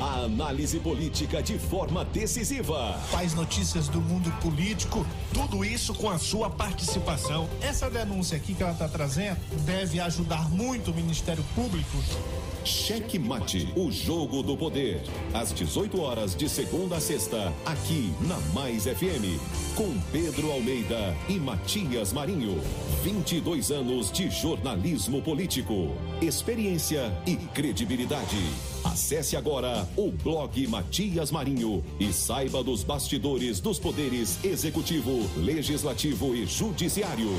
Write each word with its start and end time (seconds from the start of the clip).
A 0.00 0.24
análise 0.24 0.78
política 0.78 1.42
de 1.42 1.58
forma 1.58 2.04
decisiva. 2.04 2.96
Faz 3.10 3.34
notícias 3.34 3.88
do 3.88 4.00
mundo 4.00 4.30
político, 4.40 5.04
tudo 5.34 5.64
isso 5.64 5.92
com 5.92 6.08
a 6.08 6.18
sua 6.18 6.48
participação. 6.48 7.48
Essa 7.60 7.90
denúncia 7.90 8.36
aqui 8.36 8.54
que 8.54 8.62
ela 8.62 8.72
está 8.72 8.88
trazendo 8.88 9.40
deve 9.64 9.98
ajudar 9.98 10.48
muito 10.50 10.92
o 10.92 10.94
Ministério 10.94 11.44
Público. 11.54 11.98
Cheque 12.68 13.18
Mate, 13.18 13.72
o 13.74 13.90
jogo 13.90 14.42
do 14.42 14.54
poder. 14.54 15.00
Às 15.32 15.54
18 15.54 16.02
horas 16.02 16.36
de 16.36 16.50
segunda 16.50 16.96
a 16.96 17.00
sexta, 17.00 17.50
aqui 17.64 18.12
na 18.20 18.38
Mais 18.52 18.84
FM, 18.84 19.40
com 19.74 19.98
Pedro 20.12 20.52
Almeida 20.52 21.16
e 21.30 21.40
Matias 21.40 22.12
Marinho. 22.12 22.60
22 23.02 23.70
anos 23.70 24.12
de 24.12 24.28
jornalismo 24.28 25.22
político, 25.22 25.94
experiência 26.20 27.10
e 27.26 27.36
credibilidade. 27.36 28.36
Acesse 28.84 29.34
agora 29.34 29.88
o 29.96 30.12
blog 30.12 30.66
Matias 30.66 31.30
Marinho 31.30 31.82
e 31.98 32.12
saiba 32.12 32.62
dos 32.62 32.84
bastidores 32.84 33.60
dos 33.60 33.78
poderes 33.78 34.44
executivo, 34.44 35.26
legislativo 35.38 36.34
e 36.34 36.44
judiciário 36.44 37.30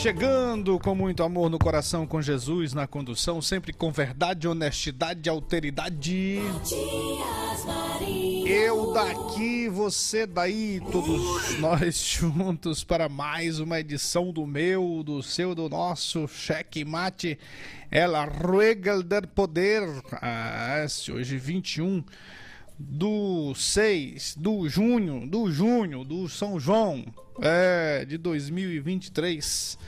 Chegando 0.03 0.81
com 0.81 0.97
muito 0.97 1.23
amor 1.23 1.49
no 1.49 1.61
coração 1.61 2.05
com 2.05 2.21
Jesus 2.21 2.75
na 2.75 2.89
condução, 2.89 3.41
sempre 3.41 3.73
com 3.73 3.93
verdade, 3.93 4.49
honestidade, 4.49 5.31
alteridade. 5.31 6.41
Eu 8.45 8.93
daqui, 8.93 9.69
você 9.69 10.27
daí, 10.27 10.83
todos 10.91 11.57
nós 11.61 12.03
juntos 12.19 12.83
para 12.83 13.09
mais 13.09 13.61
uma 13.61 13.79
edição 13.79 14.33
do 14.33 14.45
meu, 14.45 15.05
do 15.05 15.23
seu, 15.23 15.55
do 15.55 15.69
nosso 15.69 16.27
cheque 16.27 16.85
mate. 16.85 17.39
Ela 17.89 18.25
Regel 18.25 19.05
der 19.05 19.29
Poder. 19.29 19.85
Ah, 20.21 20.85
hoje 21.13 21.39
21 21.39 22.03
do 22.79 23.55
6 23.55 24.37
do 24.37 24.69
junho, 24.69 25.27
do 25.29 25.51
junho, 25.51 26.05
do 26.05 26.29
São 26.29 26.59
João, 26.59 27.05
é, 27.41 28.05
de 28.05 28.19
2023. 28.19 29.79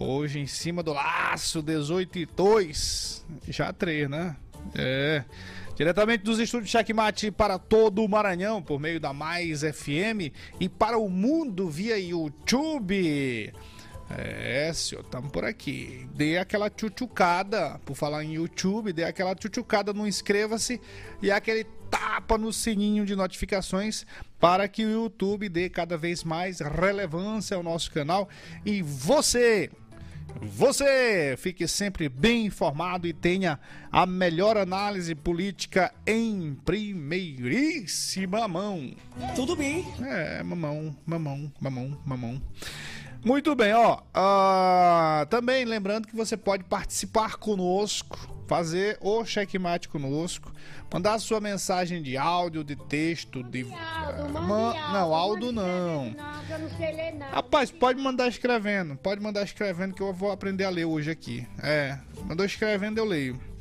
Hoje 0.00 0.40
em 0.40 0.46
cima 0.46 0.82
do 0.82 0.92
laço, 0.92 1.62
18 1.62 2.18
e 2.18 2.26
2, 2.26 3.24
já 3.48 3.72
3, 3.72 4.10
né? 4.10 4.36
É. 4.74 5.24
Diretamente 5.76 6.22
dos 6.22 6.38
estúdios 6.38 6.70
Checkmate 6.70 7.30
para 7.30 7.58
todo 7.58 8.04
o 8.04 8.08
Maranhão, 8.08 8.62
por 8.62 8.78
meio 8.78 9.00
da 9.00 9.12
Mais 9.12 9.62
FM 9.62 10.32
e 10.60 10.68
para 10.68 10.98
o 10.98 11.08
mundo 11.08 11.68
via 11.68 11.98
YouTube. 11.98 13.52
É, 14.10 14.70
senhor, 14.74 15.02
estamos 15.02 15.30
por 15.30 15.44
aqui. 15.44 16.06
Dê 16.14 16.38
aquela 16.38 16.68
tchutchucada, 16.68 17.80
por 17.84 17.94
falar 17.94 18.24
em 18.24 18.34
YouTube, 18.34 18.92
dê 18.92 19.04
aquela 19.04 19.34
tchutchucada 19.34 19.92
no 19.92 20.06
inscreva-se 20.06 20.80
e 21.22 21.30
aquele 21.30 21.64
tapa 21.90 22.36
no 22.36 22.52
sininho 22.52 23.06
de 23.06 23.16
notificações 23.16 24.06
para 24.38 24.68
que 24.68 24.84
o 24.84 24.90
YouTube 24.90 25.48
dê 25.48 25.70
cada 25.70 25.96
vez 25.96 26.22
mais 26.24 26.60
relevância 26.60 27.56
ao 27.56 27.62
nosso 27.62 27.90
canal 27.90 28.28
e 28.64 28.82
você 28.82 29.70
você 30.40 31.36
fique 31.38 31.66
sempre 31.68 32.08
bem 32.08 32.46
informado 32.46 33.06
e 33.06 33.12
tenha 33.12 33.58
a 33.90 34.04
melhor 34.04 34.56
análise 34.56 35.14
política 35.14 35.94
em 36.06 36.54
primeiríssima 36.64 38.48
mão. 38.48 38.94
Tudo 39.36 39.54
bem. 39.54 39.86
É, 40.02 40.42
mamão, 40.42 40.96
mamão, 41.06 41.52
mamão, 41.60 41.98
mamão. 42.04 42.42
Muito 43.24 43.54
bem, 43.54 43.72
ó. 43.72 44.00
Uh, 44.14 45.24
também 45.26 45.64
lembrando 45.64 46.06
que 46.06 46.14
você 46.14 46.36
pode 46.36 46.62
participar 46.64 47.36
conosco, 47.36 48.18
fazer 48.46 48.98
o 49.00 49.24
checkmate 49.24 49.88
conosco, 49.88 50.52
mandar 50.92 51.18
sua 51.18 51.40
mensagem 51.40 52.02
de 52.02 52.18
áudio, 52.18 52.62
de 52.62 52.76
texto, 52.76 53.42
de. 53.42 53.62
Uh, 53.62 54.30
man... 54.30 54.74
Não, 54.92 55.14
áudio 55.14 55.52
não. 55.52 56.10
Não, 56.10 56.42
eu 56.50 56.58
não 56.58 56.70
sei 56.76 56.92
ler 56.92 57.14
nada. 57.14 57.34
Rapaz, 57.36 57.70
pode 57.70 57.98
mandar 57.98 58.28
escrevendo. 58.28 58.94
Pode 58.96 59.22
mandar 59.22 59.42
escrevendo 59.42 59.94
que 59.94 60.02
eu 60.02 60.12
vou 60.12 60.30
aprender 60.30 60.64
a 60.64 60.70
ler 60.70 60.84
hoje 60.84 61.10
aqui. 61.10 61.48
É, 61.62 61.98
mandou 62.26 62.44
escrevendo 62.44 62.98
eu 62.98 63.06
leio. 63.06 63.53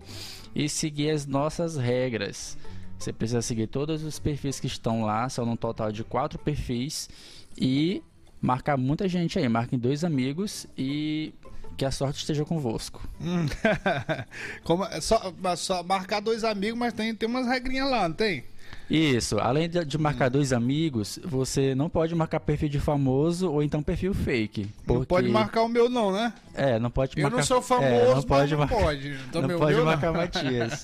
e 0.55 0.69
seguir 0.69 1.11
as 1.11 1.25
nossas 1.25 1.75
regras. 1.75 2.59
Você 2.99 3.11
precisa 3.11 3.41
seguir 3.41 3.67
todos 3.67 4.05
os 4.05 4.19
perfis 4.19 4.61
que 4.61 4.67
estão 4.67 5.03
lá, 5.03 5.27
são 5.31 5.49
um 5.49 5.57
total 5.57 5.91
de 5.91 6.05
quatro 6.05 6.39
perfis, 6.39 7.09
e 7.57 8.03
marcar 8.41 8.77
muita 8.77 9.09
gente 9.09 9.39
aí, 9.39 9.49
marquem 9.49 9.79
dois 9.79 10.05
amigos 10.05 10.67
e 10.77 11.33
que 11.77 11.85
a 11.85 11.91
sorte 11.91 12.19
esteja 12.19 12.45
convosco. 12.45 13.09
Hum. 13.21 13.47
Como, 14.65 14.85
é 14.85 15.01
só, 15.01 15.33
só 15.57 15.83
marcar 15.83 16.21
dois 16.21 16.45
amigos, 16.45 16.79
mas 16.79 16.93
tem, 16.93 17.15
tem 17.15 17.29
umas 17.29 17.47
regrinhas 17.47 17.91
lá, 17.91 18.09
não 18.09 18.15
tem? 18.15 18.45
Isso, 18.91 19.39
além 19.39 19.69
de, 19.69 19.85
de 19.85 19.97
marcar 19.97 20.27
hum. 20.27 20.33
dois 20.33 20.53
amigos, 20.53 21.19
você 21.25 21.75
não 21.77 21.89
pode 21.89 22.13
marcar 22.15 22.41
perfil 22.41 22.69
de 22.69 22.81
famoso 22.81 23.51
ou 23.51 23.63
então 23.63 23.83
perfil 23.83 24.13
fake. 24.13 24.67
Porque... 24.85 24.93
Não 24.93 25.05
pode 25.05 25.29
marcar 25.29 25.63
o 25.63 25.69
meu 25.69 25.89
não, 25.89 26.11
né? 26.11 26.33
É, 26.55 26.79
não 26.81 26.91
pode 26.91 27.13
Eu 27.17 27.23
marcar... 27.23 27.37
não 27.37 27.45
sou 27.45 27.63
famoso, 27.63 27.87
é, 27.87 28.15
não 28.15 28.23
pode 28.23 28.57
não 28.57 28.67
pode. 28.67 29.21
Então, 29.31 29.43
não 29.43 29.59
pode 29.59 29.81
marcar 29.81 30.13
não. 30.13 30.21
Matias. 30.21 30.83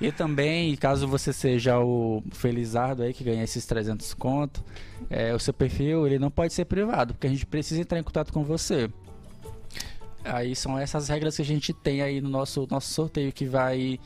e 0.00 0.10
também, 0.10 0.74
caso 0.76 1.06
você 1.06 1.32
seja 1.32 1.78
o 1.78 2.22
Felizardo 2.32 3.04
aí 3.04 3.12
que 3.12 3.22
ganha 3.22 3.44
esses 3.44 3.64
300 3.64 4.12
conto, 4.14 4.64
é, 5.08 5.32
o 5.32 5.38
seu 5.38 5.54
perfil 5.54 6.06
ele 6.06 6.18
não 6.18 6.30
pode 6.30 6.52
ser 6.52 6.64
privado, 6.64 7.14
porque 7.14 7.28
a 7.28 7.30
gente 7.30 7.46
precisa 7.46 7.80
entrar 7.80 7.98
em 7.98 8.02
contato 8.02 8.32
com 8.32 8.42
você. 8.42 8.90
Aí 10.26 10.54
são 10.54 10.78
essas 10.78 11.08
regras 11.08 11.36
que 11.36 11.42
a 11.42 11.44
gente 11.44 11.72
tem 11.72 12.02
aí 12.02 12.20
no 12.20 12.28
nosso, 12.28 12.66
nosso 12.70 12.92
sorteio 12.92 13.32
que 13.32 13.44
vai. 13.44 13.98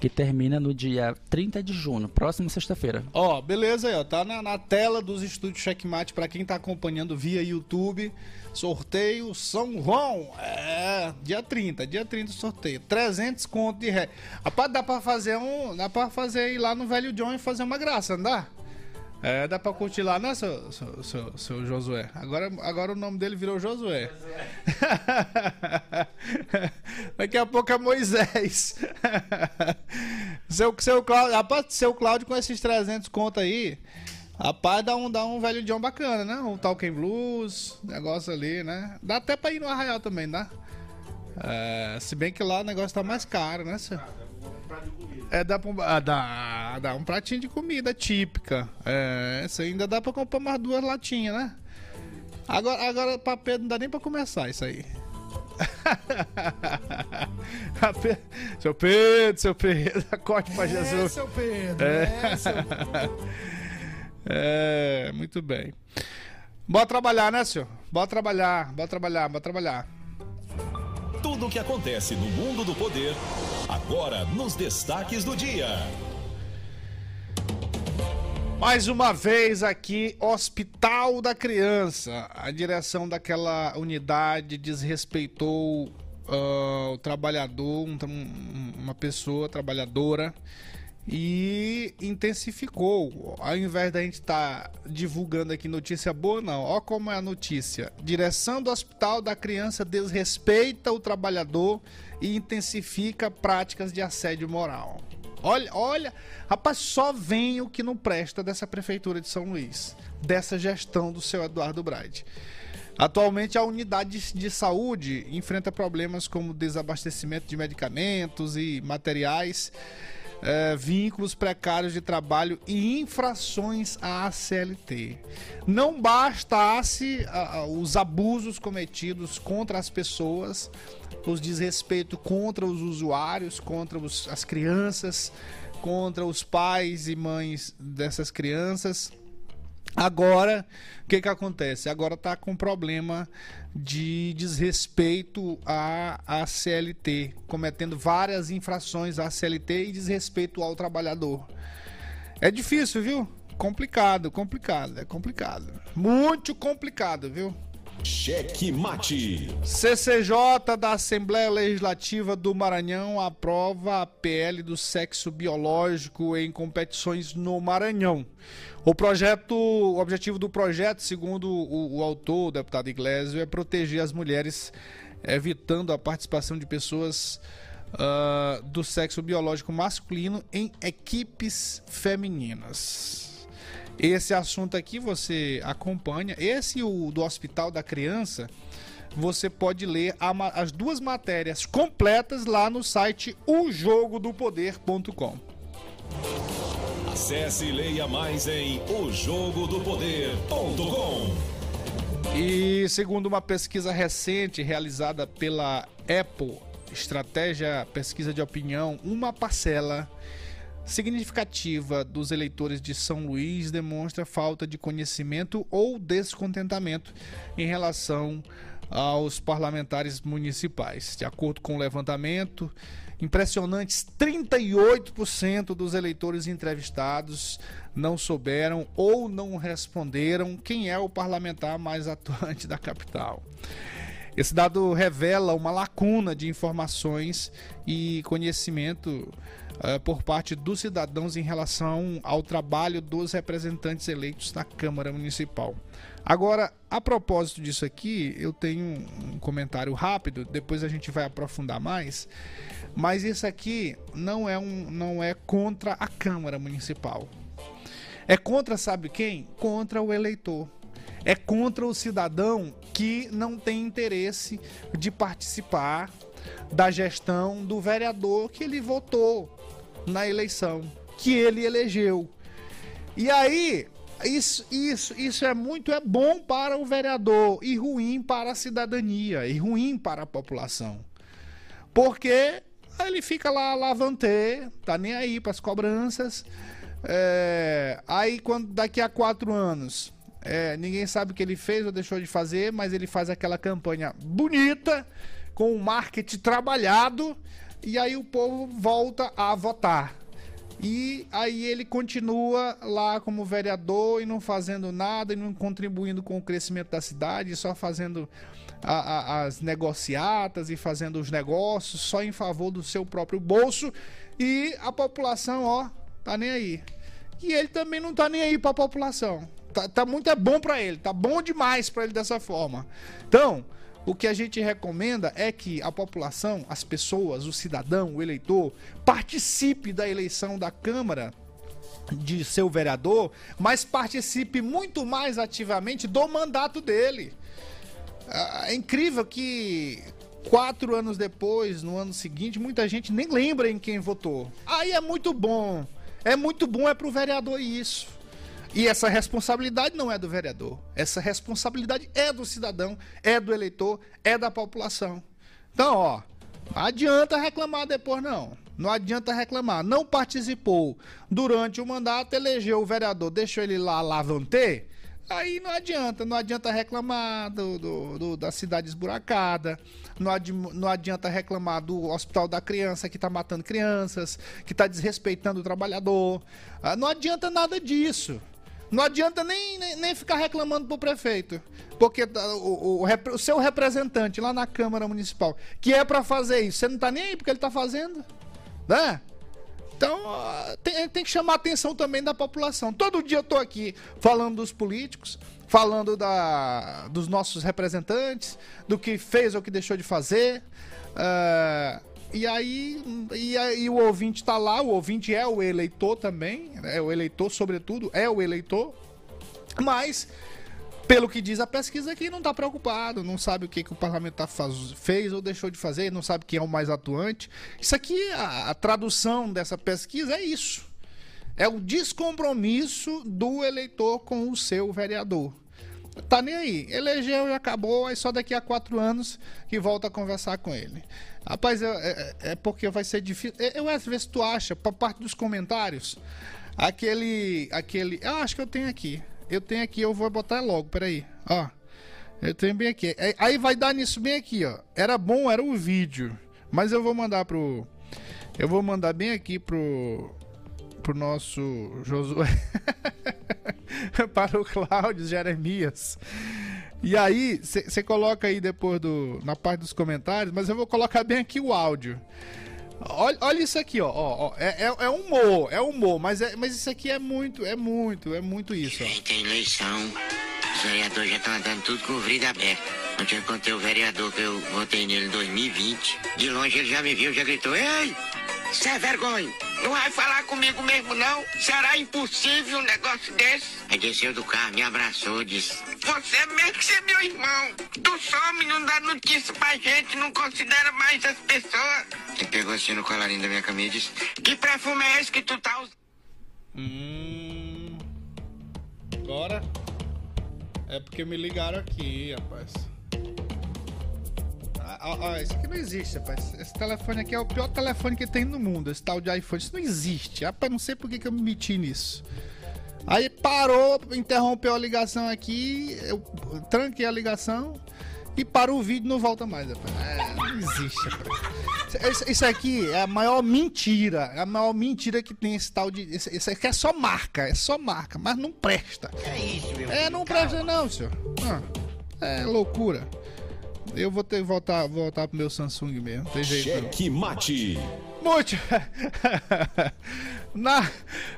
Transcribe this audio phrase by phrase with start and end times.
[0.00, 3.04] que termina no dia 30 de junho, próxima sexta-feira.
[3.12, 4.04] Ó, beleza aí, ó.
[4.04, 8.12] Tá na, na tela dos estúdios Checkmate para quem tá acompanhando via YouTube.
[8.52, 10.30] Sorteio São João.
[10.38, 12.80] É, dia 30, dia 30 sorteio.
[12.80, 14.08] 300 conto de ré.
[14.42, 15.76] Rapaz, dá pra fazer um.
[15.76, 18.46] Dá pra fazer ir lá no Velho John e fazer uma graça, não dá?
[19.22, 22.10] É, dá pra curtir lá, né, seu, seu, seu, seu Josué?
[22.14, 24.10] Agora, agora o nome dele virou Josué.
[27.16, 28.76] Daqui a pouco é Moisés.
[30.48, 33.78] seu, seu, Cláudio, rapaz, seu Cláudio com esses 300 conto aí,
[34.38, 36.36] rapaz, dá um, dá um velho John bacana, né?
[36.36, 38.98] Um Talking Blues, negócio ali, né?
[39.02, 40.48] Dá até pra ir no Arraial também, dá?
[41.42, 44.25] É, se bem que lá o negócio tá mais caro, né, senhor?
[45.30, 48.68] É, dá pra, ah, dá, dá um pratinho de comida típica.
[48.84, 51.54] É, isso ainda dá pra comprar mais duas latinhas, né?
[52.46, 54.84] Agora, agora pra Pedro não dá nem pra começar isso aí.
[58.60, 60.92] seu Pedro, seu Pedro, acorde pra Jesus.
[60.92, 62.52] É, seu Pedro, é, é seu...
[64.26, 65.72] é, muito bem.
[66.68, 67.66] Bora trabalhar, né, senhor?
[67.90, 69.95] Bora trabalhar, bora trabalhar, bora trabalhar.
[71.36, 73.12] Tudo o que acontece no mundo do poder,
[73.68, 75.68] agora nos destaques do dia.
[78.58, 82.26] Mais uma vez aqui, Hospital da Criança.
[82.34, 85.88] A direção daquela unidade desrespeitou
[86.26, 87.98] uh, o trabalhador, um,
[88.78, 90.32] uma pessoa trabalhadora
[91.08, 93.36] e intensificou.
[93.38, 96.62] Ao invés da gente estar tá divulgando aqui notícia boa, não.
[96.62, 97.92] Ó como é a notícia.
[98.02, 101.80] Direção do Hospital da Criança desrespeita o trabalhador
[102.20, 105.00] e intensifica práticas de assédio moral.
[105.42, 106.14] Olha, olha,
[106.48, 111.20] rapaz, só vem o que não presta dessa prefeitura de São Luís, dessa gestão do
[111.20, 112.24] seu Eduardo Braide.
[112.98, 119.70] Atualmente, a unidade de saúde enfrenta problemas como desabastecimento de medicamentos e materiais
[120.42, 125.18] é, vínculos precários de trabalho e infrações à CLT.
[125.66, 127.26] Não bastasse
[127.76, 130.70] os abusos cometidos contra as pessoas,
[131.26, 135.32] os desrespeito contra os usuários, contra os, as crianças,
[135.80, 139.12] contra os pais e mães dessas crianças
[139.94, 140.66] Agora,
[141.04, 141.88] o que que acontece?
[141.88, 143.28] Agora está com problema
[143.74, 151.46] de desrespeito à, à CLT, cometendo várias infrações à CLT e desrespeito ao trabalhador.
[152.40, 153.28] É difícil, viu?
[153.56, 155.72] Complicado, complicado, é complicado.
[155.94, 157.54] Muito complicado, viu?
[158.02, 159.48] Cheque mate.
[159.64, 167.60] CCJ da Assembleia Legislativa do Maranhão aprova a PL do sexo biológico em competições no
[167.60, 168.24] Maranhão.
[168.84, 174.00] O projeto, o objetivo do projeto, segundo o, o autor, o deputado Iglesio, é proteger
[174.00, 174.72] as mulheres,
[175.24, 177.40] evitando a participação de pessoas
[177.94, 183.35] uh, do sexo biológico masculino em equipes femininas.
[183.98, 186.36] Esse assunto aqui você acompanha.
[186.38, 188.46] Esse o do Hospital da Criança,
[189.16, 195.38] você pode ler a, as duas matérias completas lá no site ojogodopoder.com.
[197.10, 201.56] Acesse e leia mais em ojogodopoder.com.
[202.36, 206.58] E segundo uma pesquisa recente realizada pela Apple,
[206.92, 210.06] Estratégia Pesquisa de Opinião, uma parcela
[210.86, 217.12] significativa dos eleitores de São Luís demonstra falta de conhecimento ou descontentamento
[217.58, 218.42] em relação
[218.88, 221.16] aos parlamentares municipais.
[221.16, 222.70] De acordo com o levantamento,
[223.20, 227.58] impressionantes 38% dos eleitores entrevistados
[227.94, 233.42] não souberam ou não responderam quem é o parlamentar mais atuante da capital.
[234.36, 237.50] Esse dado revela uma lacuna de informações
[237.86, 239.32] e conhecimento
[239.78, 245.74] uh, por parte dos cidadãos em relação ao trabalho dos representantes eleitos na Câmara Municipal.
[246.24, 251.78] Agora, a propósito disso aqui, eu tenho um comentário rápido, depois a gente vai aprofundar
[251.78, 252.28] mais.
[252.96, 257.28] Mas isso aqui não é, um, não é contra a Câmara Municipal.
[258.26, 259.46] É contra, sabe quem?
[259.58, 260.68] Contra o eleitor.
[261.24, 264.60] É contra o cidadão que não tem interesse
[264.98, 266.10] de participar
[266.72, 269.55] da gestão do vereador que ele votou
[270.06, 272.28] na eleição, que ele elegeu.
[273.16, 273.86] E aí,
[274.24, 279.46] isso, isso, isso é muito é bom para o vereador e ruim para a cidadania
[279.46, 281.04] e ruim para a população.
[281.92, 282.62] Porque
[283.04, 284.26] ele fica lá lavante,
[284.84, 286.44] tá nem aí para as cobranças.
[287.04, 291.92] É, aí quando daqui a quatro anos é, ninguém sabe o que ele fez ou
[291.92, 295.06] deixou de fazer, mas ele faz aquela campanha bonita
[295.54, 297.36] com o marketing trabalhado
[297.86, 300.12] e aí o povo volta a votar.
[300.82, 306.36] E aí ele continua lá como vereador e não fazendo nada e não contribuindo com
[306.36, 308.28] o crescimento da cidade, só fazendo
[308.82, 313.92] a, a, as negociatas e fazendo os negócios só em favor do seu próprio bolso
[314.36, 315.88] e a população, ó,
[316.24, 316.82] tá nem aí.
[317.40, 319.48] E ele também não tá nem aí para a população.
[319.72, 322.84] Tá, tá muito é bom para ele, tá bom demais para ele dessa forma.
[323.28, 323.64] Então,
[324.06, 328.72] o que a gente recomenda é que a população, as pessoas, o cidadão, o eleitor,
[329.04, 331.34] participe da eleição da Câmara
[332.12, 337.32] de seu vereador, mas participe muito mais ativamente do mandato dele.
[338.28, 340.02] Ah, é incrível que
[340.48, 344.50] quatro anos depois, no ano seguinte, muita gente nem lembra em quem votou.
[344.64, 345.84] Aí é muito bom.
[346.24, 348.08] É muito bom é pro vereador isso.
[348.76, 350.78] E essa responsabilidade não é do vereador.
[350.94, 355.22] Essa responsabilidade é do cidadão, é do eleitor, é da população.
[355.72, 356.22] Então, ó,
[356.74, 358.54] adianta reclamar depois, não.
[358.76, 359.82] Não adianta reclamar.
[359.82, 360.98] Não participou
[361.30, 364.84] durante o mandato, elegeu o vereador, deixou ele lá lavante.
[365.26, 369.78] Aí não adianta, não adianta reclamar do, do, do da cidade esburacada,
[370.20, 374.86] não, adi, não adianta reclamar do hospital da criança que está matando crianças, que está
[374.86, 376.42] desrespeitando o trabalhador.
[376.82, 378.38] Ah, não adianta nada disso.
[378.90, 381.60] Não adianta nem, nem, nem, ficar reclamando pro prefeito.
[381.98, 386.22] Porque tá, o, o, o, o, seu representante lá na Câmara Municipal, que é para
[386.22, 388.24] fazer isso, você não tá nem aí porque ele tá fazendo.
[388.86, 389.20] Né?
[389.96, 390.20] Então,
[390.82, 392.92] tem, tem, que chamar a atenção também da população.
[392.92, 399.16] Todo dia eu tô aqui falando dos políticos, falando da, dos nossos representantes, do que
[399.16, 400.62] fez ou que deixou de fazer.
[401.12, 403.02] Uh, e aí,
[403.32, 407.50] e aí o ouvinte está lá, o ouvinte é o eleitor também, é o eleitor,
[407.50, 408.92] sobretudo, é o eleitor.
[409.80, 410.28] Mas,
[411.06, 413.96] pelo que diz a pesquisa aqui, não está preocupado, não sabe o que, que o
[413.96, 417.48] parlamentar faz, fez ou deixou de fazer, não sabe quem é o mais atuante.
[417.80, 420.84] Isso aqui, a, a tradução dessa pesquisa é isso.
[421.56, 425.52] É o descompromisso do eleitor com o seu vereador.
[426.28, 426.86] Tá nem aí.
[426.90, 431.02] Elegeu e acabou, aí só daqui a quatro anos que volta a conversar com ele.
[431.48, 433.56] Rapaz, é, é, é porque vai ser difícil.
[433.74, 436.18] Eu às vezes tu acha, por parte dos comentários,
[436.76, 437.68] aquele.
[437.72, 438.18] aquele.
[438.20, 439.22] Eu acho que eu tenho aqui.
[439.48, 441.24] Eu tenho aqui, eu vou botar logo, peraí.
[441.48, 441.68] Ó.
[442.42, 443.14] Eu tenho bem aqui.
[443.16, 444.78] É, aí vai dar nisso bem aqui, ó.
[444.94, 446.36] Era bom, era o vídeo.
[446.70, 447.86] Mas eu vou mandar pro.
[448.58, 450.34] Eu vou mandar bem aqui pro.
[451.02, 451.62] Pro nosso
[452.04, 452.48] Josué.
[454.34, 456.18] para o Cláudio Jeremias.
[457.06, 459.40] E aí, você coloca aí depois do.
[459.44, 462.20] na parte dos comentários, mas eu vou colocar bem aqui o áudio.
[462.98, 464.08] Olha, olha isso aqui, ó.
[464.08, 467.64] ó, ó é, é, é, humor, é humor, mas, é, mas isso aqui é muito,
[467.64, 469.04] é muito, é muito isso.
[469.04, 469.06] Ó.
[469.22, 470.12] Tem eleição,
[470.74, 472.82] os vereadores já estão andando tudo com o vidro aberto.
[473.20, 476.18] Ontem eu encontrei o vereador que eu votei nele em 2020.
[476.38, 478.16] De longe ele já me viu, já gritou: Ei,
[478.72, 479.52] você é vergonha.
[479.82, 481.44] Não vai falar comigo mesmo, não?
[481.58, 483.66] Será impossível um negócio desse?
[483.88, 487.74] Aí desceu do carro, me abraçou, disse: Você é mesmo que você é meu irmão.
[488.02, 492.06] Tu some, não dá notícia pra gente, não considera mais as pessoas.
[492.36, 494.10] Ele pegou assim no colarinho da minha camisa e disse:
[494.42, 495.96] Que perfume é esse que tu tá usando?
[496.74, 497.98] Hum.
[499.14, 499.62] Agora.
[500.88, 502.72] É porque me ligaram aqui, rapaz.
[505.08, 506.52] Ah, isso aqui não existe, rapaz.
[506.58, 509.62] Esse telefone aqui é o pior telefone que tem no mundo, esse tal de iPhone.
[509.62, 510.44] Isso não existe.
[510.44, 512.24] Rapaz, não sei por que, que eu me meti nisso.
[513.06, 516.18] Aí parou, interrompeu a ligação aqui, eu
[516.68, 517.74] tranquei a ligação
[518.36, 519.94] e parou o vídeo não volta mais, rapaz.
[520.00, 522.26] É, não existe, rapaz.
[522.26, 524.32] Isso, aqui é a maior mentira.
[524.34, 526.02] É a maior mentira que tem esse tal de.
[526.02, 529.08] Isso aqui é só marca, é só marca, mas não presta.
[529.24, 531.12] É isso, meu É, não presta, não, senhor.
[531.44, 531.62] Ah,
[532.20, 533.08] é loucura.
[533.94, 536.28] Eu vou ter que voltar, voltar pro meu Samsung mesmo.
[536.30, 537.20] Tem jeito Cheque não.
[537.20, 537.78] mate.
[538.22, 538.56] Muito.
[540.54, 540.90] na,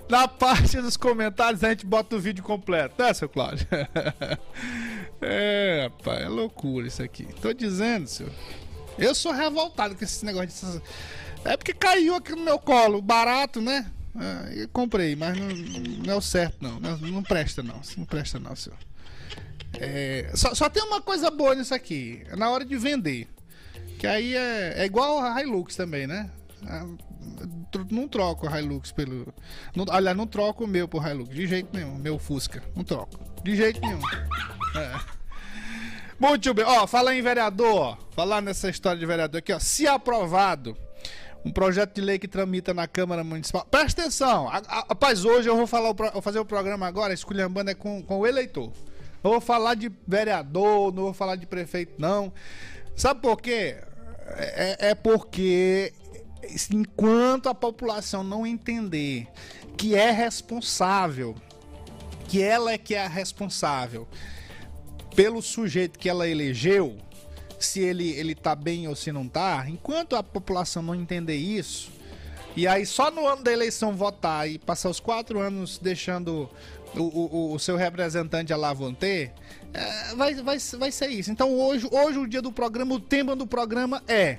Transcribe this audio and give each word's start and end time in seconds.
na 0.09 0.29
parte 0.29 0.81
dos 0.81 0.97
comentários 0.97 1.63
a 1.63 1.71
gente 1.71 1.85
bota 1.85 2.17
o 2.17 2.21
vídeo 2.21 2.43
completo, 2.43 3.03
né, 3.03 3.13
seu 3.13 3.29
Cláudio? 3.29 3.67
é, 5.21 5.89
rapaz, 5.91 6.23
é 6.23 6.29
loucura 6.29 6.87
isso 6.87 7.03
aqui. 7.03 7.27
Tô 7.41 7.53
dizendo, 7.53 8.07
senhor. 8.07 8.33
Eu 8.99 9.15
sou 9.15 9.33
revoltado 9.33 9.95
com 9.95 10.05
esse 10.05 10.25
negócio 10.25 10.49
de. 10.49 10.83
É 11.45 11.57
porque 11.57 11.73
caiu 11.73 12.17
aqui 12.17 12.33
no 12.33 12.43
meu 12.43 12.59
colo, 12.59 13.01
barato, 13.01 13.61
né? 13.61 13.91
Ah, 14.17 14.47
comprei, 14.73 15.15
mas 15.15 15.39
não, 15.39 15.49
não 15.49 16.13
é 16.13 16.17
o 16.17 16.21
certo, 16.21 16.57
não. 16.61 16.81
não. 16.81 16.97
Não 16.99 17.23
presta, 17.23 17.63
não. 17.63 17.81
Não 17.97 18.05
presta, 18.05 18.41
não, 18.41 18.57
senhor. 18.57 18.79
É, 19.81 20.31
só, 20.35 20.55
só, 20.55 20.69
tem 20.69 20.83
uma 20.83 21.01
coisa 21.01 21.31
boa 21.31 21.55
nisso 21.55 21.75
aqui, 21.75 22.23
é 22.29 22.37
na 22.37 22.51
hora 22.51 22.65
de 22.65 22.77
vender. 22.77 23.29
Que 23.99 24.07
aí 24.07 24.35
é, 24.35 24.75
é 24.83 24.85
igual 24.85 25.21
a 25.21 25.41
Hilux 25.43 25.77
também, 25.77 26.07
né? 26.07 26.31
Ah, 26.67 26.87
não 27.91 28.09
troco 28.09 28.47
o 28.47 28.57
Hilux 28.57 28.93
pelo. 28.93 29.33
Não, 29.75 29.85
aliás, 29.91 30.17
não 30.17 30.27
troco 30.27 30.65
o 30.65 30.67
meu 30.67 30.89
por 30.89 31.07
Hilux, 31.07 31.35
de 31.35 31.47
jeito 31.47 31.69
nenhum. 31.73 31.97
Meu 31.97 32.19
Fusca, 32.19 32.63
não 32.75 32.85
troco. 32.85 33.19
De 33.43 33.57
jeito 33.57 33.81
nenhum. 33.81 34.01
É. 34.77 35.19
Muito 36.19 36.53
bem, 36.53 36.65
ó, 36.65 36.87
falar 36.87 37.15
em 37.15 37.23
vereador, 37.23 37.97
falar 38.11 38.41
nessa 38.41 38.69
história 38.69 38.99
de 38.99 39.07
vereador 39.07 39.39
aqui, 39.39 39.53
ó. 39.53 39.59
Se 39.61 39.87
aprovado 39.87 40.77
um 41.45 41.53
projeto 41.53 41.95
de 41.95 42.01
lei 42.01 42.19
que 42.19 42.27
tramita 42.27 42.75
na 42.75 42.87
Câmara 42.87 43.23
Municipal. 43.23 43.65
Presta 43.71 44.03
atenção, 44.03 44.47
rapaz, 44.47 45.25
hoje 45.25 45.49
eu 45.49 45.57
vou 45.57 45.67
falar, 45.67 45.93
vou 45.93 46.23
fazer 46.23 46.39
o 46.41 46.45
programa 46.45 46.87
agora, 46.87 47.15
esculhambando 47.15 47.71
é 47.71 47.75
com, 47.75 48.03
com 48.03 48.19
o 48.19 48.27
eleitor. 48.27 48.73
Não 49.29 49.33
vou 49.33 49.41
falar 49.43 49.75
de 49.75 49.93
vereador, 50.07 50.91
não 50.91 51.03
vou 51.03 51.13
falar 51.13 51.37
de 51.37 51.45
prefeito, 51.45 51.93
não. 51.99 52.33
Sabe 52.97 53.21
por 53.21 53.39
quê? 53.43 53.77
É, 54.27 54.89
é 54.89 54.95
porque 54.95 55.93
enquanto 56.73 57.47
a 57.51 57.55
população 57.55 58.25
não 58.25 58.47
entender 58.47 59.29
que 59.77 59.95
é 59.95 60.11
responsável, 60.11 61.35
que 62.27 62.43
ela 62.43 62.73
é 62.73 62.79
que 62.79 62.95
é 62.95 63.05
a 63.05 63.09
responsável 63.09 64.09
pelo 65.15 65.43
sujeito 65.43 65.99
que 65.99 66.09
ela 66.09 66.27
elegeu, 66.27 66.97
se 67.59 67.81
ele 67.81 68.09
ele 68.13 68.35
tá 68.35 68.55
bem 68.55 68.89
ou 68.89 68.97
se 68.97 69.13
não 69.13 69.29
tá, 69.29 69.67
enquanto 69.69 70.17
a 70.17 70.23
população 70.23 70.83
não 70.83 70.95
entender 70.95 71.37
isso, 71.37 71.93
e 72.57 72.67
aí 72.67 72.87
só 72.87 73.11
no 73.11 73.27
ano 73.27 73.43
da 73.43 73.53
eleição 73.53 73.95
votar 73.95 74.49
e 74.49 74.59
passar 74.59 74.89
os 74.89 74.99
quatro 74.99 75.39
anos 75.39 75.77
deixando 75.77 76.49
o, 76.97 77.03
o, 77.03 77.55
o 77.55 77.59
seu 77.59 77.77
representante 77.77 78.53
lá 78.55 78.73
vão 78.73 78.95
ter, 78.95 79.33
é, 79.73 80.15
vai, 80.15 80.35
vai, 80.35 80.59
vai 80.59 80.93
ser 80.93 81.09
isso. 81.09 81.31
Então 81.31 81.53
hoje, 81.53 81.89
hoje 81.91 82.19
o 82.19 82.27
dia 82.27 82.43
do 82.43 82.53
programa, 82.53 82.95
o 82.95 83.01
tema 83.01 83.37
do 83.37 83.47
programa 83.47 84.03
é 84.09 84.39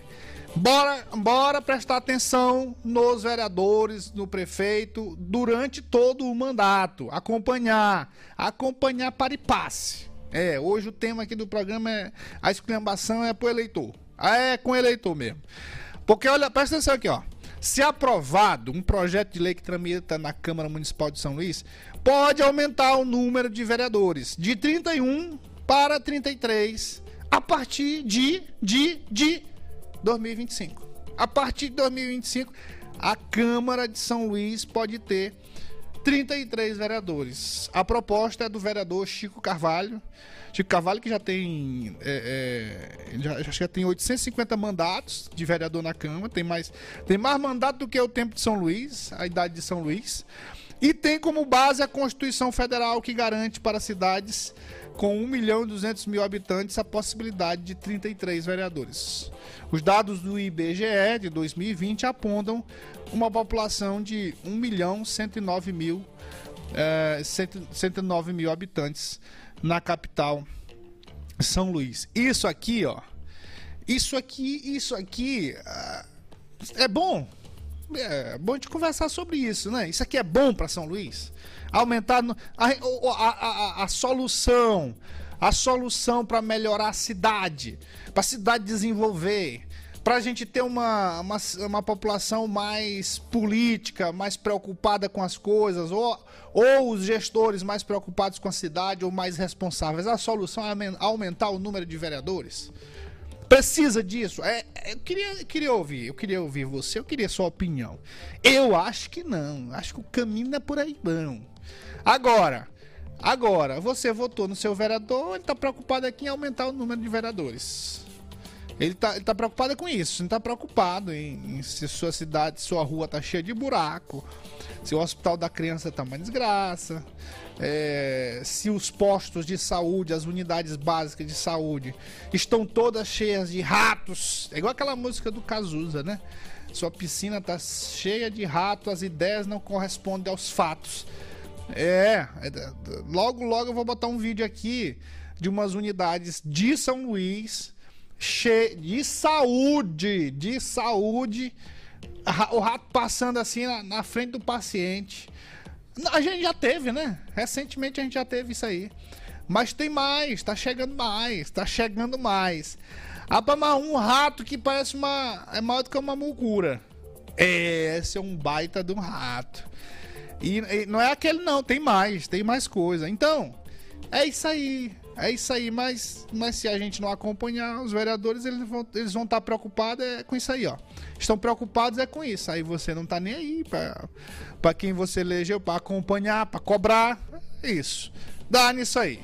Bora, 0.55 1.05
bora 1.15 1.62
prestar 1.62 1.97
atenção 1.97 2.75
nos 2.83 3.23
vereadores, 3.23 4.12
no 4.12 4.25
prefeito, 4.25 5.15
durante 5.19 5.81
todo 5.81 6.25
o 6.25 6.33
mandato. 6.33 7.07
Acompanhar. 7.12 8.12
Acompanhar 8.35 9.12
para 9.12 9.33
e 9.33 9.38
passe. 9.38 10.09
É, 10.31 10.59
hoje 10.59 10.89
o 10.89 10.91
tema 10.91 11.23
aqui 11.23 11.35
do 11.35 11.47
programa 11.47 11.91
é 11.91 12.12
a 12.41 12.51
exclamação 12.51 13.23
é 13.23 13.31
pro 13.33 13.49
eleitor. 13.49 13.93
Ah, 14.17 14.38
é 14.38 14.57
com 14.57 14.75
eleitor 14.75 15.15
mesmo. 15.15 15.39
Porque 16.05 16.27
olha, 16.27 16.49
presta 16.49 16.75
atenção 16.75 16.95
aqui, 16.95 17.07
ó. 17.07 17.21
Se 17.62 17.81
aprovado 17.81 18.71
um 18.71 18.81
projeto 18.81 19.33
de 19.33 19.39
lei 19.39 19.53
que 19.53 19.62
tramita 19.62 20.17
na 20.17 20.31
Câmara 20.31 20.69
Municipal 20.69 21.12
de 21.12 21.19
São 21.19 21.35
Luís, 21.35 21.63
pode 22.03 22.41
aumentar 22.41 22.95
o 22.95 23.05
número 23.05 23.49
de 23.49 23.63
vereadores 23.63 24.35
de 24.38 24.55
31 24.55 25.38
para 25.65 25.99
33 25.99 27.03
a 27.29 27.39
partir 27.39 28.03
de, 28.03 28.43
de, 28.62 29.01
de 29.12 29.43
2025. 30.03 30.88
A 31.17 31.27
partir 31.27 31.69
de 31.69 31.75
2025, 31.75 32.53
a 32.97 33.15
Câmara 33.15 33.88
de 33.88 33.99
São 33.99 34.27
Luís 34.27 34.65
pode 34.65 34.99
ter 34.99 35.33
33 36.03 36.77
vereadores. 36.77 37.69
A 37.73 37.83
proposta 37.83 38.45
é 38.45 38.49
do 38.49 38.59
vereador 38.59 39.07
Chico 39.07 39.41
Carvalho. 39.41 40.01
Chico 40.51 40.69
Carvalho 40.69 40.99
que 40.99 41.09
já 41.09 41.19
tem 41.19 41.95
é, 42.01 43.12
é, 43.13 43.19
já, 43.19 43.51
já 43.51 43.67
tem 43.67 43.85
850 43.85 44.57
mandatos 44.57 45.29
de 45.33 45.45
vereador 45.45 45.83
na 45.83 45.93
Câmara, 45.93 46.27
tem 46.29 46.43
mais 46.43 46.73
tem 47.05 47.17
mais 47.17 47.39
mandato 47.39 47.79
do 47.79 47.88
que 47.88 47.99
o 47.99 48.07
tempo 48.07 48.33
de 48.33 48.41
São 48.41 48.55
Luís, 48.55 49.13
a 49.13 49.27
idade 49.27 49.53
de 49.53 49.62
São 49.62 49.81
Luís. 49.81 50.25
E 50.81 50.93
tem 50.93 51.19
como 51.19 51.45
base 51.45 51.81
a 51.83 51.87
Constituição 51.87 52.51
Federal 52.51 53.01
que 53.01 53.13
garante 53.13 53.59
para 53.59 53.79
cidades 53.79 54.53
com 54.99 55.17
1 55.17 55.27
milhão 55.27 55.63
e 55.63 55.67
200 55.67 56.05
mil 56.07 56.21
habitantes 56.21 56.77
a 56.77 56.83
possibilidade 56.83 57.61
de 57.63 57.75
33 57.75 58.45
vereadores. 58.45 59.31
Os 59.71 59.81
dados 59.81 60.19
do 60.19 60.39
IBGE 60.39 61.19
de 61.21 61.29
2020 61.29 62.05
apontam 62.05 62.63
uma 63.11 63.31
população 63.31 64.03
de 64.03 64.33
1 64.43 64.49
milhão 64.51 65.05
109 65.05 65.71
mil, 65.71 66.05
é, 66.73 67.21
109 67.23 68.33
mil 68.33 68.51
habitantes 68.51 69.19
na 69.63 69.79
capital 69.79 70.43
São 71.39 71.71
Luís. 71.71 72.07
Isso 72.13 72.47
aqui, 72.47 72.85
ó. 72.85 73.01
Isso 73.87 74.15
aqui, 74.15 74.61
isso 74.75 74.95
aqui 74.95 75.55
uh, 75.57 76.05
é 76.75 76.87
bom. 76.87 77.27
É 77.95 78.38
bom 78.38 78.58
de 78.58 78.67
conversar 78.67 79.10
sobre 79.10 79.38
isso, 79.38 79.71
né? 79.71 79.89
Isso 79.89 80.04
aqui 80.04 80.17
é 80.17 80.23
bom 80.23 80.54
para 80.54 80.67
São 80.67 80.86
Luís. 80.86 81.32
Aumentar 81.71 82.23
a, 82.58 82.67
a, 82.67 83.30
a, 83.30 83.84
a 83.84 83.88
solução, 83.88 84.95
a 85.39 85.52
solução 85.52 86.25
para 86.25 86.41
melhorar 86.41 86.89
a 86.89 86.93
cidade, 86.93 87.80
para 88.13 88.21
a 88.21 88.23
cidade 88.23 88.63
desenvolver, 88.63 89.67
para 90.04 90.15
a 90.15 90.19
gente 90.19 90.45
ter 90.45 90.62
uma, 90.62 91.19
uma, 91.19 91.38
uma, 91.60 91.84
população 91.84 92.47
mais 92.47 93.19
política, 93.19 94.12
mais 94.12 94.38
preocupada 94.38 95.10
com 95.10 95.21
as 95.21 95.38
coisas, 95.38 95.91
ou, 95.91 96.17
ou 96.54 96.91
os 96.91 97.04
gestores 97.04 97.63
mais 97.63 97.84
preocupados 97.84 98.39
com 98.39 98.47
a 98.47 98.52
cidade 98.52 99.04
ou 99.04 99.12
mais 99.12 99.38
responsáveis. 99.38 100.08
A 100.08 100.17
solução 100.17 100.63
é 100.65 100.95
aumentar 100.99 101.49
o 101.49 101.60
número 101.60 101.86
de 101.86 101.97
vereadores. 101.97 102.71
Precisa 103.49 104.03
disso? 104.03 104.43
É, 104.43 104.63
é, 104.75 104.93
eu 104.93 104.99
queria, 104.99 105.43
queria 105.43 105.73
ouvir, 105.73 106.05
eu 106.05 106.13
queria 106.13 106.39
ouvir 106.39 106.65
você, 106.65 106.99
eu 106.99 107.03
queria 107.03 107.27
sua 107.27 107.47
opinião. 107.47 107.99
Eu 108.43 108.75
acho 108.75 109.09
que 109.09 109.23
não, 109.23 109.73
acho 109.73 109.95
que 109.95 109.99
o 109.99 110.03
caminho 110.03 110.49
não 110.49 110.57
é 110.57 110.59
por 110.59 110.77
aí 110.77 110.95
não. 111.03 111.41
Agora, 112.05 112.67
agora, 113.19 113.81
você 113.81 114.13
votou 114.13 114.47
no 114.47 114.55
seu 114.55 114.75
vereador, 114.75 115.31
ele 115.31 115.39
está 115.39 115.55
preocupado 115.55 116.05
aqui 116.05 116.25
em 116.25 116.27
aumentar 116.27 116.67
o 116.67 116.71
número 116.71 117.01
de 117.01 117.09
vereadores. 117.09 118.05
Ele 118.79 118.93
está 118.93 119.15
ele 119.15 119.25
tá 119.25 119.35
preocupado 119.35 119.75
com 119.75 119.89
isso, 119.89 120.21
não 120.21 120.27
está 120.27 120.39
preocupado 120.39 121.13
em, 121.13 121.57
em 121.57 121.61
se 121.61 121.85
sua 121.87 122.13
cidade, 122.13 122.61
sua 122.61 122.81
rua 122.81 123.05
está 123.05 123.21
cheia 123.21 123.43
de 123.43 123.53
buraco, 123.53 124.23
se 124.83 124.95
o 124.95 124.99
hospital 124.99 125.35
da 125.35 125.49
criança 125.49 125.89
está 125.89 126.03
uma 126.03 126.17
desgraça, 126.17 127.03
é, 127.59 128.41
se 128.45 128.69
os 128.69 128.89
postos 128.89 129.45
de 129.45 129.57
saúde, 129.57 130.13
as 130.13 130.23
unidades 130.23 130.77
básicas 130.77 131.27
de 131.27 131.33
saúde 131.33 131.93
estão 132.31 132.65
todas 132.65 133.05
cheias 133.05 133.51
de 133.51 133.59
ratos. 133.59 134.49
É 134.53 134.59
igual 134.59 134.71
aquela 134.71 134.95
música 134.95 135.29
do 135.29 135.41
Cazuza, 135.41 136.01
né? 136.01 136.21
Sua 136.71 136.89
piscina 136.89 137.39
está 137.39 137.59
cheia 137.59 138.31
de 138.31 138.45
ratos, 138.45 138.93
as 138.93 139.01
ideias 139.01 139.45
não 139.45 139.59
correspondem 139.59 140.31
aos 140.31 140.49
fatos. 140.49 141.05
É, 141.75 142.27
é, 142.41 142.73
logo, 143.09 143.43
logo 143.43 143.71
eu 143.71 143.73
vou 143.73 143.83
botar 143.83 144.07
um 144.07 144.17
vídeo 144.17 144.45
aqui 144.45 144.97
de 145.37 145.49
umas 145.49 145.73
unidades 145.73 146.41
de 146.45 146.77
São 146.77 147.05
Luís 147.07 147.73
cheio 148.19 148.75
de 148.75 149.03
saúde, 149.03 150.29
de 150.29 150.60
saúde. 150.60 151.51
O 152.51 152.60
rato 152.60 152.86
passando 152.91 153.39
assim 153.39 153.65
na, 153.65 153.82
na 153.82 154.03
frente 154.03 154.32
do 154.34 154.39
paciente 154.39 155.29
a 156.12 156.21
gente 156.21 156.41
já 156.41 156.53
teve, 156.53 156.91
né? 156.91 157.19
Recentemente 157.36 157.99
a 157.99 158.03
gente 158.03 158.13
já 158.13 158.23
teve 158.23 158.53
isso 158.53 158.65
aí. 158.65 158.91
Mas 159.47 159.73
tem 159.73 159.89
mais, 159.89 160.43
tá 160.43 160.55
chegando 160.55 160.95
mais, 160.95 161.49
tá 161.49 161.65
chegando 161.65 162.17
mais. 162.17 162.77
Abama 163.29 163.75
um 163.75 163.95
rato 163.95 164.43
que 164.43 164.58
parece 164.58 164.95
uma. 164.95 165.47
é 165.51 165.62
maior 165.62 165.84
do 165.84 165.89
que 165.89 165.97
uma 165.97 166.15
mucura. 166.15 166.79
Esse 167.36 168.17
é 168.17 168.21
um 168.21 168.36
baita 168.36 168.84
de 168.84 168.93
um 168.93 168.99
rato. 168.99 169.67
E, 170.41 170.60
e, 170.60 170.86
não 170.86 171.01
é 171.01 171.12
aquele 171.12 171.39
não, 171.43 171.62
tem 171.62 171.79
mais, 171.79 172.27
tem 172.27 172.43
mais 172.43 172.67
coisa. 172.67 173.10
Então, 173.10 173.53
é 174.12 174.25
isso 174.25 174.47
aí. 174.47 174.91
É 175.21 175.29
isso 175.29 175.51
aí, 175.51 175.69
mas, 175.69 176.25
mas 176.32 176.55
se 176.55 176.67
a 176.67 176.77
gente 176.79 177.01
não 177.01 177.10
acompanhar, 177.10 177.82
os 177.82 177.91
vereadores 177.91 178.45
eles 178.45 178.67
vão 178.67 178.88
eles 178.95 179.13
vão 179.13 179.23
estar 179.23 179.38
tá 179.38 179.41
preocupados 179.41 180.05
é 180.05 180.23
com 180.23 180.36
isso 180.36 180.51
aí, 180.51 180.65
ó. 180.65 180.77
Estão 181.19 181.38
preocupados 181.38 181.99
é 181.99 182.05
com 182.05 182.23
isso. 182.23 182.49
Aí 182.49 182.63
você 182.63 182.95
não 182.95 183.05
tá 183.05 183.19
nem 183.19 183.36
aí 183.36 183.63
para 184.62 184.73
quem 184.73 184.93
você 184.93 185.19
elegeu, 185.19 185.60
para 185.60 185.75
acompanhar, 185.75 186.45
para 186.45 186.60
cobrar. 186.60 187.19
É 187.62 187.69
isso. 187.69 188.12
Dá 188.49 188.71
nisso 188.71 188.97
aí. 188.97 189.19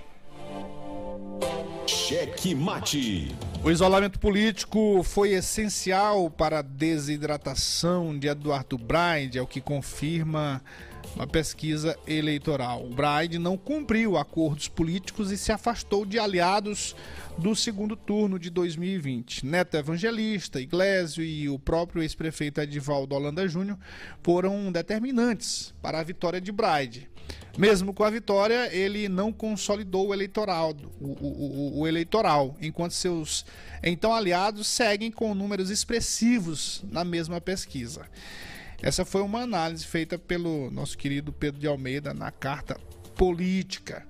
Cheque 1.87 2.53
mate. 2.53 3.35
O 3.63 3.71
isolamento 3.71 4.19
político 4.19 5.01
foi 5.03 5.31
essencial 5.31 6.29
para 6.29 6.59
a 6.59 6.61
desidratação 6.61 8.17
de 8.17 8.27
Eduardo 8.27 8.77
Braide, 8.77 9.37
é 9.37 9.41
o 9.41 9.47
que 9.47 9.61
confirma 9.61 10.61
uma 11.15 11.27
pesquisa 11.27 11.97
eleitoral. 12.07 12.85
O 12.85 12.89
Braide 12.89 13.37
não 13.37 13.57
cumpriu 13.57 14.17
acordos 14.17 14.67
políticos 14.67 15.31
e 15.31 15.37
se 15.37 15.51
afastou 15.51 16.05
de 16.05 16.17
aliados 16.17 16.95
do 17.37 17.55
segundo 17.55 17.95
turno 17.95 18.39
de 18.39 18.49
2020. 18.49 19.45
Neto 19.45 19.75
Evangelista, 19.75 20.59
Iglesio 20.59 21.23
e 21.23 21.49
o 21.49 21.59
próprio 21.59 22.01
ex-prefeito 22.01 22.61
Edivaldo 22.61 23.15
Holanda 23.15 23.47
Júnior 23.47 23.77
foram 24.23 24.71
determinantes 24.71 25.73
para 25.81 25.99
a 25.99 26.03
vitória 26.03 26.41
de 26.41 26.51
Braide. 26.51 27.09
Mesmo 27.57 27.93
com 27.93 28.03
a 28.03 28.09
vitória, 28.09 28.69
ele 28.75 29.07
não 29.07 29.31
consolidou 29.31 30.09
o 30.09 30.13
eleitoral, 30.13 30.75
o, 30.99 31.07
o, 31.07 31.79
o, 31.79 31.87
eleitoral, 31.87 32.55
enquanto 32.61 32.91
seus 32.91 33.45
então 33.81 34.13
aliados 34.13 34.67
seguem 34.67 35.09
com 35.09 35.33
números 35.33 35.69
expressivos 35.69 36.83
na 36.91 37.05
mesma 37.05 37.39
pesquisa. 37.39 38.09
Essa 38.85 39.03
foi 39.03 39.23
uma 39.23 39.41
análise 39.41 39.83
feita 39.83 40.15
pelo 40.15 40.69
nosso 40.69 40.95
querido 40.95 41.33
Pedro 41.33 41.59
de 41.59 41.65
Almeida 41.65 42.13
na 42.13 42.29
carta 42.29 42.79
política. 43.15 44.05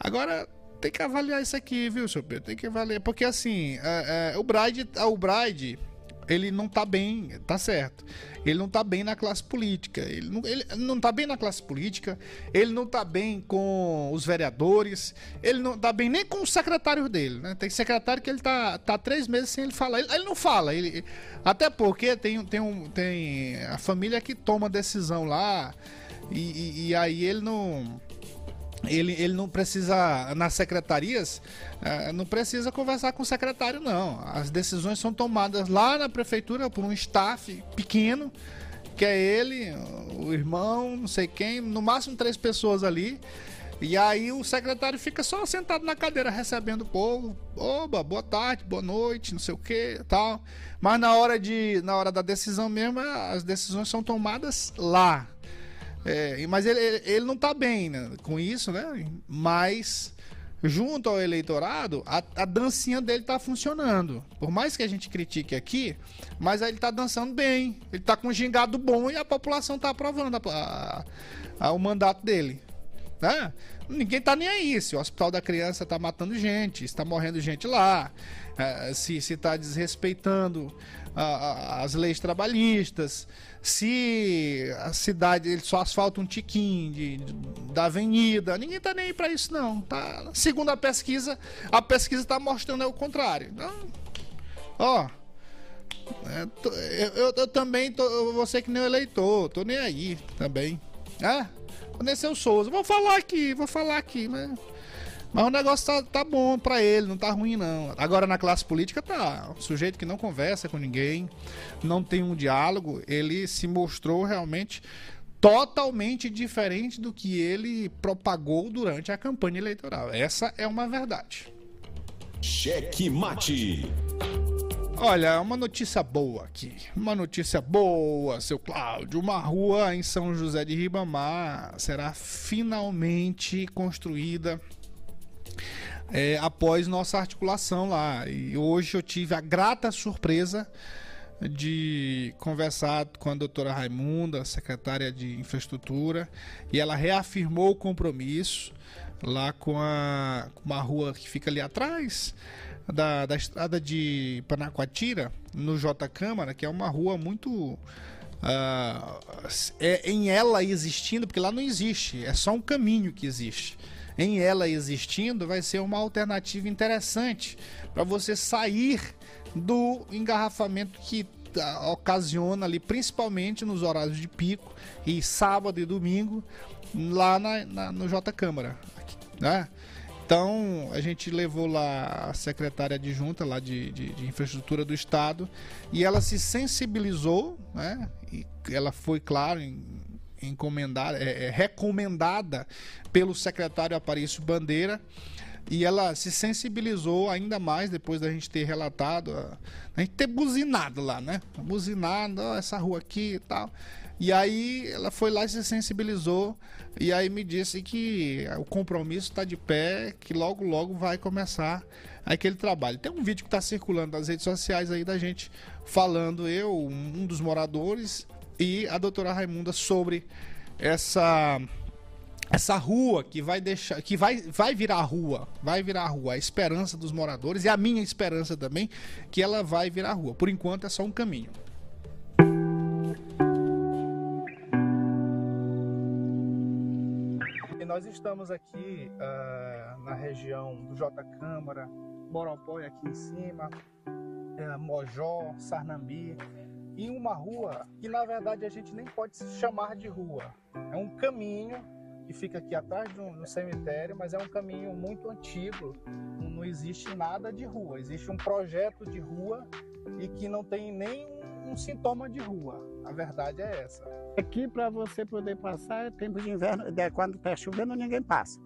Agora, 0.00 0.48
tem 0.80 0.90
que 0.90 1.02
avaliar 1.02 1.42
isso 1.42 1.54
aqui, 1.54 1.90
viu, 1.90 2.08
seu 2.08 2.22
Pedro? 2.22 2.44
Tem 2.44 2.56
que 2.56 2.66
avaliar. 2.66 2.98
Porque 3.02 3.26
assim, 3.26 3.78
é, 3.82 4.32
é, 4.32 4.38
o 4.38 4.42
Bride, 4.42 4.88
o 5.04 5.18
Bride, 5.18 5.78
ele 6.28 6.50
não 6.50 6.68
tá 6.68 6.84
bem, 6.84 7.30
tá 7.46 7.56
certo. 7.58 8.04
Ele 8.44 8.58
não 8.58 8.68
tá 8.68 8.84
bem 8.84 9.02
na 9.02 9.16
classe 9.16 9.42
política. 9.42 10.00
Ele 10.00 10.28
não, 10.28 10.42
ele 10.46 10.64
não 10.76 11.00
tá 11.00 11.10
bem 11.10 11.26
na 11.26 11.36
classe 11.36 11.62
política. 11.62 12.18
Ele 12.54 12.72
não 12.72 12.86
tá 12.86 13.04
bem 13.04 13.40
com 13.40 14.10
os 14.12 14.24
vereadores. 14.24 15.14
Ele 15.42 15.58
não 15.58 15.76
tá 15.76 15.92
bem 15.92 16.08
nem 16.08 16.24
com 16.24 16.42
os 16.42 16.52
secretários 16.52 17.08
dele, 17.08 17.40
né? 17.40 17.54
Tem 17.54 17.68
secretário 17.68 18.22
que 18.22 18.30
ele 18.30 18.40
tá, 18.40 18.78
tá 18.78 18.96
três 18.96 19.26
meses 19.26 19.50
sem 19.50 19.64
ele 19.64 19.72
falar. 19.72 20.00
Ele, 20.00 20.12
ele 20.12 20.24
não 20.24 20.34
fala. 20.34 20.74
Ele, 20.74 21.04
até 21.44 21.68
porque 21.68 22.16
tem, 22.16 22.44
tem, 22.44 22.60
um, 22.60 22.88
tem 22.88 23.56
a 23.64 23.78
família 23.78 24.20
que 24.20 24.34
toma 24.34 24.68
decisão 24.68 25.24
lá. 25.24 25.74
E, 26.30 26.40
e, 26.40 26.86
e 26.88 26.94
aí 26.94 27.24
ele 27.24 27.40
não 27.40 28.00
ele, 28.84 29.12
ele 29.12 29.32
não 29.32 29.48
precisa, 29.48 30.34
nas 30.34 30.54
secretarias, 30.54 31.40
é, 31.80 32.12
não 32.12 32.26
precisa 32.26 32.70
conversar 32.70 33.12
com 33.12 33.22
o 33.22 33.26
secretário, 33.26 33.80
não. 33.80 34.20
As 34.26 34.50
decisões 34.50 34.98
são 34.98 35.12
tomadas 35.12 35.68
lá 35.68 35.98
na 35.98 36.08
prefeitura 36.08 36.68
por 36.68 36.84
um 36.84 36.92
staff 36.92 37.62
pequeno, 37.74 38.32
que 38.96 39.04
é 39.04 39.16
ele, 39.18 39.72
o 40.16 40.32
irmão, 40.32 40.96
não 40.96 41.08
sei 41.08 41.26
quem, 41.26 41.60
no 41.60 41.82
máximo 41.82 42.16
três 42.16 42.36
pessoas 42.36 42.82
ali. 42.82 43.20
E 43.78 43.94
aí 43.94 44.32
o 44.32 44.42
secretário 44.42 44.98
fica 44.98 45.22
só 45.22 45.44
sentado 45.44 45.84
na 45.84 45.94
cadeira 45.94 46.30
recebendo 46.30 46.80
o 46.80 46.86
povo. 46.86 47.36
Oba, 47.54 48.02
boa 48.02 48.22
tarde, 48.22 48.64
boa 48.64 48.80
noite, 48.80 49.32
não 49.32 49.38
sei 49.38 49.52
o 49.52 49.58
que, 49.58 50.00
tal. 50.08 50.42
Mas 50.80 50.98
na 50.98 51.14
hora 51.14 51.38
de, 51.38 51.82
na 51.84 51.94
hora 51.94 52.10
da 52.10 52.22
decisão 52.22 52.70
mesmo, 52.70 53.00
as 53.00 53.42
decisões 53.42 53.88
são 53.88 54.02
tomadas 54.02 54.72
lá. 54.78 55.28
É, 56.06 56.46
mas 56.46 56.64
ele, 56.64 56.80
ele 57.04 57.24
não 57.24 57.34
está 57.34 57.52
bem 57.52 57.90
né, 57.90 58.12
com 58.22 58.38
isso, 58.38 58.70
né? 58.70 59.06
Mas 59.28 60.14
junto 60.62 61.08
ao 61.08 61.20
eleitorado, 61.20 62.02
a, 62.06 62.22
a 62.36 62.44
dancinha 62.44 63.00
dele 63.00 63.20
está 63.20 63.38
funcionando. 63.38 64.24
Por 64.38 64.50
mais 64.50 64.76
que 64.76 64.82
a 64.82 64.88
gente 64.88 65.08
critique 65.08 65.54
aqui, 65.54 65.96
mas 66.38 66.62
ele 66.62 66.76
está 66.76 66.90
dançando 66.90 67.34
bem. 67.34 67.76
Ele 67.92 68.02
está 68.02 68.16
com 68.16 68.28
um 68.28 68.32
gingado 68.32 68.78
bom 68.78 69.10
e 69.10 69.16
a 69.16 69.24
população 69.24 69.76
está 69.76 69.90
aprovando 69.90 70.40
a, 70.48 71.04
a, 71.58 71.72
o 71.72 71.78
mandato 71.78 72.24
dele. 72.24 72.60
Né? 73.20 73.52
Ninguém 73.88 74.20
tá 74.20 74.36
nem 74.36 74.48
aí. 74.48 74.80
Se 74.80 74.96
o 74.96 75.00
hospital 75.00 75.30
da 75.30 75.40
criança 75.40 75.84
está 75.84 75.98
matando 75.98 76.38
gente, 76.38 76.84
está 76.84 77.04
morrendo 77.04 77.40
gente 77.40 77.66
lá, 77.66 78.10
é, 78.58 78.92
se 78.94 79.16
está 79.16 79.56
desrespeitando 79.56 80.74
as 81.16 81.94
leis 81.94 82.20
trabalhistas, 82.20 83.26
se 83.62 84.70
a 84.80 84.92
cidade 84.92 85.48
ele 85.48 85.62
só 85.62 85.80
asfalta 85.80 86.20
um 86.20 86.26
tiquinho 86.26 86.92
de, 86.92 87.16
da 87.72 87.86
avenida, 87.86 88.58
ninguém 88.58 88.78
tá 88.78 88.92
nem 88.92 89.06
aí 89.06 89.12
para 89.14 89.28
isso 89.28 89.50
não, 89.50 89.80
tá? 89.80 90.30
Segundo 90.34 90.68
a 90.68 90.76
pesquisa, 90.76 91.38
a 91.72 91.80
pesquisa 91.80 92.20
está 92.20 92.38
mostrando 92.38 92.84
é 92.84 92.86
o 92.86 92.92
contrário. 92.92 93.50
Então, 93.50 93.72
ó, 94.78 95.08
é, 96.26 96.46
eu, 97.02 97.08
eu, 97.08 97.34
eu, 97.34 97.48
também 97.48 97.90
tô, 97.90 98.34
você 98.34 98.60
que 98.60 98.70
nem 98.70 98.84
eleitor, 98.84 99.48
tô 99.48 99.64
nem 99.64 99.78
aí 99.78 100.18
também, 100.36 100.78
é? 101.22 101.46
Conhecer 101.96 102.28
o 102.28 102.34
Souza, 102.34 102.70
vou 102.70 102.84
falar 102.84 103.16
aqui, 103.16 103.54
vou 103.54 103.66
falar 103.66 103.96
aqui, 103.96 104.28
mas 104.28 104.50
mas 105.36 105.44
o 105.44 105.50
negócio 105.50 105.86
tá, 105.86 106.02
tá 106.02 106.24
bom 106.24 106.58
para 106.58 106.82
ele, 106.82 107.06
não 107.06 107.16
tá 107.18 107.30
ruim 107.30 107.56
não. 107.56 107.92
Agora 107.98 108.26
na 108.26 108.38
classe 108.38 108.64
política 108.64 109.02
tá. 109.02 109.52
O 109.54 109.60
sujeito 109.60 109.98
que 109.98 110.06
não 110.06 110.16
conversa 110.16 110.66
com 110.66 110.78
ninguém, 110.78 111.28
não 111.82 112.02
tem 112.02 112.22
um 112.22 112.34
diálogo, 112.34 113.02
ele 113.06 113.46
se 113.46 113.66
mostrou 113.66 114.24
realmente 114.24 114.82
totalmente 115.38 116.30
diferente 116.30 116.98
do 117.00 117.12
que 117.12 117.38
ele 117.38 117.90
propagou 118.00 118.70
durante 118.70 119.12
a 119.12 119.18
campanha 119.18 119.58
eleitoral. 119.58 120.10
Essa 120.10 120.54
é 120.56 120.66
uma 120.66 120.88
verdade. 120.88 121.52
Cheque 122.40 123.10
mate. 123.10 123.84
Olha, 124.98 125.40
uma 125.42 125.58
notícia 125.58 126.02
boa 126.02 126.44
aqui. 126.44 126.74
Uma 126.96 127.14
notícia 127.14 127.60
boa, 127.60 128.40
seu 128.40 128.58
Cláudio. 128.58 129.20
Uma 129.20 129.38
rua 129.38 129.94
em 129.94 130.02
São 130.02 130.34
José 130.34 130.64
de 130.64 130.74
Ribamar 130.74 131.74
será 131.78 132.14
finalmente 132.14 133.66
construída 133.68 134.58
é, 136.10 136.38
após 136.38 136.86
nossa 136.86 137.18
articulação 137.18 137.90
lá. 137.90 138.26
E 138.26 138.56
hoje 138.56 138.96
eu 138.96 139.02
tive 139.02 139.34
a 139.34 139.40
grata 139.40 139.92
surpresa 139.92 140.66
de 141.42 142.34
conversar 142.38 143.06
com 143.18 143.30
a 143.30 143.34
doutora 143.34 143.74
Raimunda, 143.74 144.46
secretária 144.46 145.12
de 145.12 145.38
Infraestrutura, 145.38 146.26
e 146.72 146.80
ela 146.80 146.96
reafirmou 146.96 147.72
o 147.72 147.76
compromisso 147.76 148.72
lá 149.22 149.52
com 149.52 149.78
a 149.78 150.48
uma 150.64 150.80
rua 150.80 151.12
que 151.12 151.28
fica 151.28 151.50
ali 151.50 151.60
atrás 151.60 152.34
da, 152.92 153.26
da 153.26 153.36
estrada 153.36 153.80
de 153.80 154.42
Panacoatira, 154.46 155.32
no 155.52 155.76
J 155.78 156.08
Câmara, 156.08 156.54
que 156.54 156.64
é 156.64 156.68
uma 156.68 156.88
rua 156.88 157.16
muito. 157.18 157.50
Uh, 157.52 157.78
é, 159.80 160.08
em 160.08 160.28
ela 160.28 160.62
existindo, 160.62 161.26
porque 161.26 161.40
lá 161.40 161.50
não 161.50 161.62
existe, 161.62 162.24
é 162.24 162.34
só 162.34 162.52
um 162.52 162.60
caminho 162.60 163.12
que 163.12 163.26
existe. 163.26 163.78
Em 164.18 164.38
ela 164.40 164.68
existindo, 164.68 165.46
vai 165.46 165.62
ser 165.62 165.80
uma 165.80 165.98
alternativa 165.98 166.68
interessante 166.68 167.56
para 167.92 168.04
você 168.04 168.36
sair 168.36 169.00
do 169.54 170.06
engarrafamento 170.10 170.98
que 171.00 171.26
ah, 171.60 171.90
ocasiona 171.90 172.66
ali, 172.66 172.78
principalmente 172.78 173.64
nos 173.64 173.82
horários 173.82 174.18
de 174.18 174.28
pico 174.28 174.74
e 175.06 175.22
sábado 175.22 175.80
e 175.80 175.86
domingo, 175.86 176.44
lá 176.94 177.38
na, 177.38 177.64
na 177.64 177.92
no 177.92 178.08
J 178.08 178.32
Câmara. 178.32 178.76
Né? 179.40 179.68
Então, 180.26 180.90
a 180.92 181.00
gente 181.00 181.30
levou 181.30 181.68
lá 181.68 182.30
a 182.30 182.34
secretária 182.34 182.96
adjunta 182.96 183.44
lá 183.44 183.60
de, 183.60 183.92
de, 183.92 184.12
de, 184.12 184.26
infraestrutura 184.26 184.84
do 184.84 184.92
estado 184.92 185.48
e 185.92 186.02
ela 186.02 186.20
se 186.20 186.36
sensibilizou, 186.36 187.56
né? 187.72 188.10
E 188.32 188.44
ela 188.72 188.90
foi, 188.90 189.20
claro, 189.20 189.60
encomendada, 190.42 191.16
é, 191.16 191.44
é, 191.44 191.50
recomendada 191.50 192.66
pelo 193.12 193.36
secretário 193.36 193.96
Aparício 193.96 194.42
Bandeira 194.42 195.00
e 195.70 195.84
ela 195.84 196.12
se 196.16 196.32
sensibilizou 196.32 197.30
ainda 197.30 197.60
mais 197.60 197.88
depois 197.88 198.20
da 198.20 198.28
gente 198.28 198.50
ter 198.50 198.64
relatado, 198.64 199.32
a 199.96 200.00
gente 200.00 200.10
ter 200.10 200.26
buzinado 200.26 201.02
lá, 201.02 201.20
né? 201.20 201.40
Buzinado, 201.56 202.42
ó, 202.42 202.56
essa 202.56 202.76
rua 202.78 202.98
aqui 202.98 203.34
e 203.34 203.38
tal. 203.38 203.70
E 204.18 204.32
aí 204.32 204.86
ela 204.90 205.10
foi 205.10 205.30
lá 205.30 205.44
e 205.44 205.48
se 205.48 205.62
sensibilizou 205.62 206.56
e 206.98 207.12
aí 207.12 207.28
me 207.28 207.44
disse 207.44 207.82
que 207.82 208.46
o 208.58 208.64
compromisso 208.64 209.30
está 209.30 209.44
de 209.44 209.56
pé, 209.56 210.14
que 210.18 210.32
logo 210.32 210.64
logo 210.64 210.94
vai 210.94 211.18
começar 211.18 211.82
aquele 212.24 212.56
trabalho. 212.56 212.98
Tem 212.98 213.12
um 213.12 213.22
vídeo 213.22 213.44
que 213.44 213.48
está 213.48 213.60
circulando 213.60 214.16
nas 214.16 214.28
redes 214.28 214.44
sociais 214.44 214.90
aí 214.90 215.04
da 215.04 215.18
gente 215.18 215.50
falando 215.84 216.48
eu, 216.48 216.74
um 216.74 217.26
dos 217.26 217.40
moradores 217.40 218.26
e 218.58 218.88
a 218.88 218.96
doutora 218.96 219.32
Raimunda 219.32 219.72
sobre 219.72 220.24
essa 220.78 221.60
essa 222.48 222.76
rua 222.76 223.24
que 223.24 223.42
vai 223.42 223.60
deixar 223.60 224.00
que 224.00 224.16
vai 224.16 224.40
vai 224.40 224.74
virar 224.74 225.02
rua, 225.02 225.48
vai 225.62 225.82
virar 225.82 226.06
rua, 226.06 226.34
a 226.34 226.38
esperança 226.38 226.96
dos 226.96 227.12
moradores 227.12 227.64
e 227.64 227.68
a 227.68 227.76
minha 227.76 228.02
esperança 228.02 228.56
também 228.56 228.88
que 229.30 229.42
ela 229.42 229.62
vai 229.62 229.90
virar 229.90 230.14
rua. 230.14 230.34
Por 230.34 230.48
enquanto 230.48 230.86
é 230.86 230.88
só 230.88 231.02
um 231.02 231.10
caminho. 231.10 231.50
Nós 237.96 238.04
estamos 238.04 238.50
aqui 238.50 239.10
uh, 239.14 240.04
na 240.04 240.12
região 240.12 240.84
do 240.84 240.94
J 240.94 241.24
Câmara, 241.40 241.86
Morompóia 242.30 242.88
aqui 242.88 243.08
em 243.08 243.14
cima, 243.14 243.70
uh, 244.06 244.78
Mojó, 244.78 245.54
Sarnambi, 245.56 246.36
em 246.94 247.08
uma 247.08 247.32
rua 247.32 247.88
que 247.98 248.06
na 248.06 248.22
verdade 248.26 248.66
a 248.66 248.68
gente 248.68 248.94
nem 248.94 249.06
pode 249.06 249.34
chamar 249.58 249.96
de 249.96 250.08
rua. 250.08 250.54
É 250.92 250.94
um 250.94 251.08
caminho 251.16 251.82
que 252.26 252.34
fica 252.34 252.58
aqui 252.58 252.74
atrás 252.74 253.10
do, 253.14 253.30
no 253.30 253.46
cemitério, 253.46 254.14
mas 254.14 254.34
é 254.34 254.38
um 254.38 254.48
caminho 254.48 254.92
muito 254.92 255.30
antigo. 255.30 255.94
Não, 256.38 256.62
existe 256.66 257.16
nada 257.16 257.50
de 257.50 257.64
rua. 257.64 257.98
Existe 257.98 258.30
um 258.30 258.36
projeto 258.36 259.06
de 259.06 259.20
rua 259.20 259.66
e 260.18 260.28
que 260.28 260.48
não 260.48 260.62
tem 260.62 260.92
nem 260.92 261.26
um 261.66 261.76
sintoma 261.76 262.28
de 262.28 262.40
rua. 262.40 262.80
A 263.04 263.12
verdade 263.12 263.62
é 263.62 263.82
essa. 263.82 264.04
Aqui 264.38 264.68
para 264.68 264.90
você 264.90 265.24
poder 265.24 265.56
passar 265.56 266.06
é 266.06 266.10
tempo 266.10 266.40
de 266.40 266.50
inverno, 266.50 266.84
é, 266.96 267.10
quando 267.10 267.36
está 267.36 267.54
chovendo 267.56 267.94
ninguém 267.94 268.22
passa. 268.22 268.60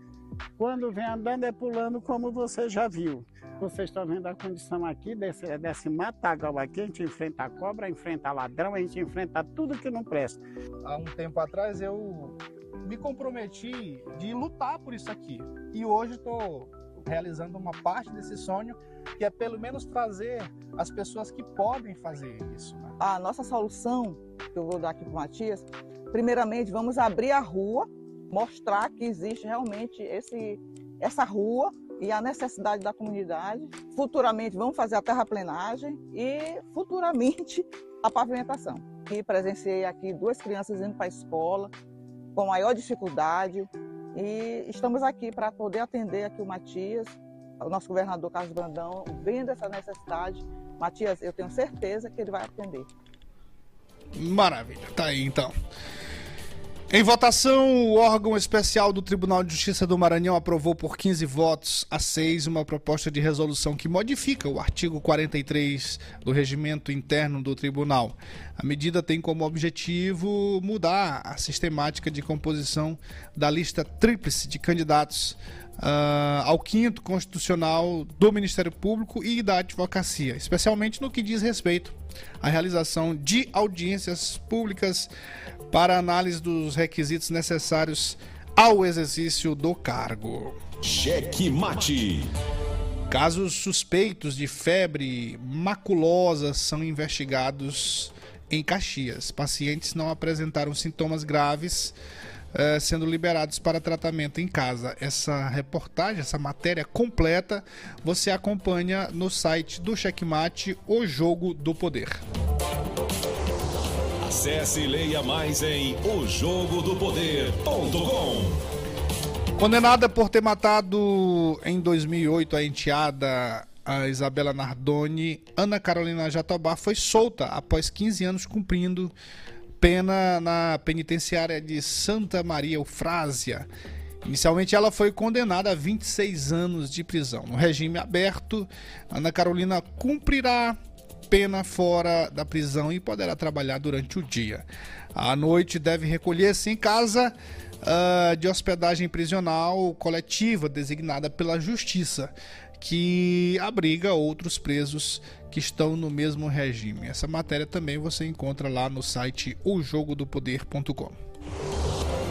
Quando 0.57 0.93
vem 0.93 1.05
andando 1.05 1.45
é 1.45 1.53
pulando 1.53 2.01
como 2.01 2.31
você 2.31 2.69
já 2.69 2.89
viu. 2.89 3.25
Vocês 3.61 3.91
estão 3.91 4.07
vendo 4.07 4.27
a 4.27 4.35
condição 4.35 4.87
aqui 4.87 5.15
desse, 5.15 5.59
desse 5.59 5.91
matagal 5.91 6.59
aqui, 6.59 6.81
a 6.81 6.87
gente 6.87 7.03
enfrenta 7.03 7.45
a 7.45 7.51
cobra, 7.51 7.91
enfrenta 7.91 8.33
ladrão, 8.33 8.75
a 8.75 8.79
gente 8.79 8.99
enfrenta 8.99 9.45
tudo 9.45 9.77
que 9.77 9.91
não 9.91 10.03
presta. 10.03 10.41
Há 10.85 10.97
um 10.97 11.05
tempo 11.05 11.39
atrás 11.41 11.81
eu 11.81 12.39
me 12.87 12.97
comprometi 12.97 14.03
de 14.19 14.33
lutar 14.33 14.79
por 14.79 14.95
isso 14.95 15.11
aqui. 15.11 15.39
E 15.75 15.85
hoje 15.85 16.15
estou 16.15 16.71
realizando 17.07 17.59
uma 17.59 17.73
parte 17.83 18.11
desse 18.13 18.37
sonho, 18.37 18.75
que 19.17 19.25
é 19.25 19.31
pelo 19.31 19.59
menos 19.59 19.85
trazer 19.85 20.41
as 20.77 20.91
pessoas 20.91 21.31
que 21.31 21.43
podem 21.43 21.95
fazer 21.95 22.37
isso. 22.55 22.77
Né? 22.77 22.97
A 22.99 23.19
nossa 23.19 23.43
solução, 23.43 24.17
que 24.53 24.59
eu 24.59 24.67
vou 24.67 24.79
dar 24.79 24.91
aqui 24.91 25.05
para 25.05 25.13
o 25.13 25.15
Matias, 25.15 25.65
primeiramente 26.13 26.71
vamos 26.71 26.99
abrir 26.99 27.31
a 27.31 27.41
rua, 27.41 27.89
mostrar 28.31 28.91
que 28.91 29.05
existe 29.05 29.47
realmente 29.47 30.03
esse, 30.03 30.61
essa 31.01 31.25
rua 31.25 31.73
e 32.01 32.11
a 32.11 32.21
necessidade 32.21 32.83
da 32.83 32.93
comunidade. 32.93 33.69
Futuramente 33.95 34.57
vamos 34.57 34.77
fazer 34.77 34.97
a 34.97 35.03
terraplenagem 35.03 35.99
e 36.15 36.61
futuramente 36.73 37.65
a 38.03 38.11
pavimentação. 38.11 38.77
E 39.11 39.23
presenciei 39.23 39.85
aqui 39.85 40.13
duas 40.13 40.39
crianças 40.39 40.81
indo 40.81 40.95
para 40.95 41.07
a 41.07 41.09
escola 41.09 41.71
com 42.35 42.47
maior 42.47 42.75
dificuldade, 42.75 43.69
e 44.16 44.64
estamos 44.68 45.03
aqui 45.03 45.31
para 45.31 45.53
poder 45.53 45.81
atender 45.81 46.25
aqui 46.25 46.42
o 46.42 46.46
Matias, 46.46 47.07
o 47.61 47.68
nosso 47.68 47.88
governador 47.88 48.31
Carlos 48.31 48.53
Brandão, 48.53 49.05
vendo 49.23 49.51
essa 49.51 49.68
necessidade. 49.68 50.44
Matias, 50.79 51.20
eu 51.23 51.33
tenho 51.33 51.51
certeza 51.51 52.11
que 52.11 52.20
ele 52.20 52.31
vai 52.31 52.44
atender. 52.44 52.85
Maravilha, 54.16 54.87
tá 54.96 55.07
aí 55.07 55.23
então. 55.23 55.53
Em 56.92 57.05
votação, 57.05 57.87
o 57.87 57.94
órgão 57.98 58.37
especial 58.37 58.92
do 58.92 59.00
Tribunal 59.00 59.44
de 59.44 59.53
Justiça 59.53 59.87
do 59.87 59.96
Maranhão 59.96 60.35
aprovou 60.35 60.74
por 60.74 60.96
15 60.96 61.24
votos 61.24 61.87
a 61.88 62.00
6 62.00 62.48
uma 62.48 62.64
proposta 62.64 63.09
de 63.12 63.20
resolução 63.20 63.76
que 63.76 63.88
modifica 63.88 64.48
o 64.48 64.59
artigo 64.59 65.00
43 65.00 66.00
do 66.24 66.33
regimento 66.33 66.90
interno 66.90 67.40
do 67.40 67.55
tribunal. 67.55 68.16
A 68.59 68.66
medida 68.66 69.05
tem 69.05 69.20
como 69.20 69.44
objetivo 69.44 70.61
mudar 70.64 71.22
a 71.24 71.37
sistemática 71.37 72.11
de 72.11 72.22
composição 72.22 72.98
da 73.37 73.48
lista 73.48 73.85
tríplice 73.85 74.48
de 74.48 74.59
candidatos 74.59 75.37
uh, 75.81 76.45
ao 76.45 76.59
quinto 76.59 77.03
constitucional 77.03 78.07
do 78.19 78.33
Ministério 78.33 78.71
Público 78.71 79.25
e 79.25 79.43
da 79.43 79.59
Advocacia, 79.59 80.37
especialmente 80.37 81.01
no 81.01 81.11
que 81.11 81.23
diz 81.23 81.43
respeito 81.43 81.93
à 82.40 82.49
realização 82.49 83.16
de 83.16 83.49
audiências 83.53 84.37
públicas 84.37 85.09
para 85.73 85.99
análise 85.99 86.40
dos 86.40 86.77
requisitos 86.77 87.31
necessários 87.31 88.16
ao 88.57 88.85
exercício 88.85 89.55
do 89.55 89.75
cargo. 89.75 90.55
Cheque 90.83 91.51
mate. 91.51 92.21
Casos 93.11 93.55
suspeitos 93.55 94.37
de 94.37 94.47
febre 94.47 95.38
maculosa 95.43 96.55
são 96.55 96.85
investigados 96.85 98.12
em 98.51 98.62
Caxias. 98.62 99.31
Pacientes 99.31 99.95
não 99.95 100.11
apresentaram 100.11 100.75
sintomas 100.75 101.25
graves, 101.25 101.93
eh, 102.55 102.81
sendo 102.81 103.07
liberados 103.07 103.59
para 103.59 103.81
tratamento 103.81 104.41
em 104.41 104.49
casa. 104.49 104.97
Essa 105.01 105.49
reportagem, 105.49 106.21
essa 106.21 106.39
matéria 106.39 106.85
completa, 106.85 107.65
você 108.05 108.31
acompanha 108.31 109.09
no 109.13 109.31
site 109.31 109.81
do 109.81 109.97
Checkmate, 109.97 110.77
O 110.87 111.07
Jogo 111.07 111.55
do 111.55 111.75
Poder. 111.75 112.09
Acesse 114.27 114.81
e 114.81 114.87
leia 114.87 115.23
mais 115.23 115.63
em 115.63 115.97
ojogodopoder.com. 116.05 118.71
Condenada 119.59 120.09
por 120.09 120.31
ter 120.31 120.41
matado 120.41 121.61
em 121.65 121.81
2008 121.81 122.57
a 122.57 122.65
enteada 122.65 123.69
a 123.85 124.09
Isabela 124.09 124.53
Nardoni, 124.53 125.43
Ana 125.57 125.81
Carolina 125.81 126.31
Jatobá 126.31 126.77
foi 126.77 126.95
solta 126.95 127.47
após 127.47 127.91
15 127.91 128.25
anos 128.25 128.47
cumprindo 128.47 129.11
pena 129.81 130.40
na 130.40 130.79
penitenciária 130.85 131.61
de 131.61 131.81
Santa 131.81 132.43
Maria 132.43 132.77
Eufrásia. 132.77 133.66
Inicialmente, 134.27 134.77
ela 134.77 134.90
foi 134.90 135.11
condenada 135.11 135.71
a 135.71 135.75
26 135.75 136.53
anos 136.53 136.90
de 136.90 137.03
prisão. 137.03 137.45
No 137.47 137.57
regime 137.57 137.99
aberto, 137.99 138.69
Ana 139.11 139.33
Carolina 139.33 139.81
cumprirá 139.81 140.77
pena 141.31 141.64
fora 141.64 142.29
da 142.29 142.45
prisão 142.45 142.93
e 142.93 143.01
poderá 143.01 143.35
trabalhar 143.35 143.79
durante 143.79 144.19
o 144.19 144.23
dia. 144.23 144.66
À 145.14 145.35
noite 145.35 145.79
deve 145.79 146.07
recolher-se 146.07 146.69
em 146.69 146.77
casa 146.77 147.33
uh, 147.81 148.37
de 148.37 148.49
hospedagem 148.49 149.09
prisional 149.09 149.95
coletiva 149.95 150.69
designada 150.69 151.31
pela 151.31 151.59
Justiça, 151.59 152.31
que 152.81 153.59
abriga 153.61 154.14
outros 154.14 154.59
presos 154.59 155.21
que 155.51 155.59
estão 155.59 155.97
no 155.97 156.09
mesmo 156.09 156.49
regime. 156.49 157.09
Essa 157.09 157.27
matéria 157.27 157.66
também 157.66 157.99
você 157.99 158.27
encontra 158.27 158.69
lá 158.69 158.88
no 158.88 159.03
site 159.03 159.59
ojogodopoder.com. 159.64 161.11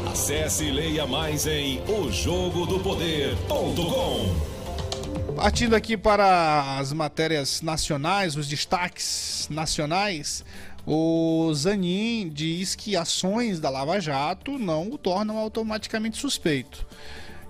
Acesse 0.09 0.65
e 0.65 0.71
leia 0.71 1.05
mais 1.05 1.45
em 1.45 1.81
ojogodopoder.com. 1.87 4.59
Partindo 5.35 5.75
aqui 5.75 5.95
para 5.95 6.79
as 6.79 6.91
matérias 6.91 7.61
nacionais, 7.61 8.35
os 8.35 8.47
destaques 8.47 9.47
nacionais, 9.49 10.43
o 10.85 11.51
Zanin 11.53 12.29
diz 12.33 12.75
que 12.75 12.95
ações 12.95 13.59
da 13.59 13.69
Lava 13.69 13.99
Jato 13.99 14.57
não 14.57 14.91
o 14.91 14.97
tornam 14.97 15.37
automaticamente 15.37 16.17
suspeito. 16.17 16.87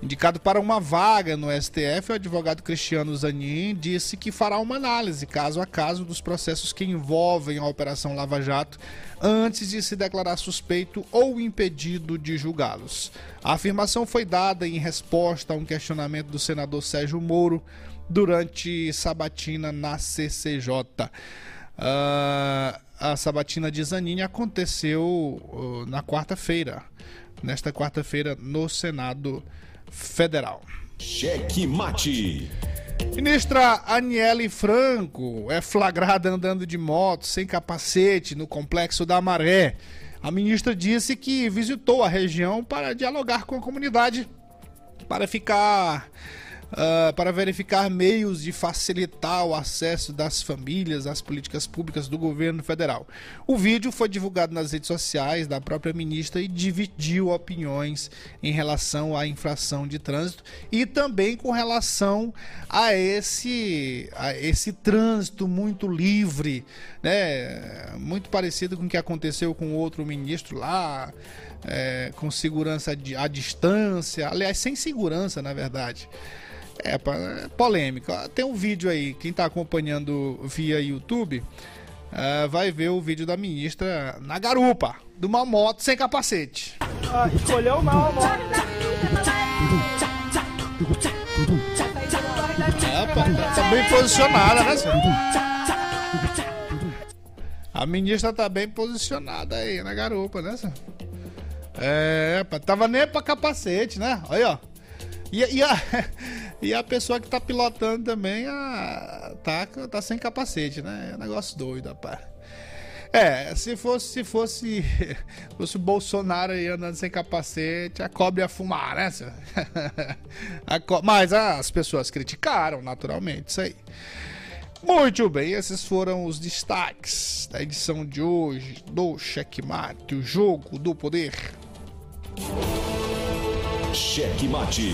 Indicado 0.02 0.40
para 0.40 0.62
uma 0.62 0.80
vaga 0.80 1.36
no 1.36 1.48
STF, 1.52 2.12
o 2.12 2.16
advogado 2.16 2.64
Cristiano 2.64 3.14
Zanin 3.18 3.76
disse 3.76 4.16
que 4.16 4.32
fará 4.32 4.58
uma 4.58 4.78
análise 4.78 5.26
caso 5.26 5.60
a 5.60 5.66
caso 5.66 6.06
dos 6.06 6.22
processos 6.22 6.72
que 6.72 6.86
envolvem 6.86 7.58
a 7.58 7.66
Operação 7.66 8.16
Lava 8.16 8.42
Jato 8.42 8.80
antes 9.22 9.70
de 9.70 9.82
se 9.84 9.98
declarar 9.98 10.38
suspeito 10.38 11.06
ou 11.12 11.38
impedido 11.38 12.18
de 12.18 12.38
julgá-los. 12.38 13.12
A 13.44 13.54
afirmação 13.54 14.06
foi 14.06 14.24
dada 14.24 14.66
em 14.66 14.78
resposta 14.78 15.54
a 15.54 15.58
um 15.58 15.66
questionamento 15.66 16.28
do 16.28 16.40
senador 16.40 16.82
Sérgio 16.82 17.20
Moro 17.20 17.62
durante 18.10 18.94
sabatina 18.94 19.70
na 19.74 19.98
CCJ. 19.98 20.72
Uh, 20.72 21.10
ah, 21.78 22.80
a 22.98 23.18
sabatina 23.18 23.70
de 23.70 23.84
Zanini 23.84 24.22
aconteceu 24.22 25.04
uh, 25.04 25.86
na 25.88 26.02
quarta-feira, 26.02 26.84
nesta 27.44 27.74
quarta-feira 27.74 28.38
no 28.40 28.70
Senado 28.70 29.44
Federal. 29.92 30.62
Cheque 30.98 31.66
mate. 31.66 32.52
Ministra 33.16 33.82
Aniele 33.86 34.50
Franco 34.50 35.52
é 35.52 35.62
flagrada 35.62 36.30
andando 36.30 36.66
de 36.66 36.78
moto 36.78 37.26
sem 37.26 37.46
capacete 37.46 38.36
no 38.36 38.46
complexo 38.46 39.06
da 39.06 39.22
Maré. 39.22 39.76
A 40.22 40.30
ministra 40.30 40.76
disse 40.76 41.16
que 41.16 41.50
visitou 41.50 42.04
a 42.04 42.10
região 42.10 42.64
para 42.64 42.94
dialogar 42.94 43.46
com 43.46 43.56
a 43.56 43.62
comunidade, 43.62 44.28
para 45.08 45.28
ficar 45.28 46.10
uh, 46.72 47.14
para 47.14 47.32
verificar 47.32 47.90
meios 47.90 48.44
de 48.44 48.52
facilitar 48.52 49.46
o 49.46 49.54
acesso 49.54 50.14
das 50.14 50.42
famílias 50.42 51.08
às 51.08 51.22
políticas 51.22 51.66
públicas 51.68 52.08
do 52.08 52.18
governo 52.18 52.64
federal. 52.64 53.08
O 53.48 53.58
vídeo 53.58 53.92
foi 53.92 54.10
divulgado 54.10 54.54
nas 54.54 54.72
redes 54.72 54.88
sociais 54.88 55.48
da 55.48 55.60
própria 55.60 55.94
ministra 55.94 56.42
e 56.42 56.48
dividiu 56.48 57.30
opiniões 57.30 58.10
em 58.42 58.52
relação 58.52 59.16
à 59.16 59.26
infração 59.26 59.88
de 59.88 60.00
trânsito 60.00 60.44
e 60.72 60.86
também 60.86 61.36
com 61.36 61.52
relação 61.52 62.34
a 62.70 62.94
esse, 62.94 64.10
a 64.16 64.36
esse 64.36 64.74
trânsito 64.74 65.48
muito 65.48 65.88
livre, 65.88 66.66
né? 67.02 67.96
muito 67.98 68.30
parecido 68.30 68.78
com 68.78 68.86
o 68.86 68.90
que 68.90 68.98
aconteceu 68.98 69.54
com 69.54 69.74
outro 69.74 70.06
ministro 70.06 70.58
lá. 70.58 71.12
É, 71.66 72.14
com 72.16 72.32
segurança 72.32 72.96
à 73.18 73.28
distância, 73.28 74.30
aliás, 74.30 74.58
sem 74.58 74.78
segurança, 74.78 75.42
na 75.42 75.54
verdade. 75.54 76.08
É, 76.84 76.96
é 76.96 77.48
polêmica. 77.50 78.30
Tem 78.30 78.46
um 78.46 78.54
vídeo 78.54 78.90
aí, 78.90 79.14
quem 79.14 79.32
está 79.32 79.46
acompanhando 79.46 80.40
via 80.44 80.80
YouTube 80.80 81.44
uh, 82.12 82.50
vai 82.50 82.72
ver 82.72 82.90
o 82.90 83.02
vídeo 83.02 83.26
da 83.26 83.38
ministra 83.38 84.18
na 84.22 84.40
garupa, 84.40 84.96
de 85.18 85.26
uma 85.26 85.46
moto 85.46 85.82
sem 85.82 85.98
capacete. 85.98 86.76
Ah, 87.12 87.30
escolheu 87.34 87.82
mal 87.82 88.10
a 88.10 88.12
moto. 88.12 88.80
É, 92.86 93.06
tá 93.56 93.70
bem 93.70 93.90
posicionada, 93.90 94.64
né, 94.64 94.78
senhor? 94.78 94.96
A 97.74 97.86
ministra 97.86 98.34
tá 98.34 98.50
bem 98.50 98.68
posicionada 98.68 99.56
aí 99.56 99.82
na 99.84 99.94
garupa, 99.94 100.42
né, 100.42 100.58
senhor? 100.58 100.74
É, 101.78 102.44
tava 102.66 102.88
nem 102.88 103.08
pra 103.08 103.22
capacete, 103.22 104.00
né? 104.00 104.22
Olha, 104.30 104.50
ó. 104.52 104.58
E, 105.32 105.44
e, 105.58 105.64
a, 105.64 105.70
e 106.62 106.74
a 106.74 106.84
pessoa 106.84 107.20
que 107.20 107.28
tá 107.28 107.40
pilotando 107.40 108.04
também 108.06 108.46
a, 108.48 109.34
tá, 109.44 109.66
tá 109.66 110.02
sem 110.02 110.18
capacete, 110.18 110.82
né? 110.82 111.12
É 111.14 111.16
um 111.16 111.20
negócio 111.20 111.58
doido, 111.58 111.90
rapaz. 111.90 112.20
É, 113.12 113.56
se 113.56 113.76
fosse, 113.76 114.08
se 114.08 114.24
fosse, 114.24 114.86
fosse 115.58 115.76
o 115.78 115.80
Bolsonaro 115.80 116.54
aí 116.54 116.68
andando 116.68 116.96
sem 116.96 117.10
capacete, 117.10 118.04
a 118.04 118.10
cobra 118.10 118.44
ia 118.44 118.50
fumar, 118.50 118.96
né? 118.96 119.12
Co... 120.86 121.02
Mas 121.04 121.34
as 121.34 121.72
pessoas 121.72 122.12
criticaram, 122.12 122.82
naturalmente, 122.82 123.50
isso 123.50 123.62
aí. 123.62 123.76
Muito 124.84 125.30
bem, 125.30 125.54
esses 125.54 125.84
foram 125.84 126.26
os 126.26 126.40
destaques 126.40 127.50
da 127.52 127.62
edição 127.62 128.06
de 128.06 128.22
hoje 128.22 128.84
do 128.92 129.18
Checkmate, 129.18 130.16
o 130.16 130.22
jogo 130.22 130.78
do 130.78 130.96
poder. 130.96 131.34
Cheque 133.94 134.48
Mate. 134.48 134.94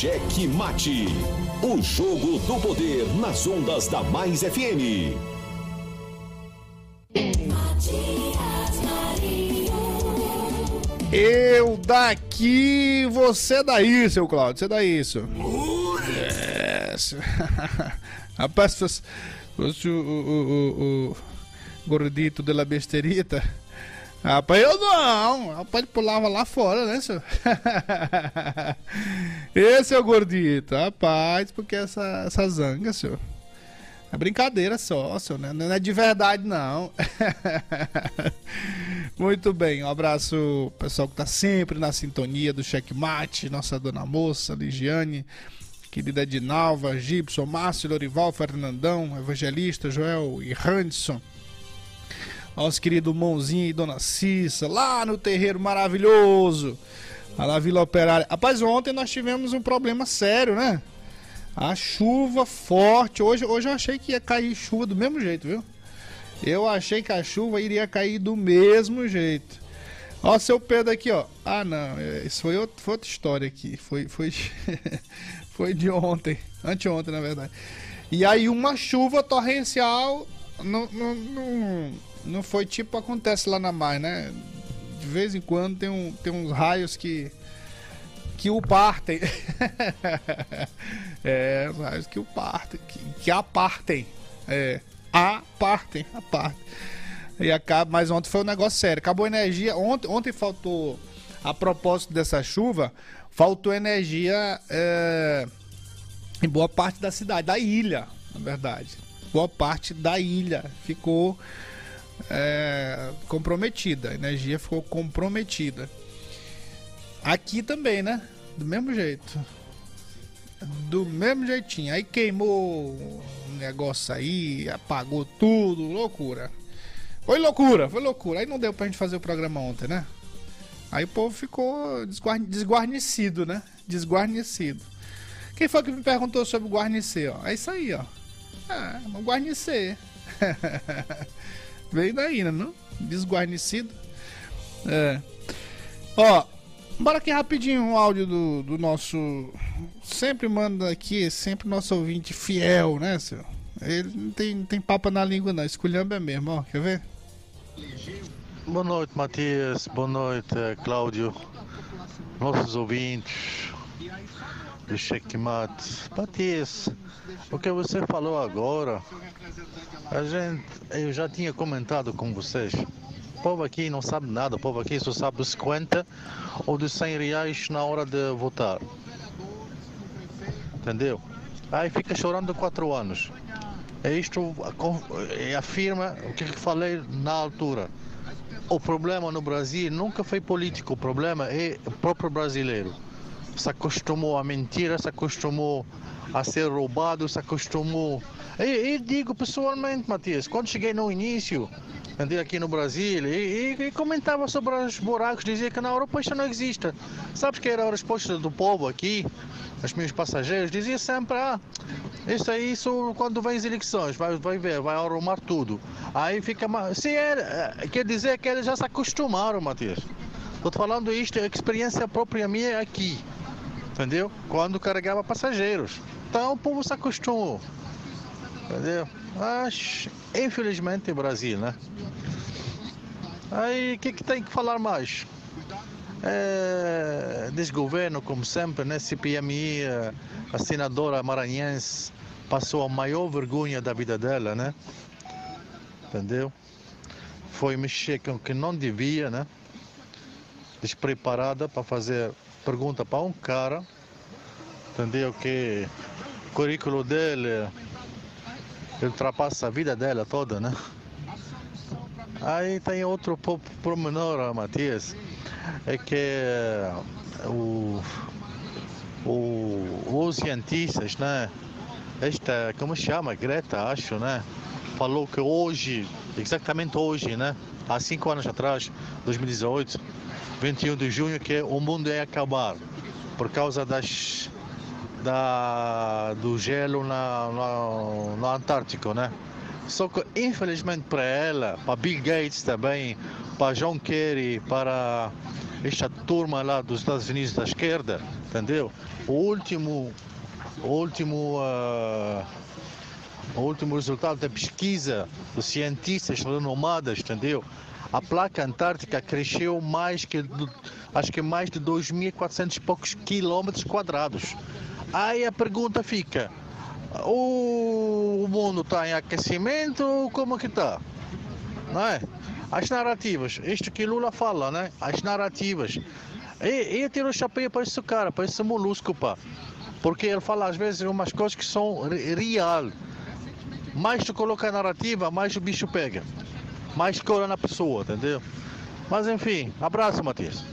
Cheque 0.00 0.48
Mate. 0.48 1.08
O 1.62 1.82
jogo 1.82 2.38
do 2.46 2.58
poder 2.58 3.06
nas 3.16 3.46
ondas 3.46 3.86
da 3.86 4.02
Mais 4.02 4.40
FM. 4.40 5.12
Eu 11.12 11.76
daqui, 11.76 13.06
você 13.12 13.62
daí, 13.62 14.08
seu 14.08 14.26
Claudio, 14.26 14.60
você 14.60 14.68
daí, 14.68 15.00
isso. 15.00 15.22
É. 16.16 16.96
Rapaz, 18.40 18.72
se 18.72 18.78
fosse, 18.78 19.02
fosse 19.54 19.86
o, 19.86 20.00
o, 20.00 21.10
o, 21.10 21.10
o 21.10 21.16
gordito 21.86 22.42
de 22.42 22.54
la 22.54 22.64
besterita 22.64 23.44
Rapaz, 24.22 24.62
eu 24.62 24.78
não. 24.78 25.54
Rapaz, 25.54 25.84
pulava 25.86 26.28
lá 26.28 26.44
fora, 26.44 26.84
né, 26.86 27.00
senhor? 27.00 27.22
Esse 29.54 29.94
é 29.94 29.98
o 29.98 30.04
gordito. 30.04 30.74
Rapaz, 30.74 31.50
porque 31.50 31.74
essa, 31.74 32.24
essa 32.26 32.48
zanga, 32.48 32.92
senhor? 32.92 33.18
É 34.12 34.16
brincadeira 34.18 34.76
só, 34.76 35.18
senhor, 35.18 35.38
né? 35.38 35.52
Não 35.52 35.72
é 35.72 35.78
de 35.78 35.92
verdade, 35.92 36.44
não. 36.44 36.92
Muito 39.16 39.52
bem, 39.52 39.84
um 39.84 39.88
abraço 39.88 40.72
pessoal 40.78 41.06
que 41.06 41.14
está 41.14 41.26
sempre 41.26 41.78
na 41.78 41.92
sintonia 41.92 42.52
do 42.52 42.64
Checkmate, 42.64 43.48
nossa 43.48 43.78
dona 43.78 44.04
moça, 44.04 44.54
Ligiane, 44.54 45.24
querida 45.90 46.26
Dinalva, 46.26 46.98
Gibson, 46.98 47.46
Márcio, 47.46 47.88
Lorival, 47.88 48.32
Fernandão, 48.32 49.16
Evangelista, 49.16 49.90
Joel 49.90 50.42
e 50.42 50.52
Hanson. 50.52 51.20
Nosso 52.60 52.78
querido 52.78 53.14
Mãozinho 53.14 53.68
e 53.68 53.72
Dona 53.72 53.98
Cissa, 53.98 54.68
lá 54.68 55.06
no 55.06 55.16
terreiro 55.16 55.58
maravilhoso, 55.58 56.78
lá 57.38 57.46
na 57.46 57.58
Vila 57.58 57.80
Operária. 57.80 58.26
Rapaz, 58.28 58.60
ontem 58.60 58.92
nós 58.92 59.10
tivemos 59.10 59.54
um 59.54 59.62
problema 59.62 60.04
sério, 60.04 60.54
né? 60.54 60.82
A 61.56 61.74
chuva 61.74 62.44
forte. 62.44 63.22
Hoje, 63.22 63.46
hoje 63.46 63.66
eu 63.66 63.72
achei 63.72 63.98
que 63.98 64.12
ia 64.12 64.20
cair 64.20 64.54
chuva 64.54 64.84
do 64.84 64.94
mesmo 64.94 65.18
jeito, 65.18 65.48
viu? 65.48 65.64
Eu 66.44 66.68
achei 66.68 67.02
que 67.02 67.10
a 67.10 67.24
chuva 67.24 67.62
iria 67.62 67.86
cair 67.86 68.18
do 68.18 68.36
mesmo 68.36 69.08
jeito. 69.08 69.58
Ó, 70.22 70.38
seu 70.38 70.60
Pedro 70.60 70.92
aqui, 70.92 71.10
ó. 71.10 71.24
Ah, 71.42 71.64
não. 71.64 71.98
é, 71.98 72.24
Isso 72.26 72.42
foi, 72.42 72.56
foi 72.76 72.92
outra 72.92 73.08
história 73.08 73.48
aqui. 73.48 73.78
Foi, 73.78 74.06
foi, 74.06 74.34
foi 75.56 75.72
de 75.72 75.88
ontem. 75.88 76.36
Anteontem, 76.62 77.10
na 77.10 77.22
verdade. 77.22 77.52
E 78.12 78.22
aí, 78.22 78.50
uma 78.50 78.76
chuva 78.76 79.22
torrencial. 79.22 80.28
Não, 80.62 80.86
não 82.24 82.42
foi 82.42 82.66
tipo 82.66 82.96
acontece 82.96 83.48
lá 83.48 83.58
na 83.58 83.72
mar, 83.72 83.98
né? 83.98 84.32
De 85.00 85.06
vez 85.06 85.34
em 85.34 85.40
quando 85.40 85.78
tem, 85.78 85.88
um, 85.88 86.12
tem 86.22 86.32
uns 86.32 86.52
raios 86.52 86.96
que. 86.96 87.30
Que 88.36 88.48
o 88.48 88.62
partem. 88.62 89.20
é, 91.22 91.68
os 91.70 91.78
raios 91.78 92.06
que 92.06 92.18
o 92.18 92.24
partem. 92.24 92.80
Que, 92.88 92.98
que 93.22 93.30
a 93.30 93.42
partem. 93.42 94.06
É 94.48 94.80
a 95.12 95.42
partem, 95.58 96.06
a. 96.32 96.52
E 97.38 97.50
acaba, 97.50 97.90
mas 97.90 98.10
ontem 98.10 98.28
foi 98.28 98.42
um 98.42 98.44
negócio 98.44 98.78
sério. 98.78 99.00
Acabou 99.00 99.24
a 99.24 99.28
energia. 99.28 99.76
Ontem, 99.76 100.08
ontem 100.08 100.32
faltou, 100.32 100.98
a 101.42 101.54
propósito 101.54 102.12
dessa 102.12 102.42
chuva, 102.42 102.92
faltou 103.30 103.72
energia 103.72 104.60
é, 104.68 105.46
em 106.42 106.48
boa 106.48 106.68
parte 106.68 107.00
da 107.00 107.10
cidade, 107.10 107.46
da 107.46 107.58
ilha, 107.58 108.06
na 108.34 108.40
verdade. 108.40 108.98
Boa 109.32 109.48
parte 109.48 109.94
da 109.94 110.18
ilha 110.18 110.64
ficou 110.84 111.38
é, 112.28 113.10
comprometida. 113.28 114.10
A 114.10 114.14
energia 114.14 114.58
ficou 114.58 114.82
comprometida. 114.82 115.88
Aqui 117.22 117.62
também, 117.62 118.02
né? 118.02 118.20
Do 118.56 118.64
mesmo 118.64 118.94
jeito. 118.94 119.38
Do 120.88 121.04
mesmo 121.06 121.46
jeitinho. 121.46 121.94
Aí 121.94 122.02
queimou 122.04 122.90
o 122.90 123.22
negócio 123.58 124.14
aí, 124.14 124.68
apagou 124.68 125.24
tudo, 125.24 125.82
loucura. 125.82 126.50
Foi 127.22 127.38
loucura, 127.38 127.88
foi 127.88 128.02
loucura. 128.02 128.40
Aí 128.40 128.46
não 128.46 128.58
deu 128.58 128.72
pra 128.72 128.86
gente 128.86 128.98
fazer 128.98 129.16
o 129.16 129.20
programa 129.20 129.60
ontem, 129.60 129.88
né? 129.88 130.06
Aí 130.90 131.04
o 131.04 131.08
povo 131.08 131.34
ficou 131.34 132.04
desguarne- 132.06 132.46
desguarnecido, 132.46 133.46
né? 133.46 133.62
Desguarnecido. 133.86 134.82
Quem 135.56 135.68
foi 135.68 135.82
que 135.82 135.92
me 135.92 136.02
perguntou 136.02 136.44
sobre 136.44 136.68
guarnecer, 136.68 137.30
ó? 137.30 137.46
É 137.46 137.54
isso 137.54 137.70
aí, 137.70 137.92
ó. 137.92 138.02
Ah, 138.68 139.00
guarnecer. 139.22 139.96
Veio 141.92 142.14
daí, 142.14 142.44
né? 142.44 142.50
Não? 142.50 142.74
Desguarnecido. 143.00 143.90
É. 144.86 145.20
Ó, 146.16 146.44
bora 146.98 147.18
aqui 147.18 147.30
rapidinho 147.30 147.82
um 147.82 147.96
áudio 147.96 148.26
do, 148.26 148.62
do 148.62 148.78
nosso. 148.78 149.52
Sempre 150.02 150.48
manda 150.48 150.90
aqui, 150.90 151.30
sempre 151.30 151.68
nosso 151.68 151.94
ouvinte 151.94 152.32
fiel, 152.32 152.98
né, 152.98 153.18
senhor? 153.18 153.46
Ele 153.80 154.10
não 154.14 154.30
tem, 154.30 154.54
não 154.54 154.64
tem 154.64 154.80
papo 154.80 155.10
na 155.10 155.24
língua, 155.24 155.52
não. 155.52 155.64
Esculhamba 155.64 156.16
é 156.16 156.20
mesmo, 156.20 156.50
ó. 156.50 156.62
Quer 156.62 156.80
ver? 156.80 157.02
Boa 158.66 158.84
noite, 158.84 159.12
Matias. 159.16 159.88
Boa 159.88 160.08
noite, 160.08 160.54
Cláudio. 160.84 161.34
Nossos 162.38 162.74
ouvintes 162.76 163.70
do 164.90 164.98
Checkmate. 164.98 166.10
Matias, 166.16 166.88
o 167.50 167.58
que 167.58 167.70
você 167.70 168.04
falou 168.08 168.42
agora, 168.42 169.00
a 170.10 170.22
gente, 170.24 170.64
eu 170.90 171.12
já 171.12 171.28
tinha 171.28 171.52
comentado 171.52 172.12
com 172.12 172.34
vocês. 172.34 172.74
O 173.36 173.42
povo 173.42 173.62
aqui 173.62 173.88
não 173.88 174.02
sabe 174.02 174.26
nada, 174.26 174.56
o 174.56 174.58
povo 174.58 174.80
aqui 174.80 174.98
só 174.98 175.12
sabe 175.12 175.36
dos 175.36 175.50
50 175.50 176.04
ou 176.66 176.76
dos 176.76 176.92
100 176.92 177.18
reais 177.18 177.68
na 177.70 177.84
hora 177.84 178.04
de 178.04 178.32
votar. 178.32 178.80
Entendeu? 180.74 181.20
Aí 181.70 181.88
fica 181.88 182.16
chorando 182.16 182.52
4 182.52 182.92
anos. 182.92 183.30
É 184.02 184.12
isto 184.12 184.56
é, 185.38 185.54
afirma 185.54 186.16
o 186.28 186.34
que 186.34 186.44
falei 186.46 187.00
na 187.08 187.32
altura. 187.32 187.88
O 188.68 188.80
problema 188.80 189.30
no 189.30 189.40
Brasil 189.40 189.90
nunca 189.90 190.24
foi 190.24 190.40
político, 190.40 190.94
o 190.94 190.96
problema 190.96 191.46
é 191.46 191.78
o 191.86 191.92
próprio 191.92 192.28
brasileiro. 192.28 192.92
Se 193.60 193.68
acostumou 193.68 194.38
a 194.38 194.42
mentira, 194.42 194.96
se 194.98 195.06
acostumou 195.06 195.84
a 196.32 196.42
ser 196.42 196.66
roubado, 196.70 197.28
se 197.28 197.38
acostumou. 197.38 198.22
E, 198.58 198.94
e 198.94 198.98
digo 198.98 199.34
pessoalmente, 199.34 200.08
Matias, 200.08 200.48
quando 200.48 200.66
cheguei 200.66 200.94
no 200.94 201.12
início, 201.12 201.68
andei 202.18 202.38
aqui 202.38 202.58
no 202.58 202.66
Brasil 202.66 203.26
e, 203.26 203.76
e- 203.78 203.82
e 203.88 203.90
comentava 203.90 204.48
sobre 204.48 204.74
os 204.76 204.98
buracos, 204.98 205.44
dizia 205.44 205.70
que 205.70 205.78
na 205.78 205.90
Europa 205.90 206.22
isso 206.22 206.34
não 206.34 206.46
existe. 206.46 206.90
Sabes 207.34 207.60
que 207.60 207.68
era 207.68 207.86
a 207.86 207.90
resposta 207.90 208.38
do 208.38 208.50
povo 208.50 208.88
aqui, 208.88 209.26
os 209.84 209.92
meus 209.92 210.10
passageiros, 210.10 210.70
dizia 210.70 210.98
sempre, 210.98 211.36
ah, 211.36 211.60
isso 212.26 212.50
aí, 212.50 212.72
isso 212.72 213.12
quando 213.18 213.42
vem 213.42 213.58
as 213.58 213.64
eleições, 213.66 214.16
vai, 214.16 214.36
vai 214.38 214.56
ver, 214.56 214.80
vai 214.80 214.96
arrumar 214.96 215.36
tudo. 215.38 215.78
Aí 216.14 216.40
fica. 216.40 216.66
Se 216.94 217.10
é, 217.10 217.74
é, 217.82 217.88
quer 217.88 218.06
dizer 218.06 218.38
que 218.38 218.48
eles 218.48 218.64
já 218.64 218.74
se 218.74 218.86
acostumaram, 218.86 219.60
Matias. 219.60 219.98
Estou 220.56 220.72
falando 220.72 221.12
isto, 221.12 221.38
é 221.38 221.46
experiência 221.46 222.08
própria 222.08 222.48
minha 222.48 222.80
aqui. 222.80 223.18
Entendeu? 224.00 224.32
Quando 224.48 224.80
carregava 224.80 225.22
passageiros. 225.22 226.00
Então 226.30 226.54
o 226.54 226.56
povo 226.56 226.82
se 226.82 226.90
acostumou. 226.90 227.60
Entendeu? 228.64 229.06
Mas, 229.36 230.08
infelizmente, 230.34 231.12
Brasil, 231.12 231.58
né? 231.58 231.74
Aí, 233.50 233.96
o 233.96 233.98
que, 233.98 234.14
que 234.14 234.24
tem 234.24 234.42
que 234.42 234.50
falar 234.50 234.78
mais? 234.78 235.26
É, 236.22 237.50
desgoverno, 237.52 238.22
como 238.22 238.42
sempre, 238.42 238.86
né? 238.86 238.98
CPMI, 238.98 239.82
a 240.50 240.58
senadora 240.58 241.22
maranhense 241.22 242.10
passou 242.48 242.82
a 242.82 242.88
maior 242.88 243.28
vergonha 243.28 243.82
da 243.82 243.92
vida 243.92 244.16
dela, 244.16 244.54
né? 244.54 244.74
Entendeu? 246.08 246.50
Foi 247.52 247.76
mexer 247.76 248.18
com 248.18 248.36
o 248.36 248.38
que 248.38 248.54
não 248.54 248.74
devia, 248.74 249.30
né? 249.30 249.46
Despreparada 250.80 251.68
para 251.68 251.82
fazer 251.82 252.32
pergunta 252.64 253.04
para 253.04 253.20
um 253.20 253.32
cara, 253.32 253.82
entendeu? 254.92 255.32
Que 255.32 255.88
o 256.48 256.54
currículo 256.54 257.02
dele 257.02 257.68
ultrapassa 259.02 259.66
a 259.68 259.70
vida 259.70 259.96
dela 259.96 260.26
toda, 260.26 260.60
né? 260.60 260.74
Aí 262.42 262.80
tem 262.80 263.04
outro 263.04 263.38
pormenor, 263.82 264.54
Matias, 264.54 265.14
é 265.86 265.98
que 265.98 266.16
o, 267.46 268.02
o, 269.26 270.26
os 270.26 270.36
cientistas, 270.36 271.16
né? 271.16 271.50
Esta, 272.20 272.74
como 272.78 272.94
se 272.94 273.02
chama? 273.02 273.34
Greta, 273.34 273.82
acho, 273.88 274.16
né? 274.16 274.42
Falou 274.96 275.26
que 275.26 275.40
hoje, 275.40 276.06
exatamente 276.36 276.96
hoje, 276.96 277.36
né? 277.36 277.56
Há 277.90 277.98
cinco 277.98 278.30
anos 278.30 278.46
atrás, 278.46 278.88
2018, 279.24 279.98
21 280.62 280.94
de 280.94 281.10
junho, 281.10 281.40
que 281.40 281.60
o 281.60 281.80
mundo 281.80 282.08
ia 282.08 282.22
acabar 282.22 282.76
por 283.36 283.50
causa 283.50 283.84
das 283.84 284.48
da, 285.24 286.34
do 286.34 286.56
gelo 286.56 287.02
na, 287.02 287.50
na, 287.52 288.36
no 288.36 288.46
Antártico, 288.46 289.12
né? 289.12 289.32
Só 289.88 290.06
que, 290.06 290.24
infelizmente, 290.36 291.02
para 291.10 291.24
ela, 291.24 291.78
para 291.84 291.96
Bill 291.96 292.22
Gates 292.22 292.62
também, 292.62 293.16
para 293.58 293.74
John 293.74 293.98
Kerry, 293.98 294.60
para 294.68 295.32
esta 295.82 296.08
turma 296.08 296.62
lá 296.62 296.82
dos 296.82 297.00
Estados 297.00 297.28
Unidos 297.28 297.54
da 297.54 297.64
esquerda, 297.64 298.20
entendeu? 298.46 298.92
O 299.26 299.32
último, 299.32 300.12
o 300.80 300.86
último, 300.86 301.58
ah, 301.60 302.44
o 303.56 303.60
último 303.60 303.94
resultado 303.96 304.38
da 304.38 304.48
pesquisa 304.48 305.28
dos 305.54 305.66
cientistas 305.66 306.40
renomados, 306.42 307.18
entendeu? 307.18 307.64
A 308.12 308.20
placa 308.20 308.64
antártica 308.64 309.20
cresceu 309.20 309.80
mais 309.80 310.24
que, 310.24 310.44
acho 311.14 311.30
que 311.32 311.40
mais 311.42 311.70
de 311.70 311.80
2.400 311.80 312.76
e 312.76 312.80
poucos 312.80 313.14
quilômetros 313.14 313.84
quadrados. 313.84 314.56
Aí 315.12 315.44
a 315.44 315.52
pergunta 315.52 316.02
fica, 316.02 316.50
o 317.24 318.46
mundo 318.48 318.80
está 318.82 319.06
em 319.08 319.12
aquecimento 319.12 320.04
ou 320.04 320.30
como 320.30 320.58
que 320.58 320.66
está? 320.66 321.00
Não 321.92 322.00
é? 322.06 322.20
As 322.70 322.88
narrativas, 322.88 323.60
isto 323.64 323.90
que 323.90 324.06
Lula 324.06 324.30
fala, 324.30 324.70
né? 324.70 324.90
As 325.00 325.22
narrativas. 325.22 325.98
E, 326.60 327.00
eu 327.02 327.10
tiro 327.10 327.28
o 327.28 327.32
chapéu 327.32 327.68
para 327.70 327.82
esse 327.82 328.00
cara, 328.02 328.30
para 328.30 328.44
esse 328.44 328.62
molusco, 328.62 329.14
pá. 329.14 329.36
Porque 330.02 330.26
ele 330.26 330.40
fala 330.40 330.68
às 330.68 330.76
vezes 330.76 331.00
umas 331.02 331.32
coisas 331.32 331.54
que 331.56 331.64
são 331.64 332.08
re- 332.08 332.34
real. 332.34 332.90
Mais 333.94 334.24
tu 334.24 334.32
coloca 334.32 334.68
a 334.68 334.72
narrativa, 334.72 335.30
mais 335.30 335.54
o 335.56 335.60
bicho 335.60 335.86
pega. 335.88 336.22
Mais 336.96 337.20
cola 337.20 337.46
na 337.46 337.56
pessoa, 337.56 338.02
entendeu? 338.02 338.42
Mas 339.10 339.26
enfim, 339.26 339.72
abraço, 339.80 340.22
Matias. 340.22 340.64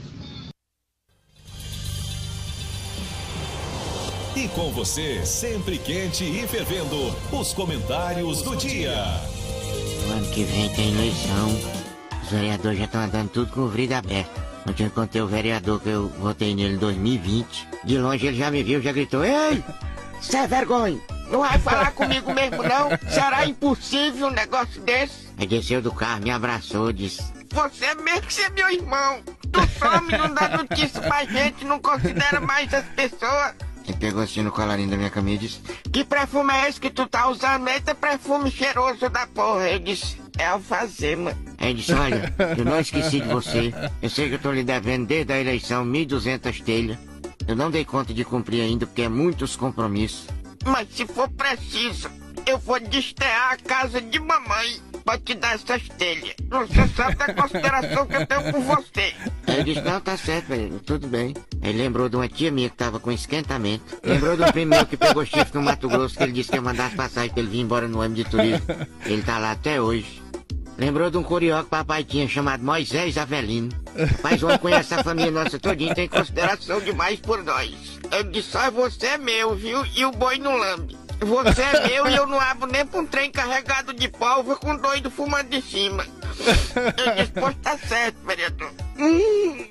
E 4.36 4.46
com 4.48 4.70
você, 4.70 5.26
sempre 5.26 5.78
quente 5.78 6.22
e 6.22 6.46
fervendo, 6.46 7.12
os 7.32 7.52
comentários 7.52 8.40
do 8.42 8.54
dia. 8.56 8.94
O 10.06 10.12
ano 10.12 10.30
que 10.30 10.44
vem 10.44 10.68
tem 10.74 10.94
eleição. 10.94 11.48
Os 12.22 12.30
vereadores 12.30 12.78
já 12.78 12.84
estão 12.84 13.00
andando 13.00 13.30
tudo 13.30 13.52
com 13.52 13.62
o 13.62 13.68
vidro 13.68 13.96
aberto. 13.96 14.40
Ontem 14.68 14.84
eu 14.84 14.86
encontrei 14.88 15.22
o 15.22 15.26
vereador 15.26 15.80
que 15.80 15.88
eu 15.88 16.08
votei 16.20 16.54
nele 16.54 16.74
em 16.74 16.78
2020. 16.78 17.68
De 17.84 17.98
longe 17.98 18.26
ele 18.26 18.36
já 18.36 18.50
me 18.50 18.62
viu, 18.62 18.80
já 18.80 18.92
gritou: 18.92 19.24
Ei! 19.24 19.64
É 20.34 20.46
vergonha! 20.46 21.00
Não 21.30 21.40
vai 21.40 21.58
falar 21.58 21.92
comigo 21.92 22.32
mesmo, 22.32 22.62
não? 22.62 22.88
Será 23.10 23.46
impossível 23.46 24.28
um 24.28 24.30
negócio 24.30 24.80
desse? 24.82 25.28
Aí 25.36 25.46
desceu 25.46 25.82
do 25.82 25.92
carro, 25.92 26.22
me 26.22 26.30
abraçou, 26.30 26.92
disse: 26.92 27.22
Você 27.52 27.84
é 27.84 27.94
mesmo 27.94 28.22
que 28.22 28.40
é 28.40 28.50
meu 28.50 28.70
irmão! 28.70 29.20
Tu 29.52 29.60
some, 29.78 30.12
não 30.12 30.34
dá 30.34 30.48
notícia 30.56 31.00
pra 31.00 31.24
gente, 31.24 31.64
não 31.64 31.78
considera 31.80 32.40
mais 32.40 32.72
as 32.72 32.84
pessoas! 32.86 33.54
Ele 33.86 33.96
pegou 33.96 34.22
assim 34.22 34.42
no 34.42 34.52
colarinho 34.52 34.90
da 34.90 34.96
minha 34.96 35.10
camisa 35.10 35.44
e 35.44 35.48
disse: 35.48 35.60
Que 35.90 36.04
perfume 36.04 36.52
é 36.52 36.68
esse 36.68 36.80
que 36.80 36.90
tu 36.90 37.06
tá 37.06 37.28
usando? 37.28 37.68
Eita, 37.68 37.94
perfume 37.94 38.50
cheiroso 38.50 39.08
da 39.08 39.26
porra. 39.26 39.68
Ele 39.68 39.78
disse: 39.80 40.16
É 40.38 40.46
alfazema. 40.46 41.32
Aí 41.58 41.70
ele 41.70 41.78
disse: 41.78 41.94
Olha, 41.94 42.34
eu 42.56 42.64
não 42.64 42.80
esqueci 42.80 43.20
de 43.20 43.28
você. 43.28 43.72
Eu 44.02 44.10
sei 44.10 44.28
que 44.28 44.34
eu 44.34 44.38
tô 44.38 44.52
lhe 44.52 44.62
devendo 44.62 45.06
desde 45.06 45.32
a 45.32 45.40
eleição 45.40 45.86
1.200 45.86 46.62
telhas. 46.62 46.98
Eu 47.48 47.56
não 47.56 47.70
dei 47.70 47.82
conta 47.82 48.12
de 48.12 48.26
cumprir 48.26 48.60
ainda 48.60 48.86
porque 48.86 49.02
é 49.02 49.08
muitos 49.08 49.56
compromissos. 49.56 50.26
Mas 50.66 50.86
se 50.92 51.06
for 51.06 51.28
preciso, 51.30 52.10
eu 52.46 52.58
vou 52.58 52.78
desterrar 52.78 53.52
a 53.52 53.56
casa 53.56 54.02
de 54.02 54.20
mamãe 54.20 54.82
pra 55.02 55.18
te 55.18 55.34
dar 55.34 55.54
essas 55.54 55.88
telhas. 55.96 56.34
Você 56.50 56.86
sabe 56.94 57.16
da 57.16 57.32
consideração 57.32 58.06
que 58.06 58.16
eu 58.16 58.26
tenho 58.26 58.52
por 58.52 58.60
você. 58.60 59.14
Ele 59.46 59.64
disse, 59.64 59.80
não, 59.80 59.98
tá 59.98 60.14
certo, 60.18 60.48
velho, 60.48 60.78
tudo 60.80 61.06
bem. 61.06 61.34
Ele 61.62 61.78
lembrou 61.78 62.10
de 62.10 62.16
uma 62.16 62.28
tia 62.28 62.52
minha 62.52 62.68
que 62.68 62.76
tava 62.76 63.00
com 63.00 63.10
esquentamento. 63.10 63.98
Lembrou 64.04 64.36
primo 64.52 64.74
meu 64.74 64.84
que 64.84 64.98
pegou 64.98 65.24
chifre 65.24 65.54
no 65.54 65.62
Mato 65.62 65.88
Grosso, 65.88 66.18
que 66.18 66.22
ele 66.22 66.32
disse 66.32 66.50
que 66.50 66.56
ia 66.56 66.62
mandar 66.62 66.88
as 66.88 66.94
passagens 66.94 67.32
pra 67.32 67.40
ele 67.40 67.50
vir 67.50 67.60
embora 67.60 67.88
no 67.88 68.00
ônibus 68.00 68.24
de 68.24 68.30
turismo. 68.30 68.66
Ele 69.06 69.22
tá 69.22 69.38
lá 69.38 69.52
até 69.52 69.80
hoje. 69.80 70.22
Lembrou 70.78 71.10
de 71.10 71.18
um 71.18 71.24
curió 71.24 71.64
que 71.64 71.70
papai 71.70 72.04
tinha 72.04 72.28
chamado 72.28 72.62
Moisés 72.62 73.18
Avelino. 73.18 73.68
Mas 74.22 74.40
o 74.40 74.46
homem 74.46 74.58
conhece 74.58 74.94
a 74.94 75.02
família 75.02 75.32
nossa 75.32 75.58
todinha 75.58 75.92
tem 75.92 76.06
consideração 76.06 76.80
demais 76.80 77.18
por 77.18 77.42
nós. 77.42 77.74
Eu 78.12 78.22
disse, 78.22 78.52
só 78.52 78.70
você 78.70 79.06
é 79.06 79.18
meu, 79.18 79.56
viu? 79.56 79.84
E 79.96 80.04
o 80.04 80.12
boi 80.12 80.38
não 80.38 80.56
lambe. 80.56 80.96
Você 81.18 81.62
é 81.62 81.88
meu 81.88 82.06
e 82.08 82.14
eu 82.14 82.28
não 82.28 82.40
abro 82.40 82.70
nem 82.70 82.86
pra 82.86 83.00
um 83.00 83.06
trem 83.06 83.28
carregado 83.28 83.92
de 83.92 84.08
pólvora 84.08 84.56
com 84.56 84.76
doido 84.76 85.10
fumando 85.10 85.48
de 85.48 85.60
cima. 85.60 86.06
Eu 86.46 87.16
disse, 87.16 87.32
pois 87.32 87.56
tá 87.56 87.76
certo, 87.76 88.16
vereador. 88.24 88.70
Hum. 89.00 89.66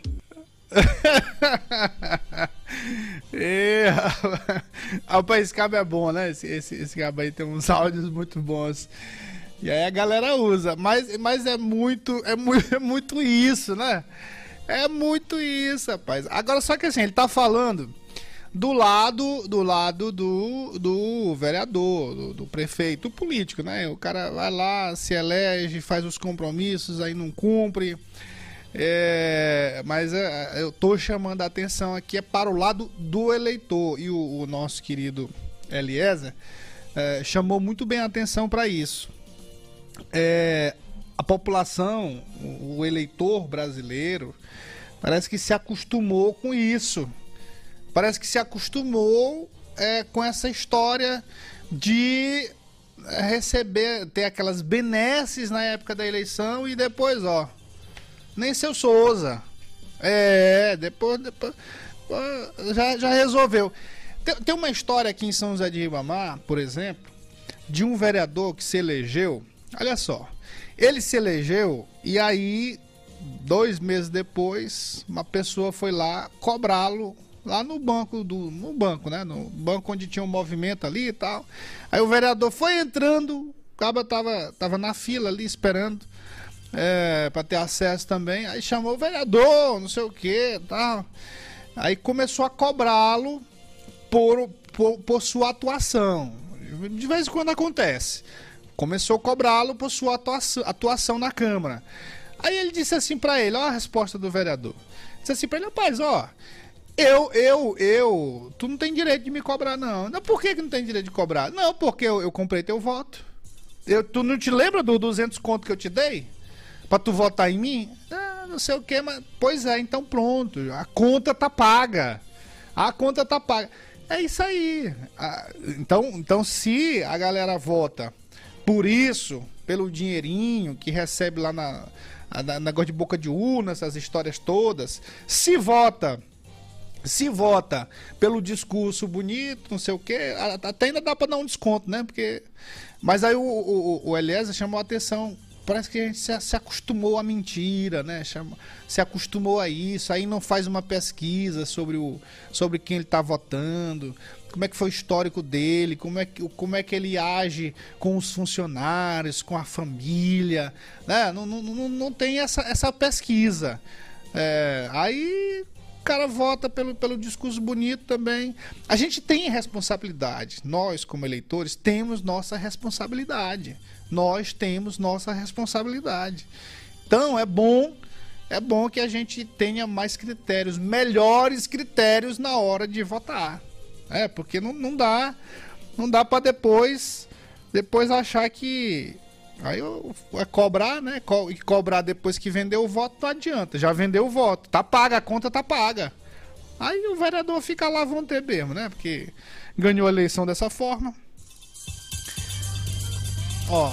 e, 3.34 3.86
rapaz, 5.08 5.44
esse 5.44 5.54
cabo 5.54 5.78
é 5.78 5.84
bom, 5.84 6.12
né? 6.12 6.30
Esse, 6.30 6.48
esse, 6.48 6.76
esse 6.76 6.98
cabo 6.98 7.22
aí 7.22 7.32
tem 7.32 7.46
uns 7.46 7.70
áudios 7.70 8.10
muito 8.10 8.40
bons. 8.42 8.90
E 9.62 9.72
aí 9.72 9.86
a 9.86 9.90
galera 9.90 10.36
usa. 10.36 10.76
Mas, 10.76 11.18
mas 11.18 11.46
é 11.46 11.58
muito, 11.58 12.22
é 12.26 12.36
muito, 12.36 12.74
é 12.76 12.80
muito 12.80 13.22
isso, 13.22 13.76
né? 13.76 14.04
É 14.68 14.88
muito 14.88 15.40
isso, 15.40 15.92
rapaz. 15.92 16.28
Agora, 16.30 16.60
só 16.62 16.78
que 16.78 16.86
assim, 16.86 17.02
ele 17.02 17.12
tá 17.12 17.28
falando 17.28 17.94
do 18.54 18.74
lado 18.74 19.48
do 19.48 19.62
lado 19.62 20.12
do, 20.12 20.78
do 20.80 21.36
vereador, 21.36 22.16
do, 22.16 22.34
do, 22.34 22.48
prefeito 22.48 23.10
político, 23.10 23.64
né? 23.64 23.88
O 23.88 23.96
cara 23.96 24.30
vai 24.30 24.52
lá, 24.52 24.96
se 24.96 25.14
elege, 25.14 25.80
faz 25.80 26.04
os 26.04 26.18
compromissos, 26.18 27.00
aí 27.00 27.14
não 27.14 27.32
cumpre. 27.32 27.98
É, 28.74 29.82
mas 29.86 30.14
é, 30.14 30.62
eu 30.62 30.72
tô 30.72 30.98
chamando 30.98 31.42
a 31.42 31.46
atenção 31.46 31.96
aqui 31.96 32.18
é 32.18 32.22
para 32.22 32.50
o 32.50 32.56
lado 32.56 32.92
do 32.98 33.34
eleitor 33.34 34.00
e 34.00 34.10
o, 34.10 34.42
o 34.42 34.46
nosso 34.46 34.84
querido 34.84 35.30
Eliezer 35.72 36.34
é, 36.96 37.24
chamou 37.24 37.60
muito 37.60 37.86
bem 37.86 38.00
a 38.00 38.06
atenção 38.06 38.50
para 38.50 38.68
isso. 38.68 39.10
É, 40.12 40.76
a 41.18 41.24
população, 41.24 42.24
o, 42.42 42.86
eleitor 42.86 43.48
brasileiro, 43.48 44.36
parece 45.02 45.30
que 45.30 45.38
se 45.38 45.54
acostumou 45.54 46.34
com 46.34 46.54
isso 46.54 47.10
parece 47.98 48.20
que 48.20 48.28
se 48.28 48.38
acostumou 48.38 49.50
é, 49.76 50.04
com 50.04 50.24
essa 50.24 50.48
história 50.48 51.24
de 51.72 52.48
receber, 53.28 54.06
ter 54.06 54.26
aquelas 54.26 54.62
benesses 54.62 55.50
na 55.50 55.64
época 55.64 55.96
da 55.96 56.06
eleição 56.06 56.68
e 56.68 56.76
depois, 56.76 57.24
ó, 57.24 57.50
nem 58.36 58.54
seu 58.54 58.72
Souza. 58.76 59.42
É, 60.00 60.78
depois, 60.78 61.20
depois 61.20 61.56
já, 62.76 63.00
já 63.00 63.10
resolveu. 63.12 63.74
Tem, 64.24 64.36
tem 64.36 64.54
uma 64.54 64.70
história 64.70 65.10
aqui 65.10 65.26
em 65.26 65.32
São 65.32 65.54
José 65.54 65.68
de 65.72 65.80
Ribamar, 65.80 66.38
por 66.46 66.60
exemplo, 66.60 67.12
de 67.68 67.84
um 67.84 67.98
vereador 67.98 68.54
que 68.56 68.64
se 68.64 68.78
elegeu. 68.78 69.44
Olha 69.80 69.98
só, 69.98 70.30
ele 70.78 71.02
se 71.02 71.18
elegeu 71.18 71.88
e 72.04 72.18
aí, 72.18 72.80
dois 73.42 73.80
meses 73.80 74.10
depois, 74.10 75.06
uma 75.08 75.24
pessoa 75.24 75.72
foi 75.72 75.92
lá 75.92 76.30
cobrá-lo 76.40 77.16
lá 77.46 77.64
no 77.64 77.80
banco 77.80 78.24
do 78.24 78.52
no 78.52 78.74
banco, 78.74 79.10
né? 79.10 79.24
No 79.24 79.46
banco 79.50 79.92
onde 79.92 80.08
tinha 80.08 80.24
um 80.24 80.28
movimento 80.28 80.86
ali 80.86 81.08
e 81.08 81.14
tal. 81.14 81.46
Aí 81.92 82.02
o 82.02 82.08
vereador 82.08 82.52
foi 82.52 82.80
entrando, 82.80 83.38
o 83.40 83.56
caba 83.78 84.04
tava 84.04 84.54
tava 84.60 84.78
na 84.78 84.94
fila 84.94 85.30
ali 85.30 85.46
esperando 85.46 86.06
é, 86.74 87.30
para 87.32 87.44
ter 87.44 87.56
acesso 87.56 88.06
também. 88.08 88.46
Aí 88.46 88.62
chamou 88.62 88.94
o 88.94 88.98
vereador, 88.98 89.80
não 89.80 89.90
sei 89.90 90.04
o 90.04 90.12
que, 90.12 90.60
tal. 90.68 91.06
Aí 91.76 91.96
começou 91.96 92.46
a 92.46 92.50
cobrá-lo 92.50 93.42
por, 94.10 94.50
por, 94.74 94.98
por 95.00 95.22
sua 95.22 95.50
atuação. 95.50 96.34
De 96.92 97.08
vez 97.08 97.28
em 97.28 97.32
quando 97.32 97.50
acontece. 97.50 98.24
Começou 98.78 99.16
a 99.16 99.20
cobrá-lo 99.20 99.74
por 99.74 99.90
sua 99.90 100.16
atuação, 100.16 100.64
atuação 100.66 101.18
na 101.18 101.32
Câmara. 101.32 101.84
Aí 102.38 102.56
ele 102.56 102.72
disse 102.72 102.94
assim 102.94 103.18
para 103.18 103.42
ele, 103.42 103.58
ó 103.58 103.66
a 103.66 103.72
resposta 103.72 104.20
do 104.20 104.30
vereador. 104.30 104.76
Disse 105.20 105.32
assim 105.32 105.48
para 105.48 105.58
ele, 105.58 105.66
rapaz, 105.66 106.00
ó, 106.00 106.30
eu, 106.96 107.32
eu, 107.34 107.76
eu, 107.80 108.54
tu 108.56 108.68
não 108.68 108.78
tem 108.78 108.94
direito 108.94 109.24
de 109.24 109.32
me 109.32 109.42
cobrar, 109.42 109.78
não. 109.78 110.10
não 110.10 110.22
por 110.22 110.40
que, 110.40 110.54
que 110.54 110.62
não 110.62 110.70
tem 110.70 110.86
direito 110.86 111.06
de 111.06 111.12
cobrar? 111.12 111.52
Não, 111.52 111.74
porque 111.74 112.06
eu, 112.06 112.22
eu 112.22 112.32
comprei 112.32 112.62
teu 112.62 112.80
voto. 112.80 113.26
Eu, 113.88 114.04
tu 114.04 114.22
não 114.22 114.38
te 114.38 114.52
lembra 114.52 114.84
do 114.84 115.00
200 115.00 115.40
conto 115.40 115.66
que 115.66 115.72
eu 115.72 115.78
te 115.78 115.90
dei? 115.90 116.28
Pra 116.88 117.00
tu 117.00 117.12
votar 117.12 117.52
em 117.52 117.58
mim? 117.58 117.90
Ah, 118.12 118.46
não 118.48 118.60
sei 118.60 118.76
o 118.76 118.82
que, 118.82 119.02
mas. 119.02 119.24
Pois 119.40 119.66
é, 119.66 119.80
então 119.80 120.04
pronto. 120.04 120.60
A 120.74 120.86
conta 120.86 121.34
tá 121.34 121.50
paga. 121.50 122.22
A 122.76 122.92
conta 122.92 123.26
tá 123.26 123.40
paga. 123.40 123.70
É 124.10 124.22
isso 124.22 124.42
aí. 124.44 124.94
Ah, 125.18 125.50
então, 125.78 126.04
então, 126.14 126.44
se 126.44 127.04
a 127.04 127.18
galera 127.18 127.58
vota 127.58 128.14
por 128.68 128.86
isso, 128.86 129.42
pelo 129.66 129.90
dinheirinho 129.90 130.76
que 130.76 130.92
recebe 130.92 131.40
lá 131.40 131.54
na, 131.54 131.88
na 132.44 132.60
negócio 132.60 132.88
de 132.88 132.92
boca 132.92 133.18
de 133.18 133.30
urna, 133.30 133.72
essas 133.72 133.96
histórias 133.96 134.38
todas, 134.38 135.02
se 135.26 135.56
vota 135.56 136.22
se 137.06 137.30
vota 137.30 137.88
pelo 138.20 138.42
discurso 138.42 139.08
bonito, 139.08 139.72
não 139.72 139.80
sei 139.80 139.94
o 139.94 140.00
quê, 140.00 140.36
até 140.62 140.88
ainda 140.88 141.00
dá 141.00 141.16
para 141.16 141.28
dar 141.28 141.38
um 141.38 141.46
desconto, 141.46 141.90
né? 141.90 142.04
Porque... 142.04 142.44
Mas 143.02 143.24
aí 143.24 143.36
o, 143.36 143.42
o, 143.42 144.10
o 144.10 144.18
Eliezer 144.18 144.54
chamou 144.54 144.78
a 144.78 144.82
atenção. 144.82 145.38
Parece 145.66 145.90
que 145.90 146.02
a 146.02 146.08
gente 146.08 146.18
se, 146.18 146.38
se 146.42 146.56
acostumou 146.56 147.18
à 147.18 147.24
mentira, 147.24 148.04
né? 148.04 148.22
Chama, 148.26 148.58
se 148.86 149.00
acostumou 149.00 149.62
a 149.62 149.70
isso, 149.70 150.12
aí 150.12 150.26
não 150.26 150.42
faz 150.42 150.68
uma 150.68 150.82
pesquisa 150.82 151.66
sobre, 151.66 151.96
o, 151.96 152.20
sobre 152.52 152.80
quem 152.80 152.98
ele 152.98 153.06
está 153.06 153.22
votando, 153.22 154.14
como 154.52 154.66
é 154.66 154.68
que 154.68 154.76
foi 154.76 154.88
o 154.88 154.90
histórico 154.90 155.42
dele, 155.42 155.96
como 155.96 156.20
é 156.20 156.26
que, 156.26 156.48
como 156.50 156.76
é 156.76 156.84
que 156.84 156.96
ele 156.96 157.18
age 157.18 157.76
com 158.00 158.18
os 158.18 158.32
funcionários, 158.32 159.42
com 159.42 159.58
a 159.58 159.64
família, 159.64 160.74
né? 161.06 161.32
Não, 161.32 161.46
não, 161.46 161.62
não, 161.62 161.90
não 161.90 162.12
tem 162.12 162.40
essa, 162.40 162.62
essa 162.62 162.92
pesquisa. 162.92 163.80
É, 164.34 164.90
aí 164.92 165.66
cara 166.08 166.26
vota 166.26 166.70
pelo, 166.70 166.96
pelo 166.96 167.18
discurso 167.18 167.60
bonito 167.60 168.06
também. 168.06 168.56
A 168.88 168.96
gente 168.96 169.20
tem 169.20 169.50
responsabilidade. 169.50 170.60
Nós, 170.64 171.04
como 171.04 171.26
eleitores, 171.26 171.76
temos 171.76 172.22
nossa 172.22 172.56
responsabilidade. 172.56 173.76
Nós 174.10 174.54
temos 174.54 174.98
nossa 174.98 175.34
responsabilidade. 175.34 176.48
Então, 177.06 177.38
é 177.38 177.46
bom 177.46 177.94
é 178.50 178.62
bom 178.62 178.90
que 178.90 179.02
a 179.02 179.10
gente 179.10 179.44
tenha 179.44 179.86
mais 179.86 180.16
critérios, 180.16 180.78
melhores 180.78 181.68
critérios 181.68 182.38
na 182.38 182.58
hora 182.58 182.88
de 182.88 183.04
votar. 183.04 183.62
É, 184.10 184.28
porque 184.28 184.62
não, 184.62 184.74
não 184.74 184.96
dá 184.96 185.36
não 185.98 186.10
dá 186.10 186.24
para 186.24 186.40
depois 186.40 187.28
depois 187.74 188.10
achar 188.10 188.50
que 188.50 189.16
Aí 189.64 189.80
é 190.34 190.46
cobrar, 190.46 191.02
né? 191.02 191.22
E 191.50 191.58
cobrar 191.58 192.02
depois 192.02 192.38
que 192.38 192.50
vendeu 192.50 192.84
o 192.84 192.88
voto 192.88 193.16
não 193.22 193.30
adianta. 193.30 193.78
Já 193.80 193.92
vendeu 193.92 194.28
o 194.28 194.30
voto. 194.30 194.70
Tá 194.70 194.84
paga, 194.84 195.18
a 195.18 195.22
conta 195.22 195.50
tá 195.50 195.64
paga. 195.64 196.14
Aí 196.80 197.08
o 197.08 197.16
vereador 197.16 197.60
fica 197.62 197.90
lá 197.90 198.06
vão 198.06 198.24
ter 198.24 198.42
mesmo, 198.44 198.74
né? 198.74 198.88
Porque 198.90 199.30
ganhou 199.76 200.08
a 200.08 200.12
eleição 200.12 200.46
dessa 200.46 200.70
forma. 200.70 201.14
Ó. 203.70 203.92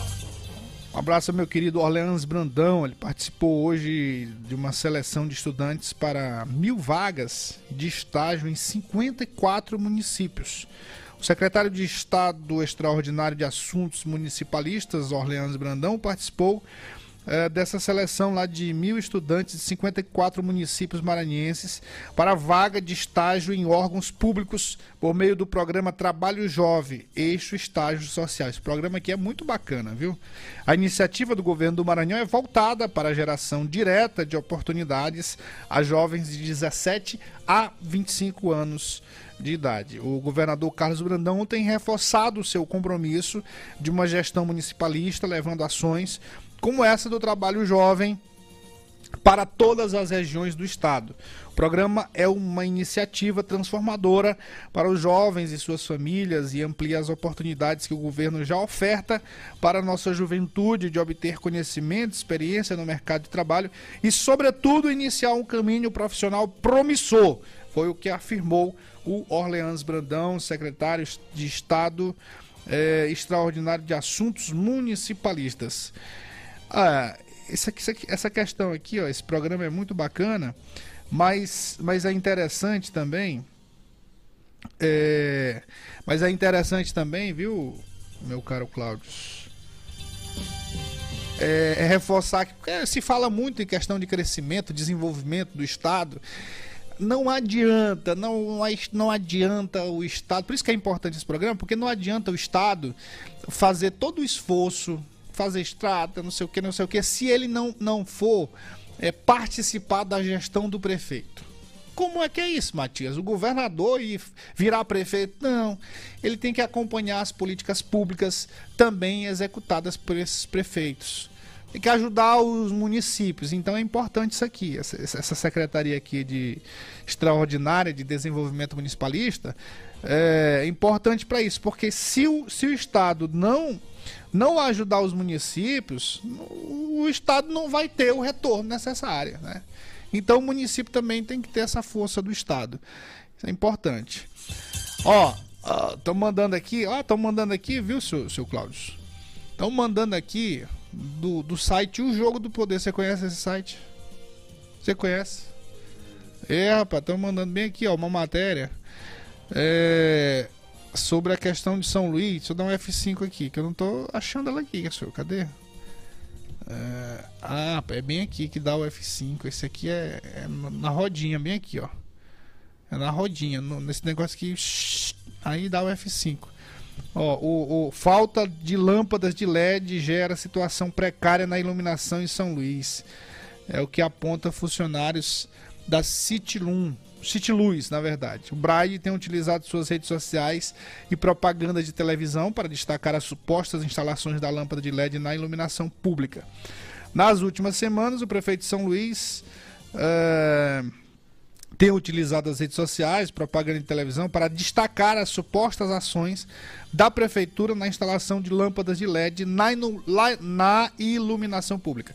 Um 0.94 0.98
abraço 1.00 1.32
ao 1.32 1.36
meu 1.36 1.44
querido 1.44 1.80
Orleans 1.80 2.24
Brandão. 2.24 2.86
Ele 2.86 2.94
participou 2.94 3.64
hoje 3.64 4.32
de 4.46 4.54
uma 4.54 4.70
seleção 4.70 5.26
de 5.26 5.34
estudantes 5.34 5.92
para 5.92 6.46
mil 6.46 6.78
vagas 6.78 7.58
de 7.68 7.88
estágio 7.88 8.48
em 8.48 8.54
54 8.54 9.76
municípios. 9.76 10.68
O 11.18 11.24
secretário 11.24 11.68
de 11.68 11.82
Estado 11.82 12.62
Extraordinário 12.62 13.36
de 13.36 13.44
Assuntos 13.44 14.04
Municipalistas, 14.04 15.10
Orleans 15.10 15.56
Brandão, 15.56 15.98
participou 15.98 16.62
é, 17.26 17.48
dessa 17.48 17.80
seleção 17.80 18.34
lá 18.34 18.46
de 18.46 18.72
mil 18.72 18.98
estudantes 18.98 19.54
de 19.54 19.60
54 19.60 20.42
municípios 20.42 21.00
maranhenses 21.00 21.82
para 22.14 22.34
vaga 22.34 22.80
de 22.80 22.92
estágio 22.92 23.54
em 23.54 23.66
órgãos 23.66 24.10
públicos 24.10 24.78
por 25.00 25.14
meio 25.14 25.34
do 25.34 25.46
programa 25.46 25.92
Trabalho 25.92 26.48
Jovem, 26.48 27.06
Eixo 27.14 27.56
Estágios 27.56 28.10
Sociais. 28.10 28.54
Esse 28.54 28.60
programa 28.60 28.98
aqui 28.98 29.12
é 29.12 29.16
muito 29.16 29.44
bacana, 29.44 29.94
viu? 29.94 30.18
A 30.66 30.74
iniciativa 30.74 31.34
do 31.34 31.42
governo 31.42 31.76
do 31.76 31.84
Maranhão 31.84 32.18
é 32.18 32.24
voltada 32.24 32.88
para 32.88 33.08
a 33.08 33.14
geração 33.14 33.66
direta 33.66 34.24
de 34.24 34.36
oportunidades 34.36 35.38
a 35.68 35.82
jovens 35.82 36.28
de 36.28 36.38
17 36.38 37.18
a 37.46 37.70
25 37.80 38.52
anos 38.52 39.02
de 39.38 39.52
idade. 39.52 39.98
O 39.98 40.20
governador 40.20 40.70
Carlos 40.72 41.02
Brandão 41.02 41.44
tem 41.44 41.64
reforçado 41.64 42.40
o 42.40 42.44
seu 42.44 42.64
compromisso 42.64 43.42
de 43.80 43.90
uma 43.90 44.06
gestão 44.06 44.46
municipalista, 44.46 45.26
levando 45.26 45.64
ações 45.64 46.20
como 46.64 46.82
essa 46.82 47.10
do 47.10 47.20
trabalho 47.20 47.66
jovem 47.66 48.18
para 49.22 49.44
todas 49.44 49.92
as 49.92 50.08
regiões 50.08 50.54
do 50.54 50.64
estado. 50.64 51.14
O 51.52 51.54
programa 51.54 52.08
é 52.14 52.26
uma 52.26 52.64
iniciativa 52.64 53.42
transformadora 53.42 54.34
para 54.72 54.88
os 54.88 54.98
jovens 54.98 55.52
e 55.52 55.58
suas 55.58 55.84
famílias 55.84 56.54
e 56.54 56.62
amplia 56.62 56.98
as 56.98 57.10
oportunidades 57.10 57.86
que 57.86 57.92
o 57.92 57.98
governo 57.98 58.42
já 58.42 58.56
oferta 58.56 59.20
para 59.60 59.80
a 59.80 59.82
nossa 59.82 60.14
juventude 60.14 60.88
de 60.88 60.98
obter 60.98 61.38
conhecimento, 61.38 62.14
experiência 62.14 62.74
no 62.78 62.86
mercado 62.86 63.24
de 63.24 63.28
trabalho 63.28 63.70
e, 64.02 64.10
sobretudo, 64.10 64.90
iniciar 64.90 65.34
um 65.34 65.44
caminho 65.44 65.90
profissional 65.90 66.48
promissor. 66.48 67.40
Foi 67.74 67.88
o 67.88 67.94
que 67.94 68.08
afirmou 68.08 68.74
o 69.04 69.26
Orleans 69.28 69.82
Brandão, 69.82 70.40
secretário 70.40 71.06
de 71.34 71.44
Estado 71.44 72.16
é, 72.66 73.06
extraordinário 73.10 73.84
de 73.84 73.92
Assuntos 73.92 74.50
Municipalistas. 74.50 75.92
Ah, 76.76 77.16
essa, 77.48 77.72
essa 78.08 78.28
questão 78.28 78.72
aqui, 78.72 78.98
ó, 78.98 79.06
esse 79.06 79.22
programa 79.22 79.64
é 79.64 79.70
muito 79.70 79.94
bacana, 79.94 80.54
mas, 81.08 81.76
mas 81.80 82.04
é 82.04 82.10
interessante 82.10 82.90
também. 82.90 83.44
É, 84.80 85.62
mas 86.04 86.20
é 86.20 86.28
interessante 86.30 86.92
também, 86.92 87.32
viu, 87.32 87.78
meu 88.22 88.42
caro 88.42 88.66
Cláudio? 88.66 89.08
É, 91.38 91.76
é 91.78 91.86
reforçar 91.86 92.46
que 92.46 92.68
é, 92.68 92.84
se 92.84 93.00
fala 93.00 93.30
muito 93.30 93.62
em 93.62 93.66
questão 93.66 93.98
de 93.98 94.06
crescimento, 94.06 94.72
desenvolvimento 94.72 95.50
do 95.54 95.62
Estado. 95.62 96.20
Não 96.98 97.30
adianta, 97.30 98.16
não, 98.16 98.60
não 98.92 99.10
adianta 99.12 99.84
o 99.84 100.02
Estado. 100.02 100.44
Por 100.44 100.54
isso 100.54 100.64
que 100.64 100.72
é 100.72 100.74
importante 100.74 101.16
esse 101.16 101.26
programa, 101.26 101.54
porque 101.54 101.76
não 101.76 101.86
adianta 101.86 102.32
o 102.32 102.34
Estado 102.34 102.94
fazer 103.48 103.92
todo 103.92 104.20
o 104.20 104.24
esforço 104.24 105.00
fazer 105.34 105.60
estrada, 105.60 106.22
não 106.22 106.30
sei 106.30 106.46
o 106.46 106.48
que, 106.48 106.62
não 106.62 106.72
sei 106.72 106.84
o 106.84 106.88
que, 106.88 107.02
se 107.02 107.26
ele 107.26 107.48
não, 107.48 107.74
não 107.78 108.04
for 108.04 108.48
é, 108.98 109.12
participar 109.12 110.04
da 110.04 110.22
gestão 110.22 110.70
do 110.70 110.80
prefeito. 110.80 111.44
Como 111.94 112.22
é 112.22 112.28
que 112.28 112.40
é 112.40 112.48
isso, 112.48 112.76
Matias? 112.76 113.16
O 113.16 113.22
governador 113.22 114.00
e 114.00 114.20
virar 114.56 114.84
prefeito? 114.84 115.36
Não. 115.40 115.78
Ele 116.22 116.36
tem 116.36 116.52
que 116.52 116.60
acompanhar 116.60 117.20
as 117.20 117.30
políticas 117.30 117.80
públicas 117.80 118.48
também 118.76 119.26
executadas 119.26 119.96
por 119.96 120.16
esses 120.16 120.44
prefeitos. 120.44 121.30
Tem 121.70 121.80
que 121.80 121.88
ajudar 121.88 122.40
os 122.40 122.72
municípios. 122.72 123.52
Então 123.52 123.76
é 123.76 123.80
importante 123.80 124.32
isso 124.32 124.44
aqui. 124.44 124.76
Essa, 124.76 125.00
essa 125.00 125.34
secretaria 125.34 125.96
aqui 125.96 126.24
de 126.24 126.58
extraordinária 127.06 127.92
de 127.92 128.02
desenvolvimento 128.02 128.74
municipalista 128.74 129.56
é 130.02 130.64
importante 130.66 131.24
para 131.24 131.42
isso. 131.42 131.60
Porque 131.60 131.92
se 131.92 132.26
o, 132.26 132.48
se 132.50 132.66
o 132.66 132.72
Estado 132.72 133.30
não 133.32 133.80
não 134.32 134.58
ajudar 134.58 135.00
os 135.00 135.12
municípios, 135.12 136.20
o 136.24 137.08
Estado 137.08 137.48
não 137.48 137.68
vai 137.68 137.88
ter 137.88 138.12
o 138.12 138.20
retorno 138.20 138.68
necessário. 138.68 139.38
Né? 139.40 139.62
Então 140.12 140.38
o 140.38 140.42
município 140.42 140.92
também 140.92 141.22
tem 141.22 141.40
que 141.40 141.48
ter 141.48 141.60
essa 141.60 141.82
força 141.82 142.20
do 142.20 142.30
Estado. 142.30 142.80
Isso 143.36 143.46
é 143.46 143.50
importante. 143.50 144.28
Ó, 145.04 145.34
estão 145.94 146.14
mandando 146.14 146.56
aqui, 146.56 146.86
ó, 146.86 147.00
estão 147.00 147.16
mandando 147.16 147.52
aqui, 147.52 147.80
viu, 147.80 148.00
seu, 148.00 148.28
seu 148.28 148.46
Cláudio? 148.46 148.94
Estão 149.50 149.70
mandando 149.70 150.14
aqui 150.14 150.66
do, 150.92 151.42
do 151.42 151.56
site 151.56 152.02
O 152.02 152.14
Jogo 152.14 152.38
do 152.38 152.50
Poder. 152.50 152.80
Você 152.80 152.92
conhece 152.92 153.26
esse 153.26 153.36
site? 153.36 153.78
Você 154.82 154.94
conhece? 154.94 155.42
É, 156.48 156.74
rapaz, 156.74 157.00
estão 157.00 157.16
mandando 157.16 157.52
bem 157.52 157.64
aqui, 157.64 157.86
ó, 157.86 157.94
uma 157.94 158.08
matéria. 158.08 158.70
É, 159.54 160.48
sobre 160.94 161.32
a 161.32 161.36
questão 161.36 161.78
de 161.78 161.86
São 161.86 162.10
Luís, 162.10 162.38
deixa 162.38 162.52
eu 162.52 162.56
dar 162.56 162.64
um 162.64 162.68
F5 162.68 163.26
aqui, 163.26 163.50
que 163.50 163.58
eu 163.58 163.64
não 163.64 163.72
tô 163.72 164.08
achando 164.12 164.50
ela 164.50 164.60
aqui, 164.60 164.88
senhor. 164.90 165.12
Cadê? 165.12 165.46
É, 166.66 167.24
ah, 167.42 167.84
é 167.88 168.00
bem 168.00 168.22
aqui 168.22 168.48
que 168.48 168.58
dá 168.58 168.76
o 168.76 168.80
F5. 168.80 169.46
Esse 169.46 169.66
aqui 169.66 169.88
é, 169.88 170.20
é, 170.24 170.48
na 170.48 170.88
rodinha, 170.88 171.38
bem 171.38 171.54
aqui, 171.54 171.78
ó. 171.80 171.88
É 172.90 172.96
na 172.96 173.10
rodinha, 173.10 173.60
no, 173.60 173.80
nesse 173.80 174.04
negócio 174.04 174.36
aqui. 174.36 174.54
Aí 175.44 175.68
dá 175.68 175.82
o 175.82 175.86
F5. 175.86 176.38
Ó, 177.14 177.36
o, 177.36 177.88
o, 177.88 177.90
falta 177.90 178.46
de 178.46 178.76
lâmpadas 178.76 179.34
de 179.34 179.46
LED 179.46 180.00
gera 180.00 180.36
situação 180.36 180.90
precária 180.90 181.46
na 181.46 181.58
iluminação 181.58 182.22
em 182.22 182.26
São 182.26 182.54
Luís. 182.54 183.04
É 183.68 183.80
o 183.80 183.88
que 183.88 184.02
aponta 184.02 184.52
funcionários 184.52 185.48
da 185.86 186.02
Citilum. 186.02 186.94
City 187.30 187.52
Luz, 187.52 187.90
na 187.90 188.00
verdade. 188.00 188.52
O 188.52 188.56
Braille 188.56 188.98
tem 188.98 189.12
utilizado 189.12 189.66
suas 189.66 189.88
redes 189.88 190.08
sociais 190.08 190.74
e 191.10 191.16
propaganda 191.16 191.82
de 191.82 191.92
televisão 191.92 192.52
para 192.52 192.68
destacar 192.68 193.14
as 193.14 193.24
supostas 193.24 193.84
instalações 193.84 194.40
da 194.40 194.50
lâmpada 194.50 194.80
de 194.80 194.90
LED 194.90 195.18
na 195.18 195.34
iluminação 195.34 195.88
pública. 195.88 196.44
Nas 197.14 197.40
últimas 197.40 197.76
semanas, 197.76 198.22
o 198.22 198.26
prefeito 198.26 198.60
de 198.60 198.66
São 198.66 198.84
Luís 198.84 199.44
uh, 199.94 201.03
tem 201.76 201.90
utilizado 201.90 202.48
as 202.48 202.60
redes 202.60 202.76
sociais, 202.76 203.30
propaganda 203.30 203.78
de 203.78 203.84
televisão, 203.84 204.28
para 204.28 204.48
destacar 204.48 205.16
as 205.18 205.28
supostas 205.28 205.90
ações 205.90 206.46
da 206.92 207.10
prefeitura 207.10 207.74
na 207.74 207.88
instalação 207.88 208.40
de 208.40 208.50
lâmpadas 208.50 208.98
de 208.98 209.06
LED 209.06 209.44
na, 209.44 209.66
na 210.40 210.92
iluminação 210.98 211.78
pública. 211.78 212.14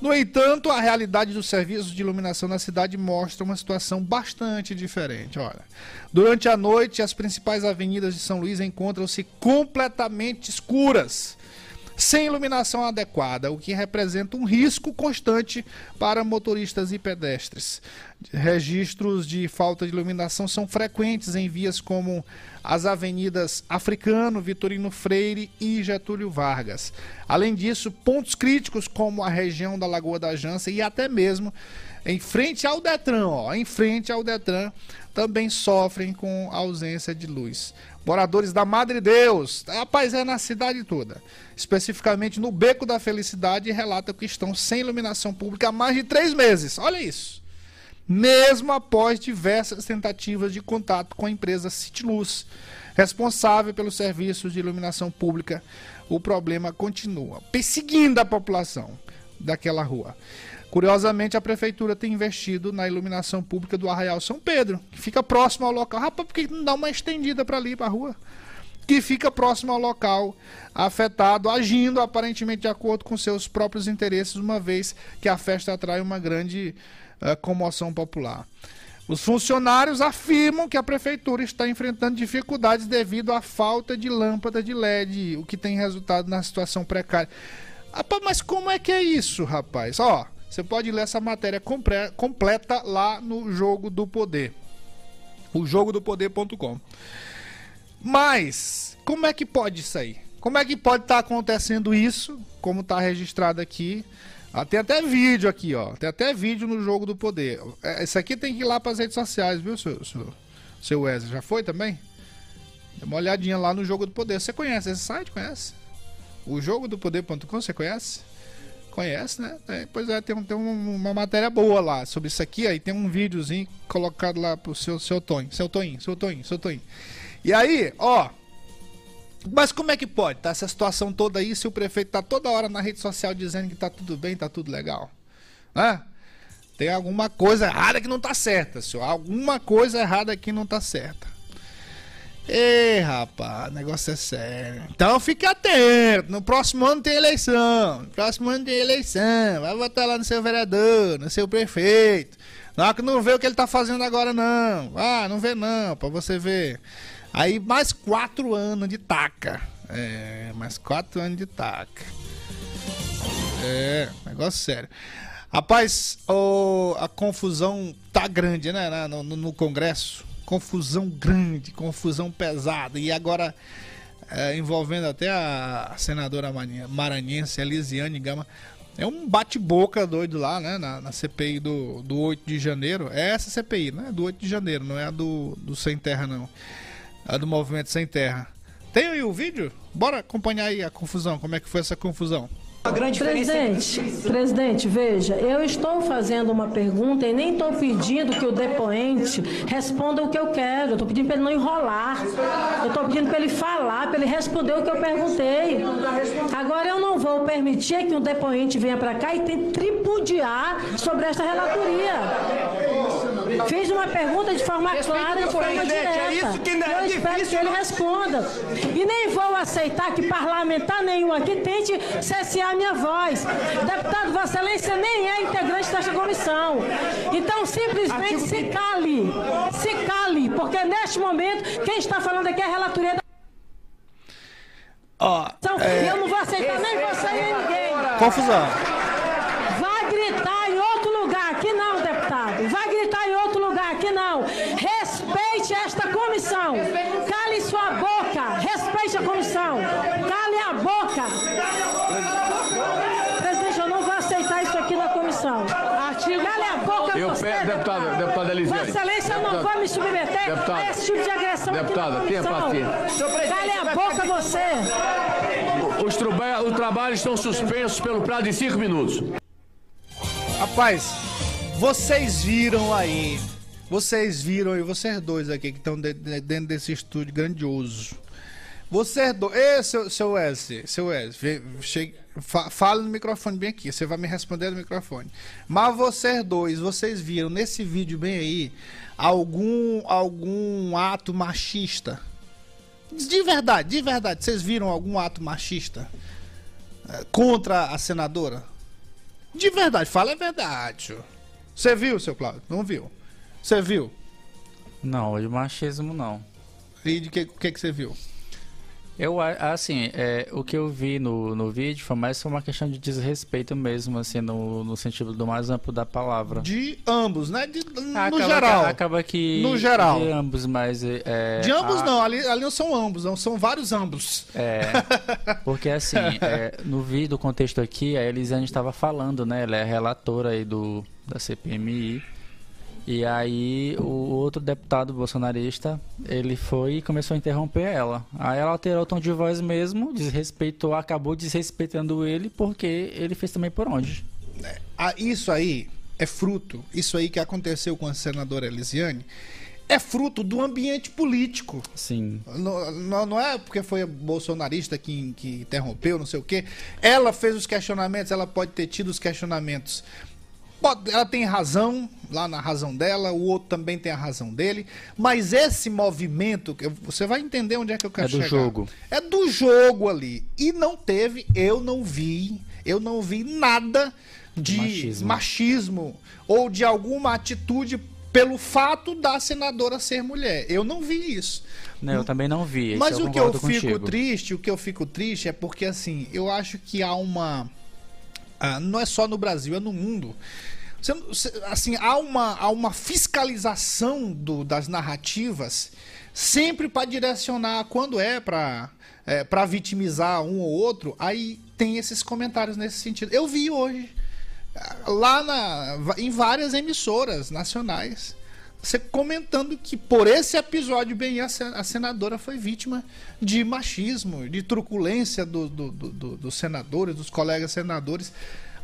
No 0.00 0.14
entanto, 0.14 0.70
a 0.70 0.80
realidade 0.80 1.32
dos 1.32 1.46
serviços 1.46 1.90
de 1.90 2.02
iluminação 2.02 2.48
na 2.48 2.58
cidade 2.58 2.96
mostra 2.96 3.42
uma 3.42 3.56
situação 3.56 4.00
bastante 4.00 4.74
diferente. 4.74 5.38
Olha, 5.38 5.62
durante 6.12 6.48
a 6.48 6.56
noite, 6.56 7.02
as 7.02 7.12
principais 7.12 7.64
avenidas 7.64 8.14
de 8.14 8.20
São 8.20 8.38
Luís 8.38 8.60
encontram-se 8.60 9.24
completamente 9.40 10.50
escuras, 10.50 11.37
sem 11.98 12.26
iluminação 12.26 12.84
adequada, 12.84 13.50
o 13.50 13.58
que 13.58 13.74
representa 13.74 14.36
um 14.36 14.44
risco 14.44 14.94
constante 14.94 15.66
para 15.98 16.22
motoristas 16.22 16.92
e 16.92 16.98
pedestres. 16.98 17.82
Registros 18.32 19.26
de 19.26 19.48
falta 19.48 19.84
de 19.84 19.92
iluminação 19.92 20.46
são 20.46 20.66
frequentes 20.66 21.34
em 21.34 21.48
vias 21.48 21.80
como 21.80 22.24
as 22.62 22.86
avenidas 22.86 23.64
Africano, 23.68 24.40
Vitorino 24.40 24.92
Freire 24.92 25.50
e 25.60 25.82
Getúlio 25.82 26.30
Vargas. 26.30 26.92
Além 27.28 27.52
disso, 27.52 27.90
pontos 27.90 28.36
críticos 28.36 28.86
como 28.86 29.24
a 29.24 29.28
região 29.28 29.76
da 29.76 29.86
Lagoa 29.86 30.20
da 30.20 30.36
Jança 30.36 30.70
e 30.70 30.80
até 30.80 31.08
mesmo 31.08 31.52
em 32.08 32.18
frente 32.18 32.66
ao 32.66 32.80
Detran, 32.80 33.28
ó, 33.28 33.52
em 33.52 33.66
frente 33.66 34.10
ao 34.10 34.24
Detran, 34.24 34.72
também 35.12 35.50
sofrem 35.50 36.14
com 36.14 36.48
ausência 36.50 37.14
de 37.14 37.26
luz. 37.26 37.74
Moradores 38.04 38.50
da 38.50 38.64
Madre 38.64 38.98
Deus, 38.98 39.62
rapaz, 39.68 40.14
é 40.14 40.24
na 40.24 40.38
cidade 40.38 40.84
toda, 40.84 41.22
especificamente 41.54 42.40
no 42.40 42.50
Beco 42.50 42.86
da 42.86 42.98
Felicidade, 42.98 43.70
relatam 43.70 44.14
que 44.14 44.24
estão 44.24 44.54
sem 44.54 44.80
iluminação 44.80 45.34
pública 45.34 45.68
há 45.68 45.72
mais 45.72 45.94
de 45.94 46.02
três 46.02 46.32
meses. 46.32 46.78
Olha 46.78 47.00
isso 47.00 47.46
mesmo 48.08 48.72
após 48.72 49.20
diversas 49.20 49.84
tentativas 49.84 50.54
de 50.54 50.62
contato 50.62 51.14
com 51.14 51.26
a 51.26 51.30
empresa 51.30 51.68
Citiluz, 51.68 52.46
responsável 52.94 53.74
pelos 53.74 53.96
serviços 53.96 54.54
de 54.54 54.60
iluminação 54.60 55.10
pública. 55.10 55.62
O 56.08 56.18
problema 56.18 56.72
continua 56.72 57.42
perseguindo 57.52 58.18
a 58.18 58.24
população 58.24 58.98
daquela 59.38 59.82
rua. 59.82 60.16
Curiosamente, 60.70 61.36
a 61.36 61.40
prefeitura 61.40 61.96
tem 61.96 62.12
investido 62.12 62.72
na 62.72 62.86
iluminação 62.86 63.42
pública 63.42 63.78
do 63.78 63.88
Arraial 63.88 64.20
São 64.20 64.38
Pedro, 64.38 64.78
que 64.90 65.00
fica 65.00 65.22
próximo 65.22 65.66
ao 65.66 65.72
local. 65.72 66.00
Rapaz, 66.00 66.26
por 66.26 66.34
que 66.34 66.46
não 66.46 66.62
dá 66.62 66.74
uma 66.74 66.90
estendida 66.90 67.44
para 67.44 67.56
ali, 67.56 67.74
para 67.74 67.86
a 67.86 67.90
rua? 67.90 68.14
Que 68.86 69.00
fica 69.00 69.30
próximo 69.30 69.72
ao 69.72 69.78
local 69.78 70.36
afetado, 70.74 71.48
agindo 71.48 72.00
aparentemente 72.00 72.62
de 72.62 72.68
acordo 72.68 73.04
com 73.04 73.16
seus 73.16 73.48
próprios 73.48 73.88
interesses, 73.88 74.36
uma 74.36 74.60
vez 74.60 74.94
que 75.20 75.28
a 75.28 75.38
festa 75.38 75.72
atrai 75.72 76.00
uma 76.00 76.18
grande 76.18 76.74
uh, 77.20 77.36
comoção 77.40 77.92
popular. 77.92 78.46
Os 79.08 79.24
funcionários 79.24 80.02
afirmam 80.02 80.68
que 80.68 80.76
a 80.76 80.82
prefeitura 80.82 81.42
está 81.42 81.66
enfrentando 81.66 82.16
dificuldades 82.16 82.86
devido 82.86 83.32
à 83.32 83.40
falta 83.40 83.96
de 83.96 84.10
lâmpada 84.10 84.62
de 84.62 84.74
LED, 84.74 85.38
o 85.38 85.46
que 85.46 85.56
tem 85.56 85.78
resultado 85.78 86.28
na 86.28 86.42
situação 86.42 86.84
precária. 86.84 87.30
Rapaz, 87.90 88.22
mas 88.22 88.42
como 88.42 88.70
é 88.70 88.78
que 88.78 88.92
é 88.92 89.02
isso, 89.02 89.44
rapaz? 89.44 89.98
Ó, 89.98 90.26
você 90.48 90.62
pode 90.62 90.90
ler 90.90 91.02
essa 91.02 91.20
matéria 91.20 91.60
completa 92.16 92.82
lá 92.82 93.20
no 93.20 93.52
Jogo 93.52 93.90
do 93.90 94.06
Poder. 94.06 94.52
O 95.52 95.66
jogodopoder.com. 95.66 96.80
Mas, 98.02 98.96
como 99.04 99.26
é 99.26 99.32
que 99.32 99.44
pode 99.44 99.80
isso 99.80 99.98
aí? 99.98 100.16
Como 100.40 100.56
é 100.56 100.64
que 100.64 100.76
pode 100.76 101.04
estar 101.04 101.18
acontecendo 101.18 101.94
isso? 101.94 102.40
Como 102.60 102.80
está 102.80 103.00
registrado 103.00 103.60
aqui. 103.60 104.04
Ah, 104.52 104.64
tem 104.64 104.80
até 104.80 105.02
vídeo 105.02 105.48
aqui, 105.48 105.74
ó. 105.74 105.94
Tem 105.94 106.08
até 106.08 106.32
vídeo 106.32 106.66
no 106.66 106.82
Jogo 106.82 107.04
do 107.04 107.14
Poder. 107.14 107.60
É, 107.82 108.02
Isso 108.02 108.18
aqui 108.18 108.36
tem 108.36 108.54
que 108.54 108.60
ir 108.62 108.64
lá 108.64 108.80
para 108.80 108.92
as 108.92 108.98
redes 108.98 109.14
sociais, 109.14 109.60
viu, 109.60 109.76
seu, 109.76 110.02
seu, 110.04 110.32
seu 110.80 111.00
Wesley? 111.02 111.32
Já 111.32 111.42
foi 111.42 111.62
também? 111.62 111.98
Dá 112.96 113.06
uma 113.06 113.16
olhadinha 113.16 113.58
lá 113.58 113.74
no 113.74 113.84
Jogo 113.84 114.06
do 114.06 114.12
Poder. 114.12 114.40
Você 114.40 114.52
conhece 114.52 114.90
esse 114.90 115.02
site? 115.02 115.30
Conhece? 115.30 115.74
O 116.46 116.60
jogo 116.60 116.88
do 116.88 116.96
poder.com, 116.96 117.60
você 117.60 117.74
conhece? 117.74 118.20
Conhece, 118.98 119.40
né? 119.40 119.56
É, 119.68 119.86
pois 119.92 120.08
é, 120.08 120.20
tem, 120.20 120.34
tem 120.42 120.56
um- 120.56 120.96
uma 120.96 121.14
matéria 121.14 121.48
boa 121.48 121.80
lá 121.80 122.04
sobre 122.04 122.26
isso 122.26 122.42
aqui. 122.42 122.66
Aí 122.66 122.80
tem 122.80 122.92
um 122.92 123.08
videozinho 123.08 123.68
colocado 123.86 124.40
lá 124.40 124.56
pro 124.56 124.74
seu, 124.74 124.98
seu 124.98 125.20
Tonho. 125.20 125.52
Seu 125.52 125.68
Toninho, 125.68 126.00
seu 126.00 126.16
Toninho, 126.16 126.44
seu 126.44 126.58
Toninho. 126.58 126.82
E 127.44 127.52
aí, 127.52 127.94
ó. 127.96 128.28
Mas 129.52 129.70
como 129.70 129.92
é 129.92 129.96
que 129.96 130.04
pode? 130.04 130.40
Tá 130.40 130.50
essa 130.50 130.66
situação 130.66 131.12
toda 131.12 131.38
aí 131.38 131.54
se 131.54 131.68
o 131.68 131.70
prefeito 131.70 132.10
tá 132.10 132.22
toda 132.22 132.50
hora 132.50 132.68
na 132.68 132.80
rede 132.80 132.98
social 132.98 133.32
dizendo 133.34 133.68
que 133.68 133.76
tá 133.76 133.88
tudo 133.88 134.16
bem, 134.16 134.34
tá 134.34 134.48
tudo 134.48 134.68
legal? 134.68 135.08
Hã? 135.76 136.02
Tem 136.76 136.88
alguma 136.88 137.30
coisa 137.30 137.66
errada 137.66 138.00
que 138.00 138.08
não 138.08 138.18
tá 138.18 138.34
certa, 138.34 138.82
senhor. 138.82 139.04
Alguma 139.04 139.60
coisa 139.60 140.00
errada 140.00 140.36
que 140.36 140.50
não 140.50 140.66
tá 140.66 140.80
certa. 140.80 141.28
Ei, 142.48 143.00
rapaz, 143.00 143.68
o 143.70 143.74
negócio 143.74 144.12
é 144.12 144.16
sério. 144.16 144.82
Então 144.90 145.20
fique 145.20 145.44
atento. 145.44 146.30
No 146.32 146.40
próximo 146.40 146.86
ano 146.86 147.02
tem 147.02 147.14
eleição. 147.14 148.00
No 148.00 148.08
próximo 148.08 148.48
ano 148.48 148.64
tem 148.64 148.78
eleição. 148.78 149.60
Vai 149.60 149.76
votar 149.76 150.06
lá 150.06 150.16
no 150.16 150.24
seu 150.24 150.42
vereador, 150.42 151.18
no 151.18 151.28
seu 151.28 151.46
prefeito. 151.46 152.38
Não, 152.76 152.94
que 152.94 153.02
não 153.02 153.20
vê 153.20 153.34
o 153.34 153.38
que 153.38 153.44
ele 153.46 153.54
tá 153.54 153.66
fazendo 153.66 154.02
agora, 154.02 154.32
não. 154.32 154.92
Ah, 154.96 155.26
não 155.28 155.38
vê 155.38 155.54
não, 155.54 155.94
pra 155.96 156.08
você 156.08 156.38
ver. 156.38 156.80
Aí 157.34 157.58
mais 157.60 157.92
quatro 157.92 158.54
anos 158.54 158.88
de 158.88 158.96
taca. 158.96 159.60
É, 159.90 160.50
mais 160.54 160.78
quatro 160.78 161.20
anos 161.20 161.36
de 161.36 161.44
taca. 161.44 162.04
É, 163.64 164.08
negócio 164.24 164.58
sério. 164.60 164.88
Rapaz, 165.52 166.18
o- 166.28 166.94
a 166.98 167.08
confusão 167.08 167.94
tá 168.12 168.26
grande, 168.28 168.72
né? 168.72 169.06
No, 169.08 169.22
no- 169.22 169.36
no 169.36 169.52
Congresso. 169.52 170.24
Confusão 170.48 171.10
grande, 171.10 171.72
confusão 171.72 172.30
pesada. 172.30 172.98
E 172.98 173.12
agora 173.12 173.54
é, 174.30 174.56
envolvendo 174.56 175.06
até 175.06 175.28
a 175.28 175.94
senadora 175.98 176.50
maranhense 176.88 177.60
Elisiane 177.60 178.18
Gama. 178.18 178.46
É 178.96 179.06
um 179.06 179.28
bate-boca 179.28 180.06
doido 180.06 180.38
lá, 180.38 180.58
né? 180.58 180.78
Na, 180.78 181.02
na 181.02 181.12
CPI 181.12 181.60
do, 181.60 182.00
do 182.02 182.18
8 182.18 182.44
de 182.46 182.58
janeiro. 182.58 183.10
É 183.12 183.28
essa 183.28 183.50
CPI, 183.50 183.92
né? 183.92 184.10
Do 184.10 184.24
8 184.24 184.38
de 184.38 184.48
janeiro, 184.48 184.84
não 184.84 184.98
é 184.98 185.04
a 185.04 185.10
do, 185.10 185.54
do 185.58 185.76
Sem 185.76 185.98
Terra, 185.98 186.26
não. 186.26 186.48
É 187.28 187.34
a 187.34 187.36
do 187.36 187.46
Movimento 187.46 187.90
Sem 187.90 188.06
Terra. 188.06 188.48
Tem 188.90 189.06
aí 189.06 189.22
o 189.22 189.34
vídeo? 189.34 189.70
Bora 189.92 190.20
acompanhar 190.20 190.64
aí 190.64 190.82
a 190.82 190.88
confusão. 190.88 191.38
Como 191.38 191.56
é 191.56 191.60
que 191.60 191.68
foi 191.68 191.82
essa 191.82 191.94
confusão? 191.94 192.48
Presidente, 193.24 194.00
presidente, 194.22 194.88
veja, 194.88 195.34
eu 195.34 195.62
estou 195.62 196.00
fazendo 196.02 196.50
uma 196.50 196.68
pergunta 196.68 197.26
e 197.26 197.32
nem 197.32 197.52
estou 197.52 197.72
pedindo 197.72 198.32
que 198.32 198.44
o 198.46 198.52
depoente 198.52 199.40
responda 199.66 200.22
o 200.22 200.28
que 200.28 200.38
eu 200.38 200.48
quero. 200.48 200.90
Eu 200.90 200.92
estou 200.94 201.06
pedindo 201.06 201.26
para 201.26 201.36
ele 201.36 201.44
não 201.44 201.52
enrolar. 201.52 202.22
Eu 202.82 202.88
estou 202.88 203.04
pedindo 203.04 203.28
para 203.28 203.38
ele 203.38 203.48
falar, 203.48 204.08
para 204.08 204.16
ele 204.18 204.26
responder 204.26 204.72
o 204.72 204.82
que 204.82 204.90
eu 204.90 204.96
perguntei. 204.96 205.84
Agora 206.56 206.88
eu 206.88 207.00
não 207.00 207.18
vou 207.18 207.40
permitir 207.40 208.06
que 208.06 208.14
um 208.14 208.20
depoente 208.20 208.78
venha 208.78 208.96
para 208.96 209.14
cá 209.14 209.34
e 209.34 209.40
tente 209.40 209.72
tripudiar 209.72 210.80
sobre 210.96 211.26
esta 211.26 211.42
relatoria. 211.42 212.12
Fiz 213.68 213.90
uma 213.90 214.06
pergunta 214.06 214.54
de 214.54 214.64
forma 214.64 214.94
clara, 214.96 215.42
de 215.42 215.50
forma 215.52 215.84
direta. 215.84 216.90
eu 217.00 217.06
espero 217.06 217.46
que 217.46 217.56
ele 217.56 217.70
responda. 217.70 218.50
E 218.94 219.04
nem 219.04 219.28
vou 219.28 219.54
aceitar 219.56 220.12
que 220.14 220.22
parlamentar 220.26 221.02
nenhum 221.02 221.32
aqui 221.32 221.56
tente 221.56 221.98
cessear 222.22 222.74
minha 222.76 222.94
voz. 222.94 223.44
Deputado 223.44 224.32
Vossa 224.32 224.58
Excelência 224.58 224.96
nem 224.96 225.28
é 225.30 225.42
integrante 225.42 225.88
desta 225.90 226.12
comissão. 226.12 226.78
Então, 227.32 227.64
simplesmente 227.64 228.40
se 228.40 228.64
cale. 228.64 229.32
Se 229.72 229.94
cale, 230.06 230.50
porque 230.50 230.84
neste 230.84 231.18
momento, 231.18 231.80
quem 231.84 231.98
está 231.98 232.20
falando 232.20 232.46
aqui 232.48 232.60
é 232.60 232.64
a 232.64 232.68
relatoria 232.68 233.14
da. 233.14 233.20
Ó, 235.20 235.48
Então, 235.58 235.80
é, 235.80 236.10
eu 236.10 236.16
não 236.16 236.28
vou 236.28 236.38
aceitar 236.38 236.78
nem 236.80 236.98
você 236.98 237.28
nem 237.28 237.54
ninguém. 237.54 238.18
confusão. 238.18 238.66
Vai 239.80 240.10
gritar 240.10 240.70
em 240.70 240.78
outro 240.78 241.22
lugar, 241.22 241.50
aqui 241.52 241.72
não, 241.72 242.00
deputado. 242.00 242.68
Vai 242.68 242.88
gritar 242.88 243.28
em 243.28 243.34
outro 243.36 243.60
lugar, 243.66 243.92
aqui 244.08 244.12
não. 244.12 244.42
Respeite 244.76 245.74
esta 245.74 246.08
comissão. 246.08 246.74
Cale 247.28 247.60
sua 247.60 247.90
boca. 247.92 248.48
Respeite 248.60 249.16
a 249.18 249.22
comissão. 249.22 249.78
Cale 250.28 250.58
a 250.58 250.72
boca. 250.74 251.24
Presidente, 253.42 253.78
eu 253.80 253.88
não 253.88 254.02
vou 254.02 254.12
aceitar 254.14 254.62
isso 254.62 254.78
aqui 254.78 254.96
na 254.96 255.08
comissão. 255.08 255.64
Artigo... 256.08 256.42
Cale 256.44 256.62
a 256.64 256.76
boca 256.78 257.18
Eu 257.18 257.28
você, 257.30 257.46
peço, 257.46 257.66
deputada, 257.66 258.10
deputada 258.16 258.52
Elisiane. 258.52 258.86
Vossa 258.86 258.98
Excelência, 258.98 259.32
eu 259.34 259.42
não 259.42 259.62
vou 259.62 259.78
me 259.80 259.88
submeter 259.88 260.46
Deputada- 260.46 260.74
a 260.78 260.90
esse 260.90 261.06
tipo 261.06 261.22
de 261.22 261.30
agressão 261.30 261.72
Deputada, 261.74 262.18
aqui 262.18 262.40
na 262.40 262.60
comissão. 262.62 262.90
Cale 263.48 263.70
a 263.72 263.94
boca 263.94 264.26
você. 264.26 266.04
Os 266.04 266.16
traba- 266.16 266.60
o 266.62 266.72
trabalho 266.72 267.14
estão 267.14 267.36
suspensos 267.36 268.00
pelo 268.00 268.22
prazo 268.22 268.44
de 268.44 268.52
cinco 268.52 268.78
minutos. 268.78 269.22
Rapaz, 270.58 271.12
vocês 271.78 272.42
viram 272.42 272.92
aí. 272.94 273.38
Vocês 273.90 274.42
viram 274.42 274.72
aí, 274.72 274.82
vocês 274.82 275.20
dois 275.20 275.48
aqui 275.48 275.72
que 275.72 275.78
estão 275.78 275.98
de- 275.98 276.12
de- 276.12 276.40
dentro 276.40 276.66
desse 276.66 276.92
estúdio 276.92 277.32
grandioso. 277.32 278.16
Vocês 278.90 279.32
dois. 279.34 279.54
Ê, 279.54 279.82
seu, 279.82 280.10
seu 280.10 280.30
Wesley, 280.32 280.86
seu 280.86 281.08
fa- 282.40 282.70
fala 282.70 283.02
no 283.02 283.08
microfone 283.08 283.56
bem 283.58 283.70
aqui, 283.70 283.90
você 283.90 284.04
vai 284.06 284.18
me 284.18 284.26
responder 284.28 284.70
no 284.70 284.76
microfone. 284.76 285.30
Mas 285.66 285.96
vocês 285.96 286.44
dois, 286.44 286.78
vocês 286.78 287.20
viram 287.20 287.48
nesse 287.50 287.82
vídeo 287.82 288.18
bem 288.18 288.38
aí 288.38 288.72
algum, 289.16 290.02
algum 290.06 290.96
ato 290.96 291.32
machista? 291.34 292.20
De 293.10 293.42
verdade, 293.42 293.88
de 293.88 294.02
verdade, 294.02 294.44
vocês 294.44 294.60
viram 294.60 294.88
algum 294.88 295.18
ato 295.18 295.42
machista 295.42 296.06
eh, 297.08 297.24
contra 297.32 297.86
a 297.86 297.96
senadora? 297.98 298.62
De 299.54 299.70
verdade, 299.70 300.10
fala 300.10 300.32
a 300.32 300.36
verdade. 300.36 301.16
Você 301.74 301.94
viu, 301.96 302.20
seu 302.20 302.34
Cláudio? 302.34 302.62
Não 302.68 302.84
viu? 302.84 303.10
Você 303.62 303.80
viu? 303.80 304.10
Não, 305.02 305.40
de 305.40 305.48
machismo 305.48 306.12
não. 306.14 306.42
E 307.04 307.20
de 307.20 307.30
que 307.30 307.46
que, 307.46 307.72
que 307.72 307.80
você 307.80 307.92
viu? 307.92 308.14
Eu, 309.18 309.40
assim, 309.40 310.10
é, 310.14 310.48
o 310.52 310.62
que 310.62 310.76
eu 310.76 310.88
vi 310.88 311.18
no, 311.18 311.52
no 311.52 311.72
vídeo 311.72 312.04
foi 312.04 312.14
mais 312.14 312.42
uma 312.44 312.62
questão 312.62 312.88
de 312.88 312.98
desrespeito 313.00 313.74
mesmo, 313.74 314.16
assim, 314.16 314.40
no, 314.40 314.84
no 314.84 314.96
sentido 314.96 315.32
do 315.32 315.44
mais 315.44 315.70
amplo 315.70 315.92
da 315.92 316.06
palavra. 316.06 316.60
De 316.60 317.00
ambos, 317.04 317.50
né? 317.50 317.66
De, 317.66 317.80
no 318.00 318.16
acaba, 318.16 318.42
geral. 318.46 318.86
Acaba 318.86 319.22
que. 319.24 319.60
No 319.60 319.76
geral. 319.76 320.20
De 320.20 320.30
ambos, 320.30 320.66
mas. 320.66 321.02
É, 321.02 321.60
De 321.62 321.72
ambos 321.72 321.96
a- 321.96 322.04
não, 322.04 322.22
ali, 322.22 322.38
ali 322.46 322.60
não 322.60 322.70
são 322.70 322.94
ambos, 322.94 323.24
não, 323.24 323.34
são 323.34 323.58
vários 323.58 323.90
ambos. 323.90 324.46
É, 324.54 324.82
porque 325.64 325.90
assim, 325.90 326.16
é, 326.40 326.78
no 326.84 327.02
vídeo, 327.02 327.30
do 327.30 327.38
contexto 327.38 327.80
aqui, 327.80 328.16
a 328.16 328.22
Elisiane 328.22 328.64
estava 328.66 328.92
falando, 328.92 329.44
né? 329.44 329.64
Ela 329.64 329.78
é 329.78 329.84
relatora 329.84 330.50
aí 330.50 330.64
do, 330.64 331.04
da 331.26 331.40
CPMI. 331.40 332.22
E 333.10 333.24
aí 333.24 333.96
o 333.98 334.04
outro 334.04 334.60
deputado 334.60 335.14
bolsonarista, 335.14 335.98
ele 336.28 336.56
foi 336.56 336.96
e 336.96 337.02
começou 337.02 337.34
a 337.34 337.38
interromper 337.38 337.80
ela. 337.80 338.26
Aí 338.38 338.58
ela 338.58 338.72
alterou 338.72 339.02
o 339.02 339.06
tom 339.06 339.18
de 339.18 339.32
voz 339.32 339.62
mesmo, 339.62 340.12
desrespeitou, 340.12 340.94
acabou 340.94 341.34
desrespeitando 341.34 342.26
ele, 342.26 342.50
porque 342.50 343.10
ele 343.14 343.34
fez 343.34 343.50
também 343.50 343.70
por 343.70 343.88
onde. 343.88 344.26
Ah, 344.98 345.14
isso 345.16 345.50
aí 345.50 345.88
é 346.18 346.26
fruto, 346.26 346.84
isso 346.92 347.16
aí 347.16 347.30
que 347.30 347.40
aconteceu 347.40 347.96
com 347.96 348.06
a 348.06 348.12
senadora 348.12 348.66
Elisiane, 348.66 349.24
é 349.88 349.98
fruto 349.98 350.44
do 350.44 350.60
ambiente 350.60 351.08
político. 351.08 351.82
Sim. 351.94 352.42
Não, 352.46 352.90
não, 352.92 353.24
não 353.24 353.40
é 353.40 353.56
porque 353.56 353.82
foi 353.82 354.02
a 354.02 354.06
bolsonarista 354.06 354.98
que, 354.98 355.32
que 355.34 355.62
interrompeu, 355.62 356.18
não 356.18 356.26
sei 356.26 356.40
o 356.40 356.42
quê. 356.42 356.66
Ela 357.00 357.32
fez 357.32 357.56
os 357.56 357.66
questionamentos, 357.66 358.30
ela 358.30 358.46
pode 358.46 358.72
ter 358.72 358.86
tido 358.86 359.08
os 359.08 359.18
questionamentos. 359.18 360.04
Pode- 360.80 361.10
ela 361.10 361.26
tem 361.26 361.44
razão, 361.44 362.08
lá 362.30 362.46
na 362.46 362.60
razão 362.60 362.94
dela, 362.96 363.32
o 363.32 363.42
outro 363.42 363.68
também 363.68 363.98
tem 363.98 364.12
a 364.12 364.16
razão 364.16 364.54
dele. 364.54 364.86
Mas 365.16 365.52
esse 365.52 365.90
movimento, 365.90 366.76
você 367.02 367.26
vai 367.26 367.40
entender 367.40 367.76
onde 367.76 367.92
é 367.92 367.98
que 367.98 368.06
eu 368.06 368.10
quero 368.10 368.28
É 368.28 368.30
do 368.30 368.36
chegar. 368.36 368.48
jogo. 368.48 368.88
É 369.10 369.20
do 369.20 369.50
jogo 369.50 370.08
ali. 370.08 370.44
E 370.56 370.72
não 370.72 370.96
teve, 370.96 371.46
eu 371.54 371.80
não 371.80 372.04
vi, 372.04 372.60
eu 372.84 373.00
não 373.00 373.20
vi 373.20 373.42
nada 373.42 374.12
de 374.56 374.76
Machismo. 374.76 375.26
machismo 375.28 376.16
ou 376.46 376.68
de 376.70 376.84
alguma 376.84 377.34
atitude 377.34 377.98
pelo 378.32 378.58
fato 378.58 379.14
da 379.14 379.40
senadora 379.40 379.98
ser 379.98 380.22
mulher. 380.22 380.66
Eu 380.68 380.84
não 380.84 381.00
vi 381.00 381.34
isso. 381.34 381.64
Não, 382.00 382.12
eu 382.12 382.24
também 382.24 382.46
não 382.46 382.64
vi. 382.64 382.94
Mas 382.96 383.18
o 383.18 383.30
que 383.30 383.38
eu 383.40 383.52
fico 383.54 383.60
contigo. 383.66 383.98
triste, 384.00 384.54
o 384.54 384.58
que 384.58 384.70
eu 384.70 384.76
fico 384.76 385.04
triste 385.06 385.48
é 385.48 385.52
porque 385.52 385.84
assim, 385.86 386.28
eu 386.32 386.48
acho 386.50 386.78
que 386.78 387.02
há 387.02 387.14
uma 387.14 387.68
ah, 388.60 388.80
não 388.80 388.98
é 389.00 389.06
só 389.06 389.26
no 389.28 389.38
Brasil, 389.38 389.74
é 389.74 389.80
no 389.80 389.92
mundo. 389.92 390.34
Você 391.00 391.52
assim, 391.66 391.96
há 391.96 392.18
uma, 392.18 392.56
há 392.56 392.68
uma 392.70 392.92
fiscalização 392.92 394.32
do- 394.32 394.64
das 394.64 394.88
narrativas 394.88 395.92
sempre 396.34 396.88
para 396.88 397.04
direcionar 397.04 397.84
quando 397.84 398.18
é 398.18 398.40
para 398.40 398.90
é, 399.24 399.44
para 399.44 399.66
vitimizar 399.66 400.42
um 400.42 400.58
ou 400.58 400.70
outro, 400.70 401.14
aí 401.18 401.60
tem 401.76 401.98
esses 401.98 402.22
comentários 402.22 402.78
nesse 402.78 402.96
sentido. 402.98 403.30
Eu 403.32 403.46
vi 403.46 403.70
hoje 403.70 404.10
ah, 404.74 404.96
lá 405.06 405.42
na, 405.42 406.14
em 406.16 406.30
várias 406.30 406.72
emissoras 406.74 407.50
nacionais 407.50 408.34
você 408.82 408.98
comentando 408.98 409.76
que 409.76 409.96
por 409.96 410.26
esse 410.26 410.56
episódio 410.56 411.14
bem 411.16 411.40
a, 411.40 411.48
se- 411.48 411.62
a 411.64 411.82
senadora 411.82 412.38
foi 412.38 412.56
vítima 412.56 413.04
de 413.42 413.64
machismo, 413.64 414.48
de 414.48 414.62
truculência 414.62 415.44
do- 415.44 415.68
do- 415.68 415.90
do- 415.90 416.10
do- 416.10 416.36
dos 416.36 416.54
senadores, 416.54 417.14
dos 417.16 417.28
colegas 417.30 417.72
senadores. 417.72 418.32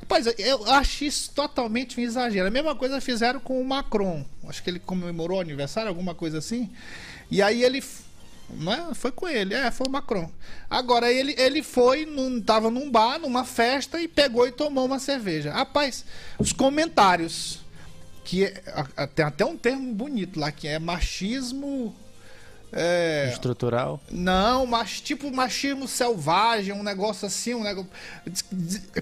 Rapaz, 0.01 0.27
eu 0.39 0.65
acho 0.71 1.05
isso 1.05 1.31
totalmente 1.35 1.99
um 1.99 2.03
exagero. 2.03 2.47
A 2.47 2.51
mesma 2.51 2.75
coisa 2.75 3.01
fizeram 3.01 3.41
com 3.41 3.59
o 3.61 3.65
Macron. 3.65 4.25
Acho 4.47 4.63
que 4.63 4.69
ele 4.69 4.79
comemorou 4.79 5.39
o 5.39 5.41
aniversário, 5.41 5.89
alguma 5.89 6.15
coisa 6.15 6.39
assim. 6.39 6.71
E 7.31 7.41
aí 7.41 7.63
ele. 7.65 7.83
Não 8.51 8.71
é? 8.91 8.95
Foi 8.95 9.11
com 9.11 9.27
ele, 9.27 9.55
é, 9.55 9.71
foi 9.71 9.87
o 9.87 9.91
Macron. 9.91 10.31
Agora 10.69 11.11
ele, 11.11 11.35
ele 11.39 11.63
foi, 11.63 12.05
num, 12.05 12.39
tava 12.43 12.71
num 12.71 12.91
bar, 12.91 13.19
numa 13.19 13.43
festa 13.47 13.99
e 14.03 14.07
pegou 14.07 14.47
e 14.47 14.53
tomou 14.53 14.85
uma 14.85 14.99
cerveja. 14.99 15.51
Rapaz, 15.51 16.05
os 16.39 16.53
comentários 16.53 17.64
que 18.25 18.45
é- 18.45 18.63
a- 18.97 19.07
tem 19.07 19.25
até 19.25 19.45
um 19.45 19.57
termo 19.57 19.93
bonito 19.95 20.39
lá 20.41 20.51
que 20.51 20.67
é 20.67 20.79
machismo 20.79 21.95
é, 22.75 23.31
Estrutural. 23.33 24.01
não, 24.11 24.67
mas 24.67 25.01
tipo 25.01 25.31
machismo 25.33 25.87
selvagem, 25.87 26.73
um 26.73 26.83
negócio 26.83 27.27
assim, 27.27 27.55
um 27.55 27.63
negócio 27.63 27.89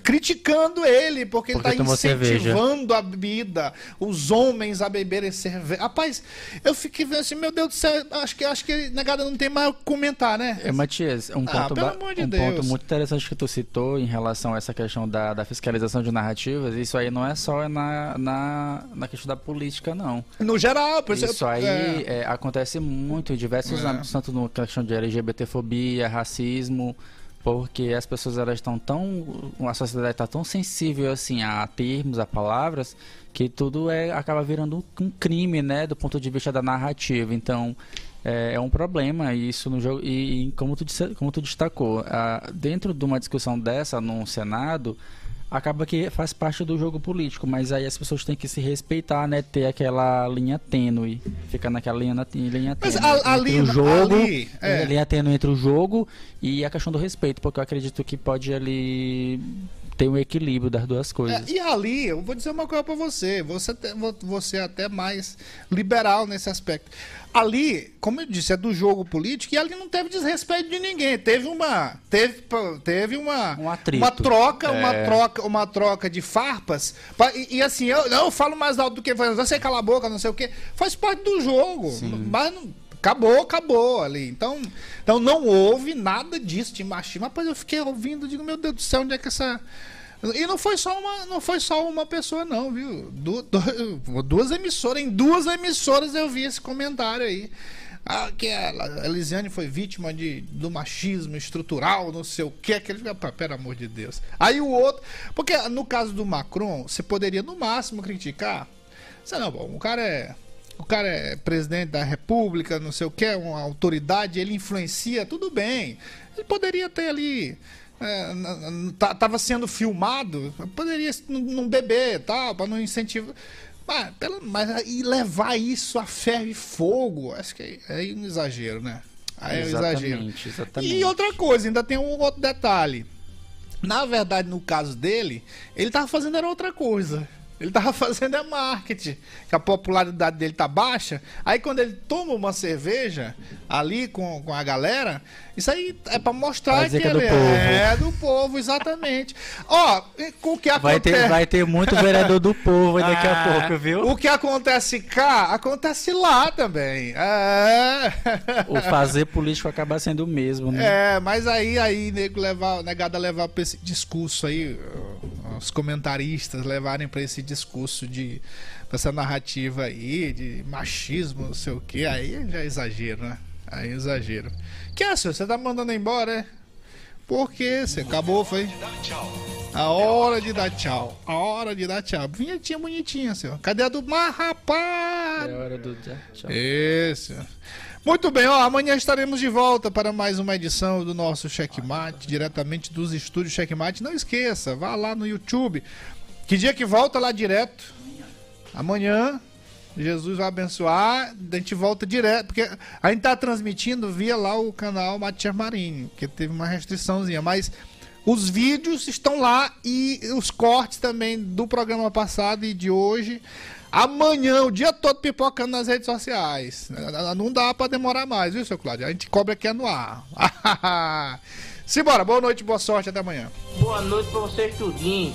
criticando 0.02 0.84
ele 0.84 1.24
porque, 1.26 1.52
Porque 1.52 1.68
ele 1.68 1.76
tá 1.76 1.82
tomou 1.82 1.96
cerveja. 1.96 2.34
incentivando 2.34 2.94
a 2.94 3.02
bebida, 3.02 3.72
os 3.98 4.30
homens 4.30 4.80
a 4.82 4.88
beberem 4.88 5.30
cerveja. 5.30 5.80
Rapaz, 5.82 6.22
eu 6.64 6.74
fiquei 6.74 7.04
vendo 7.04 7.20
assim, 7.20 7.34
meu 7.34 7.52
Deus 7.52 7.68
do 7.68 7.74
céu, 7.74 8.04
acho 8.10 8.36
que 8.36 8.44
acho 8.44 8.64
que 8.64 8.90
negada 8.90 9.24
não 9.24 9.36
tem 9.36 9.48
mais 9.48 9.68
o 9.70 9.74
que 9.74 9.84
comentar, 9.84 10.38
né? 10.38 10.60
É, 10.64 10.72
Matias, 10.72 11.30
um, 11.30 11.44
Ah, 11.48 11.68
ponto, 11.68 12.14
de 12.14 12.22
um 12.22 12.28
Deus. 12.28 12.42
ponto 12.44 12.64
muito 12.64 12.82
interessante 12.82 13.28
que 13.28 13.34
tu 13.34 13.46
citou 13.48 13.98
em 13.98 14.04
relação 14.06 14.54
a 14.54 14.58
essa 14.58 14.72
questão 14.74 15.08
da, 15.08 15.34
da 15.34 15.44
fiscalização 15.44 16.02
de 16.02 16.10
narrativas, 16.10 16.74
isso 16.74 16.96
aí 16.98 17.10
não 17.10 17.26
é 17.26 17.34
só 17.34 17.68
na, 17.68 18.16
na, 18.18 18.84
na 18.94 19.08
questão 19.08 19.28
da 19.28 19.36
política, 19.36 19.94
não. 19.94 20.24
No 20.38 20.58
geral, 20.58 21.02
por 21.02 21.16
Isso 21.16 21.46
aí 21.46 21.64
é. 21.64 22.04
é, 22.20 22.26
acontece 22.26 22.80
muito 22.80 23.32
em 23.32 23.36
diversos 23.36 23.61
É. 23.70 23.86
âmbitos, 23.86 24.10
tanto 24.10 24.32
na 24.32 24.48
questão 24.48 24.84
de 24.84 24.94
LGBTfobia, 24.94 26.08
racismo, 26.08 26.96
porque 27.42 27.92
as 27.96 28.06
pessoas 28.06 28.38
elas 28.38 28.54
estão 28.54 28.78
tão. 28.78 29.52
A 29.60 29.74
sociedade 29.74 30.12
está 30.12 30.26
tão 30.26 30.44
sensível 30.44 31.10
assim 31.12 31.42
a 31.42 31.66
termos, 31.66 32.18
a 32.18 32.26
palavras, 32.26 32.96
que 33.32 33.48
tudo 33.48 33.90
é, 33.90 34.12
acaba 34.12 34.42
virando 34.42 34.84
um, 35.00 35.10
crime, 35.10 35.60
né? 35.62 35.86
Do 35.86 35.96
ponto 35.96 36.20
de 36.20 36.30
vista 36.30 36.50
da 36.50 36.62
narrativa. 36.62 37.34
Então. 37.34 37.76
É, 38.24 38.52
é 38.54 38.60
um 38.60 38.70
problema 38.70 39.34
isso 39.34 39.68
no 39.68 39.80
jogo 39.80 40.00
e, 40.00 40.46
e 40.46 40.52
como 40.52 40.76
tu 40.76 40.84
disse, 40.84 41.08
como 41.16 41.32
tu 41.32 41.42
destacou 41.42 42.04
ah, 42.06 42.52
dentro 42.54 42.94
de 42.94 43.04
uma 43.04 43.18
discussão 43.18 43.58
dessa 43.58 44.00
no 44.00 44.24
Senado 44.28 44.96
acaba 45.52 45.84
que 45.84 46.08
faz 46.10 46.32
parte 46.32 46.64
do 46.64 46.78
jogo 46.78 46.98
político, 46.98 47.46
mas 47.46 47.72
aí 47.72 47.84
as 47.84 47.98
pessoas 47.98 48.24
têm 48.24 48.34
que 48.34 48.48
se 48.48 48.60
respeitar, 48.60 49.28
né? 49.28 49.42
Ter 49.42 49.66
aquela 49.66 50.26
linha 50.28 50.58
tênue, 50.58 51.20
ficar 51.50 51.68
naquela 51.68 51.98
linha, 51.98 52.14
na- 52.14 52.26
linha 52.34 52.76
Mas 52.80 52.94
tênue 52.94 53.06
a- 53.06 53.16
entre 53.16 53.28
ali- 53.30 53.60
o 53.60 53.66
jogo, 53.66 54.14
ali, 54.14 54.48
é. 54.62 54.82
a 54.82 54.84
linha 54.86 55.04
tênue 55.06 55.34
entre 55.34 55.50
o 55.50 55.54
jogo 55.54 56.08
e 56.40 56.64
a 56.64 56.70
questão 56.70 56.90
do 56.92 56.98
respeito, 56.98 57.40
porque 57.42 57.60
eu 57.60 57.62
acredito 57.62 58.02
que 58.02 58.16
pode 58.16 58.52
ali 58.54 59.38
ter 60.02 60.08
um 60.08 60.16
equilíbrio 60.16 60.68
das 60.70 60.86
duas 60.86 61.12
coisas. 61.12 61.48
É, 61.48 61.52
e 61.52 61.58
ali, 61.60 62.06
eu 62.08 62.20
vou 62.20 62.34
dizer 62.34 62.50
uma 62.50 62.66
coisa 62.66 62.82
pra 62.82 62.94
você. 62.94 63.42
Você, 63.42 63.72
te- 63.72 63.94
vo- 63.94 64.14
você 64.22 64.56
é 64.56 64.62
até 64.62 64.88
mais 64.88 65.38
liberal 65.70 66.26
nesse 66.26 66.50
aspecto. 66.50 66.90
Ali, 67.32 67.94
como 68.00 68.20
eu 68.20 68.26
disse, 68.26 68.52
é 68.52 68.56
do 68.56 68.74
jogo 68.74 69.04
político 69.04 69.54
e 69.54 69.58
ali 69.58 69.74
não 69.74 69.88
teve 69.88 70.08
desrespeito 70.10 70.68
de 70.68 70.78
ninguém. 70.78 71.16
Teve 71.18 71.46
uma. 71.46 71.94
Teve, 72.10 72.42
teve 72.84 73.16
uma. 73.16 73.58
Um 73.58 73.96
uma 73.96 74.10
troca, 74.10 74.70
uma 74.70 74.92
É. 74.94 75.04
troca, 75.04 75.42
uma 75.46 75.66
troca 75.66 76.10
de 76.10 76.20
farpas. 76.20 76.94
Pa- 77.16 77.32
E, 77.32 77.56
e 77.56 77.62
assim, 77.62 77.86
eu, 77.86 78.10
não, 78.10 78.24
eu 78.26 78.30
falo 78.30 78.56
mais 78.56 78.78
alto 78.78 78.96
do 78.96 79.02
que 79.02 79.14
você 79.14 79.58
cala 79.58 79.78
a 79.78 79.82
boca, 79.82 80.08
não 80.08 80.18
sei 80.18 80.30
o 80.30 80.34
quê. 80.34 80.50
Faz 80.74 80.94
parte 80.94 81.22
do 81.22 81.40
jogo. 81.40 81.90
Mas 82.28 82.52
não. 82.52 82.74
Acabou, 83.02 83.40
acabou 83.42 84.00
ali. 84.00 84.28
Então, 84.28 84.62
então 85.02 85.18
não 85.18 85.44
houve 85.44 85.92
nada 85.92 86.38
disso 86.38 86.72
de 86.72 86.84
machismo. 86.84 87.28
Mas 87.34 87.46
eu 87.48 87.54
fiquei 87.56 87.80
ouvindo, 87.80 88.28
digo, 88.28 88.44
meu 88.44 88.56
Deus 88.56 88.74
do 88.74 88.80
céu, 88.82 89.00
onde 89.00 89.12
é 89.14 89.18
que 89.18 89.26
essa. 89.26 89.60
E 90.34 90.46
não 90.46 90.56
foi 90.56 90.76
só 90.76 90.98
uma, 90.98 91.26
não 91.26 91.40
foi 91.40 91.58
só 91.58 91.88
uma 91.88 92.06
pessoa, 92.06 92.44
não, 92.44 92.72
viu? 92.72 93.10
Du- 93.10 93.42
du- 93.42 94.22
duas 94.22 94.50
emissoras, 94.50 95.02
em 95.02 95.10
duas 95.10 95.46
emissoras 95.46 96.14
eu 96.14 96.28
vi 96.28 96.44
esse 96.44 96.60
comentário 96.60 97.26
aí. 97.26 97.50
Ah, 98.04 98.32
que 98.36 98.48
a 98.48 98.72
Elisiane 99.04 99.48
foi 99.48 99.68
vítima 99.68 100.12
de, 100.12 100.40
do 100.42 100.68
machismo 100.70 101.36
estrutural, 101.36 102.10
não 102.12 102.24
sei 102.24 102.44
o 102.44 102.50
que. 102.50 102.72
Aquele, 102.74 103.02
ah, 103.08 103.14
pelo 103.14 103.54
amor 103.54 103.74
de 103.76 103.86
Deus. 103.86 104.20
Aí 104.40 104.60
o 104.60 104.68
outro. 104.68 105.02
Porque 105.34 105.56
no 105.68 105.84
caso 105.84 106.12
do 106.12 106.26
Macron, 106.26 106.82
você 106.82 107.02
poderia 107.02 107.42
no 107.42 107.56
máximo 107.56 108.02
criticar. 108.02 108.66
Você 109.24 109.38
não, 109.38 109.50
bom, 109.52 109.72
o 109.74 109.78
cara 109.78 110.02
é. 110.02 110.34
O 110.78 110.84
cara 110.84 111.06
é 111.06 111.36
presidente 111.36 111.90
da 111.90 112.02
república, 112.02 112.80
não 112.80 112.90
sei 112.90 113.06
o 113.06 113.10
que, 113.10 113.26
uma 113.36 113.60
autoridade, 113.60 114.40
ele 114.40 114.54
influencia, 114.54 115.24
tudo 115.24 115.48
bem. 115.50 115.96
Ele 116.34 116.44
poderia 116.44 116.88
ter 116.88 117.08
ali. 117.08 117.56
É, 118.02 118.32
n- 118.32 118.70
n- 118.70 118.92
tá- 118.92 119.14
tava 119.14 119.38
sendo 119.38 119.66
filmado, 119.68 120.54
poderia 120.76 121.10
não- 121.28 121.68
beber 121.68 122.20
tal, 122.20 122.54
para 122.54 122.66
não 122.66 122.80
incentivar. 122.80 123.34
Mas, 123.86 124.12
mas 124.42 124.82
e 124.86 125.02
levar 125.02 125.56
isso 125.56 125.98
a 125.98 126.06
ferro 126.06 126.46
e 126.46 126.54
fogo, 126.54 127.32
acho 127.34 127.54
que 127.54 127.80
é, 127.88 128.10
é 128.10 128.14
um 128.14 128.24
exagero, 128.24 128.80
né? 128.80 129.02
Aí 129.36 129.60
é 129.60 129.64
um 129.64 129.68
exagero. 129.68 130.06
Exatamente, 130.06 130.48
exatamente. 130.48 130.94
E 130.94 131.04
outra 131.04 131.32
coisa, 131.34 131.66
ainda 131.68 131.82
tem 131.82 131.98
um 131.98 132.18
outro 132.20 132.40
detalhe. 132.40 133.04
Na 133.82 134.04
verdade, 134.04 134.48
no 134.48 134.60
caso 134.60 134.94
dele, 134.94 135.42
ele 135.74 135.90
tava 135.90 136.06
fazendo 136.06 136.36
era 136.36 136.46
outra 136.48 136.72
coisa. 136.72 137.26
Ele 137.60 137.70
tava 137.72 137.92
fazendo 137.94 138.36
é 138.36 138.42
marketing, 138.44 139.16
que 139.48 139.54
a 139.54 139.58
popularidade 139.58 140.36
dele 140.36 140.52
tá 140.52 140.68
baixa. 140.68 141.20
Aí 141.44 141.58
quando 141.58 141.80
ele 141.80 141.92
toma 141.92 142.32
uma 142.34 142.52
cerveja 142.52 143.34
ali 143.68 144.06
com, 144.06 144.40
com 144.44 144.54
a 144.54 144.62
galera, 144.62 145.20
isso 145.56 145.70
aí 145.70 145.94
é 146.06 146.18
pra 146.18 146.32
mostrar 146.32 146.88
que, 146.88 146.98
que 146.98 147.06
é 147.06 147.10
do 147.10 147.20
ele 147.20 147.28
povo. 147.28 147.44
é 147.44 147.96
do 147.96 148.12
povo, 148.12 148.58
exatamente. 148.58 149.34
Ó, 149.68 150.02
com 150.40 150.54
o 150.54 150.58
que 150.58 150.70
Vai 150.78 150.96
acontece... 150.96 151.22
ter, 151.22 151.28
vai 151.28 151.46
ter 151.46 151.66
muito 151.66 151.94
vereador 151.96 152.40
do 152.40 152.54
povo 152.54 152.98
daqui 152.98 153.26
a 153.26 153.42
Ah, 153.42 153.60
pouco, 153.60 153.78
viu? 153.78 154.08
O 154.08 154.16
que 154.16 154.28
acontece 154.28 155.00
cá, 155.00 155.52
acontece 155.54 156.12
lá 156.12 156.50
também. 156.50 157.12
É. 157.14 158.12
O 158.68 158.80
fazer 158.80 159.26
político 159.26 159.68
acaba 159.68 159.98
sendo 159.98 160.24
o 160.24 160.26
mesmo, 160.26 160.72
né? 160.72 161.16
É, 161.16 161.20
mas 161.20 161.46
aí, 161.46 161.78
aí, 161.78 162.10
nego 162.10 162.40
levar, 162.40 162.82
negada 162.82 163.18
levar 163.18 163.48
pra 163.48 163.62
esse 163.62 163.76
discurso 163.76 164.46
aí, 164.46 164.78
os 165.58 165.70
comentaristas 165.70 166.64
levarem 166.64 167.06
pra 167.08 167.20
esse 167.20 167.42
discurso 167.42 168.06
de 168.06 168.40
pra 168.88 168.96
essa 168.96 169.10
narrativa 169.10 169.84
aí 169.84 170.32
de 170.32 170.64
machismo, 170.68 171.46
não 171.46 171.54
sei 171.54 171.72
o 171.72 171.80
que, 171.80 172.04
aí 172.04 172.46
já 172.50 172.58
é 172.58 172.66
exagero, 172.66 173.24
né? 173.24 173.38
Aí 173.72 173.88
é 173.88 173.92
exagero. 173.92 174.52
Que 174.94 175.02
é, 175.02 175.16
senhor? 175.16 175.32
Você 175.32 175.46
tá 175.46 175.56
mandando 175.56 175.92
embora, 175.92 176.40
é? 176.40 176.46
Por 177.26 177.50
quê? 177.50 177.84
Você 177.86 178.02
acabou, 178.02 178.44
foi? 178.44 178.68
A 179.72 179.84
hora 179.88 180.38
de 180.38 180.52
dar 180.52 180.70
tchau. 180.70 181.18
A 181.24 181.34
hora 181.34 181.74
de 181.74 181.86
dar 181.86 182.02
tchau. 182.02 182.28
Vinhetinha 182.28 182.78
bonitinha, 182.78 183.34
senhor. 183.34 183.58
Cadê 183.60 183.82
a 183.84 183.88
do 183.88 184.02
Mas, 184.02 184.34
rapaz? 184.34 185.48
É 185.48 185.54
hora 185.54 185.78
do 185.78 185.96
tchau. 185.96 186.50
Isso. 186.50 187.34
Muito 188.04 188.30
bem, 188.30 188.46
ó, 188.46 188.60
amanhã 188.60 188.96
estaremos 188.96 189.40
de 189.40 189.48
volta 189.48 189.90
para 189.90 190.12
mais 190.12 190.40
uma 190.40 190.56
edição 190.56 191.04
do 191.04 191.14
nosso 191.14 191.48
Checkmate, 191.48 192.26
diretamente 192.26 192.92
dos 192.92 193.12
estúdios 193.14 193.54
Checkmate. 193.54 194.02
Não 194.02 194.12
esqueça, 194.12 194.74
vá 194.74 194.96
lá 194.96 195.14
no 195.14 195.26
YouTube. 195.26 195.82
Que 196.46 196.58
dia 196.58 196.74
que 196.74 196.84
volta 196.84 197.18
lá 197.18 197.32
direto? 197.32 197.94
Amanhã. 198.74 199.40
Jesus 199.96 200.38
vai 200.38 200.46
abençoar, 200.46 201.34
a 201.52 201.56
gente 201.56 201.74
volta 201.74 202.06
direto, 202.06 202.46
porque 202.46 202.68
a 203.02 203.10
gente 203.10 203.20
tá 203.20 203.36
transmitindo 203.36 204.10
via 204.10 204.36
lá 204.36 204.58
o 204.58 204.72
canal 204.72 205.18
Matias 205.18 205.54
Marinho, 205.54 206.10
que 206.16 206.26
teve 206.26 206.52
uma 206.52 206.66
restriçãozinha, 206.66 207.42
mas 207.42 207.70
os 208.24 208.48
vídeos 208.48 209.08
estão 209.08 209.40
lá 209.40 209.72
e 209.84 210.20
os 210.36 210.50
cortes 210.50 210.98
também 210.98 211.38
do 211.38 211.66
programa 211.66 212.10
passado 212.10 212.64
e 212.64 212.72
de 212.72 212.90
hoje. 212.90 213.42
Amanhã, 213.90 214.62
o 214.62 214.70
dia 214.70 214.92
todo 214.92 215.16
pipocando 215.16 215.72
nas 215.72 215.86
redes 215.86 216.06
sociais. 216.06 216.88
Não 217.36 217.52
dá 217.52 217.74
pra 217.74 217.88
demorar 217.88 218.24
mais, 218.24 218.54
viu, 218.54 218.64
seu 218.64 218.78
Cláudio? 218.78 219.06
A 219.06 219.10
gente 219.10 219.28
cobra 219.28 219.52
aqui 219.52 219.70
no 219.72 219.86
ar. 219.86 220.24
Simbora, 221.84 222.24
boa 222.24 222.40
noite, 222.40 222.64
boa 222.64 222.78
sorte, 222.78 223.10
até 223.10 223.20
amanhã. 223.20 223.50
Boa 223.78 224.00
noite 224.00 224.30
pra 224.30 224.40
vocês 224.40 224.74
tudinho. 224.78 225.34